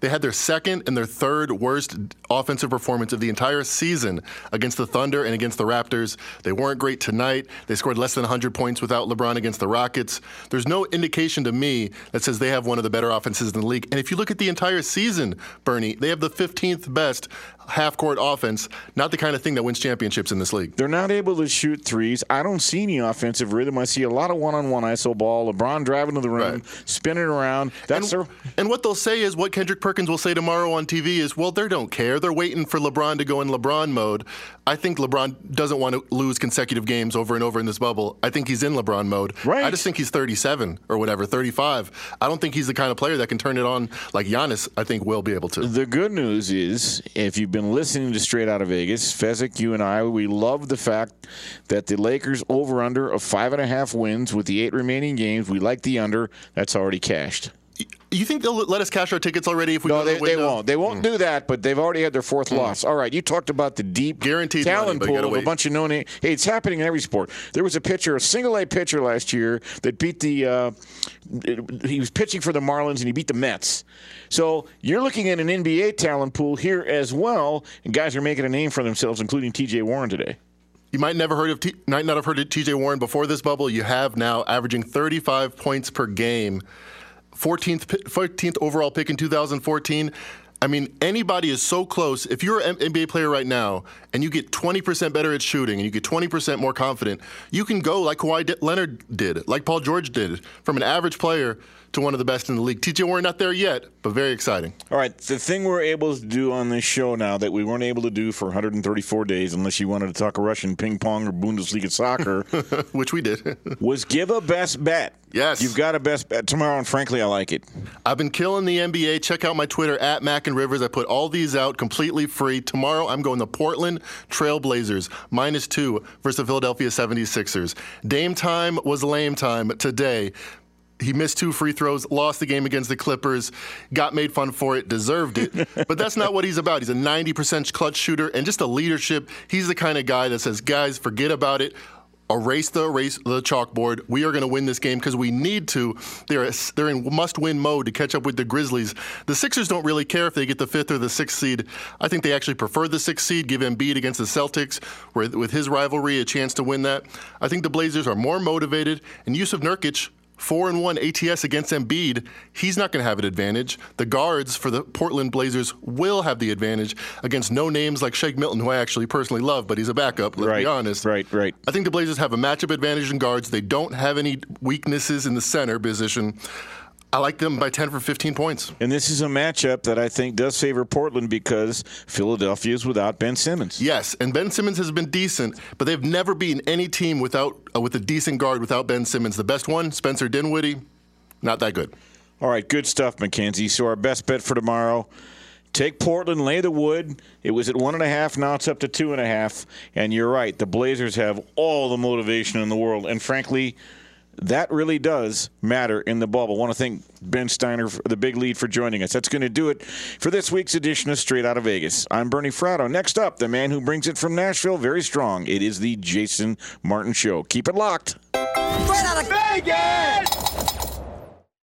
they 0.00 0.08
had 0.08 0.22
their 0.22 0.32
second 0.32 0.84
and 0.86 0.96
their 0.96 1.06
third 1.06 1.52
worst 1.52 1.96
offensive 2.28 2.70
performance 2.70 3.12
of 3.12 3.20
the 3.20 3.28
entire 3.28 3.64
season 3.64 4.22
against 4.50 4.76
the 4.76 4.86
Thunder 4.86 5.24
and 5.24 5.34
against 5.34 5.58
the 5.58 5.64
Raptors. 5.64 6.16
They 6.42 6.52
weren't 6.52 6.80
great 6.80 7.00
tonight. 7.00 7.46
They 7.66 7.74
scored 7.74 7.98
less 7.98 8.14
than 8.14 8.22
100 8.22 8.54
points 8.54 8.80
without 8.80 9.08
LeBron 9.08 9.36
against 9.36 9.60
the 9.60 9.68
Rockets. 9.68 10.20
There's 10.48 10.66
no 10.66 10.86
indication 10.86 11.44
to 11.44 11.52
me 11.52 11.90
that 12.12 12.22
says 12.22 12.38
they 12.38 12.48
have 12.48 12.66
one 12.66 12.78
of 12.78 12.84
the 12.84 12.90
better 12.90 13.10
offenses 13.10 13.52
in 13.52 13.60
the 13.60 13.66
league. 13.66 13.88
And 13.90 14.00
if 14.00 14.10
you 14.10 14.16
look 14.16 14.30
at 14.30 14.38
the 14.38 14.48
entire 14.48 14.82
season, 14.82 15.34
Bernie, 15.64 15.94
they 15.94 16.08
have 16.08 16.20
the 16.20 16.30
15th 16.30 16.92
best 16.92 17.28
half 17.68 17.96
court 17.96 18.18
offense, 18.20 18.68
not 18.96 19.10
the 19.10 19.16
kind 19.16 19.36
of 19.36 19.42
thing 19.42 19.54
that 19.54 19.62
wins 19.62 19.78
championships 19.78 20.32
in 20.32 20.38
this 20.38 20.52
league. 20.52 20.76
They're 20.76 20.88
not 20.88 21.10
able 21.10 21.36
to 21.36 21.48
shoot 21.48 21.84
threes. 21.84 22.24
I 22.28 22.42
don't 22.42 22.60
see 22.60 22.82
any 22.82 22.98
offensive 22.98 23.52
rhythm. 23.52 23.78
I 23.78 23.84
see 23.84 24.02
a 24.02 24.10
lot 24.10 24.30
of 24.30 24.36
one 24.36 24.54
on 24.54 24.70
one 24.70 24.82
ISO 24.82 25.16
ball. 25.16 25.52
LeBron 25.52 25.84
driving 25.84 26.14
to 26.16 26.20
the 26.20 26.30
rim, 26.30 26.54
right. 26.54 26.66
spinning 26.84 27.24
around. 27.24 27.72
That's 27.86 28.12
and, 28.12 28.26
their... 28.26 28.34
and 28.56 28.68
what 28.68 28.82
they'll 28.82 28.94
say 28.94 29.20
is 29.20 29.36
what 29.36 29.52
Kendrick 29.52 29.80
Perkins 29.80 30.08
will 30.08 30.18
say 30.18 30.34
tomorrow 30.34 30.72
on 30.72 30.86
TV 30.86 31.18
is, 31.18 31.36
well, 31.36 31.52
they 31.52 31.68
don't 31.68 31.90
care. 31.90 32.18
They're 32.20 32.32
waiting 32.32 32.66
for 32.66 32.78
LeBron 32.78 33.18
to 33.18 33.24
go 33.24 33.40
in 33.40 33.48
LeBron 33.48 33.90
mode. 33.90 34.24
I 34.70 34.76
think 34.76 34.98
LeBron 34.98 35.52
doesn't 35.52 35.80
want 35.80 35.96
to 35.96 36.04
lose 36.14 36.38
consecutive 36.38 36.84
games 36.84 37.16
over 37.16 37.34
and 37.34 37.42
over 37.42 37.58
in 37.58 37.66
this 37.66 37.80
bubble. 37.80 38.16
I 38.22 38.30
think 38.30 38.46
he's 38.46 38.62
in 38.62 38.74
LeBron 38.74 39.08
mode. 39.08 39.34
Right. 39.44 39.64
I 39.64 39.70
just 39.72 39.82
think 39.82 39.96
he's 39.96 40.10
37 40.10 40.78
or 40.88 40.96
whatever, 40.96 41.26
35. 41.26 42.16
I 42.20 42.28
don't 42.28 42.40
think 42.40 42.54
he's 42.54 42.68
the 42.68 42.74
kind 42.74 42.92
of 42.92 42.96
player 42.96 43.16
that 43.16 43.26
can 43.26 43.36
turn 43.36 43.58
it 43.58 43.64
on 43.64 43.90
like 44.12 44.28
Giannis, 44.28 44.68
I 44.76 44.84
think, 44.84 45.04
will 45.04 45.22
be 45.22 45.32
able 45.32 45.48
to. 45.48 45.66
The 45.66 45.86
good 45.86 46.12
news 46.12 46.52
is, 46.52 47.02
if 47.16 47.36
you've 47.36 47.50
been 47.50 47.72
listening 47.72 48.12
to 48.12 48.20
Straight 48.20 48.48
Outta 48.48 48.64
Vegas, 48.64 49.12
Fezzik, 49.12 49.58
you 49.58 49.74
and 49.74 49.82
I, 49.82 50.04
we 50.04 50.28
love 50.28 50.68
the 50.68 50.76
fact 50.76 51.26
that 51.66 51.88
the 51.88 51.96
Lakers 51.96 52.44
over 52.48 52.80
under 52.80 53.10
of 53.10 53.24
five 53.24 53.52
and 53.52 53.60
a 53.60 53.66
half 53.66 53.92
wins 53.92 54.32
with 54.32 54.46
the 54.46 54.60
eight 54.60 54.72
remaining 54.72 55.16
games. 55.16 55.50
We 55.50 55.58
like 55.58 55.82
the 55.82 55.98
under. 55.98 56.30
That's 56.54 56.76
already 56.76 57.00
cashed. 57.00 57.50
You 58.10 58.24
think 58.24 58.42
they'll 58.42 58.56
let 58.56 58.80
us 58.80 58.90
cash 58.90 59.12
our 59.12 59.18
tickets 59.18 59.46
already 59.46 59.74
if 59.74 59.84
we 59.84 59.90
no, 59.90 60.04
they, 60.04 60.18
the 60.18 60.24
they, 60.24 60.36
won't. 60.36 60.66
They 60.66 60.76
won't 60.76 61.00
mm. 61.00 61.02
do 61.02 61.18
that, 61.18 61.46
but 61.46 61.62
they've 61.62 61.78
already 61.78 62.02
had 62.02 62.12
their 62.12 62.22
fourth 62.22 62.50
mm. 62.50 62.58
loss. 62.58 62.84
All 62.84 62.94
right, 62.94 63.12
you 63.12 63.22
talked 63.22 63.50
about 63.50 63.76
the 63.76 63.82
deep 63.82 64.20
Guaranteed 64.20 64.64
talent 64.64 65.00
money, 65.00 65.12
pool 65.12 65.24
of 65.24 65.30
wait. 65.32 65.42
a 65.42 65.44
bunch 65.44 65.66
of 65.66 65.72
known. 65.72 65.90
Hey, 65.90 66.06
it's 66.22 66.44
happening 66.44 66.80
in 66.80 66.86
every 66.86 67.00
sport. 67.00 67.30
There 67.52 67.64
was 67.64 67.76
a 67.76 67.80
pitcher, 67.80 68.16
a 68.16 68.20
single 68.20 68.56
A 68.56 68.66
pitcher 68.66 69.00
last 69.00 69.32
year 69.32 69.60
that 69.82 69.98
beat 69.98 70.20
the. 70.20 70.46
Uh, 70.46 70.70
he 71.84 72.00
was 72.00 72.10
pitching 72.10 72.40
for 72.40 72.52
the 72.52 72.60
Marlins 72.60 72.98
and 72.98 73.06
he 73.06 73.12
beat 73.12 73.28
the 73.28 73.34
Mets. 73.34 73.84
So 74.28 74.66
you're 74.80 75.02
looking 75.02 75.28
at 75.28 75.38
an 75.38 75.48
NBA 75.48 75.96
talent 75.96 76.34
pool 76.34 76.56
here 76.56 76.82
as 76.82 77.12
well, 77.12 77.64
and 77.84 77.94
guys 77.94 78.16
are 78.16 78.20
making 78.20 78.44
a 78.44 78.48
name 78.48 78.70
for 78.70 78.82
themselves, 78.82 79.20
including 79.20 79.52
T.J. 79.52 79.82
Warren 79.82 80.10
today. 80.10 80.36
You 80.92 80.98
might 80.98 81.14
never 81.14 81.36
heard 81.36 81.50
of 81.50 81.60
T- 81.60 81.74
might 81.86 82.04
not 82.04 82.16
have 82.16 82.24
heard 82.24 82.38
of 82.40 82.48
T.J. 82.48 82.74
Warren 82.74 82.98
before 82.98 83.26
this 83.26 83.42
bubble. 83.42 83.70
You 83.70 83.84
have 83.84 84.16
now, 84.16 84.44
averaging 84.46 84.82
35 84.82 85.56
points 85.56 85.88
per 85.88 86.06
game. 86.06 86.62
14th, 87.40 87.86
14th 88.04 88.56
overall 88.60 88.90
pick 88.90 89.08
in 89.08 89.16
2014. 89.16 90.12
I 90.62 90.66
mean, 90.66 90.94
anybody 91.00 91.48
is 91.48 91.62
so 91.62 91.86
close. 91.86 92.26
If 92.26 92.42
you're 92.42 92.60
an 92.60 92.76
NBA 92.76 93.08
player 93.08 93.30
right 93.30 93.46
now 93.46 93.84
and 94.12 94.22
you 94.22 94.28
get 94.28 94.50
20% 94.50 95.10
better 95.12 95.32
at 95.32 95.40
shooting 95.40 95.78
and 95.78 95.84
you 95.84 95.90
get 95.90 96.04
20% 96.04 96.58
more 96.58 96.74
confident, 96.74 97.22
you 97.50 97.64
can 97.64 97.80
go 97.80 98.02
like 98.02 98.18
Kawhi 98.18 98.54
Leonard 98.60 99.04
did, 99.16 99.48
like 99.48 99.64
Paul 99.64 99.80
George 99.80 100.10
did, 100.10 100.44
from 100.62 100.76
an 100.76 100.82
average 100.82 101.18
player 101.18 101.58
to 101.92 102.00
one 102.00 102.14
of 102.14 102.18
the 102.18 102.24
best 102.24 102.48
in 102.48 102.56
the 102.56 102.62
league. 102.62 102.80
TJ, 102.80 103.04
we're 103.04 103.20
not 103.20 103.38
there 103.38 103.52
yet, 103.52 103.84
but 104.02 104.10
very 104.10 104.30
exciting. 104.30 104.72
All 104.90 104.98
right, 104.98 105.16
the 105.16 105.38
thing 105.38 105.64
we're 105.64 105.82
able 105.82 106.16
to 106.16 106.24
do 106.24 106.52
on 106.52 106.68
this 106.68 106.84
show 106.84 107.16
now 107.16 107.36
that 107.38 107.52
we 107.52 107.64
weren't 107.64 107.82
able 107.82 108.02
to 108.02 108.10
do 108.10 108.32
for 108.32 108.46
134 108.46 109.24
days, 109.24 109.54
unless 109.54 109.80
you 109.80 109.88
wanted 109.88 110.06
to 110.06 110.12
talk 110.12 110.38
Russian 110.38 110.76
ping 110.76 110.98
pong 110.98 111.26
or 111.26 111.32
Bundesliga 111.32 111.90
soccer, 111.90 112.42
which 112.92 113.12
we 113.12 113.20
did, 113.20 113.56
was 113.80 114.04
give 114.04 114.30
a 114.30 114.40
best 114.40 114.82
bet. 114.82 115.14
Yes. 115.32 115.62
You've 115.62 115.76
got 115.76 115.94
a 115.94 116.00
best 116.00 116.28
bet 116.28 116.46
tomorrow, 116.46 116.78
and 116.78 116.86
frankly, 116.86 117.22
I 117.22 117.26
like 117.26 117.52
it. 117.52 117.62
I've 118.04 118.18
been 118.18 118.30
killing 118.30 118.64
the 118.64 118.78
NBA. 118.78 119.22
Check 119.22 119.44
out 119.44 119.54
my 119.54 119.66
Twitter 119.66 119.96
at 119.98 120.24
Mac 120.24 120.48
and 120.48 120.56
Rivers. 120.56 120.82
I 120.82 120.88
put 120.88 121.06
all 121.06 121.28
these 121.28 121.54
out 121.54 121.76
completely 121.76 122.26
free. 122.26 122.60
Tomorrow, 122.60 123.06
I'm 123.06 123.22
going 123.22 123.38
to 123.38 123.46
Portland 123.46 124.00
Trailblazers, 124.28 125.08
minus 125.30 125.68
two 125.68 126.04
versus 126.22 126.38
the 126.38 126.46
Philadelphia 126.46 126.88
76ers. 126.88 127.76
Dame 128.06 128.34
time 128.34 128.78
was 128.84 129.04
lame 129.04 129.36
time 129.36 129.68
today 129.78 130.32
he 131.00 131.12
missed 131.12 131.38
two 131.38 131.52
free 131.52 131.72
throws, 131.72 132.08
lost 132.10 132.40
the 132.40 132.46
game 132.46 132.66
against 132.66 132.88
the 132.88 132.96
Clippers, 132.96 133.52
got 133.92 134.14
made 134.14 134.32
fun 134.32 134.52
for 134.52 134.76
it, 134.76 134.88
deserved 134.88 135.38
it. 135.38 135.68
but 135.88 135.98
that's 135.98 136.16
not 136.16 136.34
what 136.34 136.44
he's 136.44 136.58
about. 136.58 136.82
He's 136.82 136.88
a 136.88 136.94
90% 136.94 137.72
clutch 137.72 137.96
shooter 137.96 138.28
and 138.28 138.44
just 138.46 138.60
a 138.60 138.66
leadership. 138.66 139.28
He's 139.48 139.68
the 139.68 139.74
kind 139.74 139.98
of 139.98 140.06
guy 140.06 140.28
that 140.28 140.40
says, 140.40 140.60
guys, 140.60 140.98
forget 140.98 141.30
about 141.30 141.60
it. 141.60 141.74
erase 142.30 142.70
the 142.70 142.84
erase 142.84 143.18
the 143.24 143.42
chalkboard. 143.42 144.02
We 144.08 144.24
are 144.24 144.30
going 144.30 144.42
to 144.42 144.48
win 144.48 144.66
this 144.66 144.78
game 144.78 144.98
because 144.98 145.16
we 145.16 145.30
need 145.30 145.68
to. 145.68 145.96
They're 146.28 146.50
they're 146.76 146.88
in 146.88 147.08
must-win 147.12 147.58
mode 147.58 147.86
to 147.86 147.92
catch 147.92 148.14
up 148.14 148.24
with 148.24 148.36
the 148.36 148.44
Grizzlies. 148.44 148.94
The 149.26 149.34
Sixers 149.34 149.68
don't 149.68 149.84
really 149.84 150.04
care 150.04 150.26
if 150.26 150.34
they 150.34 150.46
get 150.46 150.58
the 150.58 150.66
fifth 150.66 150.90
or 150.90 150.98
the 150.98 151.08
sixth 151.08 151.38
seed. 151.38 151.66
I 152.00 152.08
think 152.08 152.22
they 152.22 152.32
actually 152.32 152.54
prefer 152.54 152.88
the 152.88 153.00
sixth 153.00 153.26
seed. 153.26 153.48
Give 153.48 153.62
Embiid 153.62 153.96
against 153.96 154.18
the 154.18 154.26
Celtics, 154.26 154.80
with 155.14 155.50
his 155.50 155.68
rivalry, 155.68 156.20
a 156.20 156.24
chance 156.24 156.54
to 156.54 156.62
win 156.62 156.82
that. 156.82 157.04
I 157.40 157.48
think 157.48 157.62
the 157.62 157.70
Blazers 157.70 158.06
are 158.06 158.14
more 158.14 158.38
motivated, 158.38 159.00
and 159.26 159.34
Jusuf 159.34 159.60
Nurkic 159.60 160.10
four 160.40 160.68
and 160.70 160.82
one 160.82 160.98
ATS 160.98 161.44
against 161.44 161.70
Embiid, 161.70 162.26
he's 162.52 162.76
not 162.76 162.92
going 162.92 163.02
to 163.04 163.08
have 163.08 163.18
an 163.18 163.24
advantage. 163.24 163.78
The 163.98 164.06
guards 164.06 164.56
for 164.56 164.70
the 164.70 164.82
Portland 164.82 165.32
Blazers 165.32 165.74
will 165.82 166.22
have 166.22 166.38
the 166.38 166.50
advantage 166.50 166.96
against 167.22 167.52
no 167.52 167.68
names 167.68 168.00
like 168.02 168.14
Shake 168.14 168.38
Milton, 168.38 168.58
who 168.60 168.70
I 168.70 168.76
actually 168.76 169.06
personally 169.06 169.42
love, 169.42 169.66
but 169.66 169.76
he's 169.76 169.88
a 169.88 169.94
backup. 169.94 170.36
Let's 170.38 170.48
right, 170.48 170.60
be 170.60 170.66
honest. 170.66 171.04
Right, 171.04 171.30
right. 171.32 171.54
I 171.68 171.72
think 171.72 171.84
the 171.84 171.90
Blazers 171.90 172.16
have 172.16 172.32
a 172.32 172.36
matchup 172.36 172.72
advantage 172.72 173.10
in 173.10 173.18
guards. 173.18 173.50
They 173.50 173.60
don't 173.60 173.92
have 173.92 174.16
any 174.16 174.38
weaknesses 174.60 175.26
in 175.26 175.34
the 175.34 175.40
center 175.42 175.78
position. 175.78 176.38
I 177.12 177.18
like 177.18 177.38
them 177.38 177.58
by 177.58 177.70
10 177.70 177.90
for 177.90 177.98
15 177.98 178.34
points. 178.34 178.72
And 178.78 178.90
this 178.90 179.10
is 179.10 179.20
a 179.20 179.26
matchup 179.26 179.82
that 179.82 179.98
I 179.98 180.08
think 180.08 180.36
does 180.36 180.58
favor 180.60 180.84
Portland 180.84 181.28
because 181.28 181.82
Philadelphia 182.06 182.72
is 182.72 182.86
without 182.86 183.18
Ben 183.18 183.34
Simmons. 183.34 183.82
Yes, 183.82 184.14
and 184.20 184.32
Ben 184.32 184.50
Simmons 184.52 184.78
has 184.78 184.92
been 184.92 185.10
decent, 185.10 185.58
but 185.76 185.86
they've 185.86 186.04
never 186.04 186.34
beaten 186.34 186.62
any 186.68 186.86
team 186.86 187.18
without 187.18 187.56
uh, 187.74 187.80
with 187.80 187.96
a 187.96 188.00
decent 188.00 188.38
guard 188.38 188.60
without 188.60 188.86
Ben 188.86 189.04
Simmons. 189.04 189.36
The 189.36 189.44
best 189.44 189.66
one, 189.66 189.90
Spencer 189.90 190.28
Dinwiddie, 190.28 190.76
not 191.42 191.58
that 191.58 191.74
good. 191.74 191.94
All 192.40 192.48
right, 192.48 192.66
good 192.66 192.86
stuff, 192.86 193.16
McKenzie. 193.16 193.68
So 193.68 193.86
our 193.86 193.96
best 193.96 194.26
bet 194.26 194.40
for 194.40 194.54
tomorrow. 194.54 195.08
Take 195.72 196.00
Portland, 196.00 196.44
lay 196.44 196.60
the 196.60 196.70
wood. 196.70 197.22
It 197.42 197.52
was 197.52 197.68
at 197.68 197.76
one 197.76 197.94
and 197.94 198.02
a 198.02 198.08
half, 198.08 198.36
now 198.36 198.54
it's 198.54 198.66
up 198.66 198.80
to 198.80 198.88
two 198.88 199.12
and 199.12 199.20
a 199.20 199.26
half. 199.26 199.66
And 199.94 200.12
you're 200.12 200.28
right, 200.28 200.56
the 200.56 200.66
Blazers 200.66 201.14
have 201.16 201.44
all 201.54 201.90
the 201.90 201.96
motivation 201.96 202.60
in 202.60 202.68
the 202.68 202.76
world. 202.76 203.06
And 203.06 203.22
frankly, 203.22 203.76
that 204.40 204.70
really 204.72 204.98
does 204.98 205.50
matter 205.62 206.00
in 206.00 206.18
the 206.18 206.26
bubble. 206.26 206.56
I 206.56 206.58
want 206.58 206.72
to 206.72 206.78
thank 206.78 207.04
Ben 207.22 207.48
Steiner 207.48 207.88
for 207.88 208.02
the 208.08 208.16
big 208.16 208.36
lead 208.36 208.56
for 208.56 208.68
joining 208.68 209.02
us. 209.02 209.12
That's 209.12 209.28
going 209.28 209.42
to 209.42 209.48
do 209.48 209.68
it 209.68 209.82
for 209.82 210.30
this 210.30 210.50
week's 210.50 210.74
edition 210.74 211.10
of 211.10 211.18
Straight 211.18 211.44
Outta 211.44 211.60
Vegas. 211.60 212.06
I'm 212.10 212.30
Bernie 212.30 212.50
Fratto. 212.50 212.90
Next 212.90 213.18
up, 213.18 213.38
the 213.38 213.48
man 213.48 213.70
who 213.70 213.80
brings 213.80 214.06
it 214.06 214.16
from 214.16 214.34
Nashville 214.34 214.78
very 214.78 215.02
strong. 215.02 215.46
It 215.46 215.62
is 215.62 215.80
the 215.80 215.96
Jason 215.96 216.56
Martin 216.82 217.12
Show. 217.12 217.42
Keep 217.44 217.68
it 217.68 217.74
locked. 217.74 218.16
Straight 218.32 219.04
Outta 219.04 219.28
Vegas! 219.28 220.49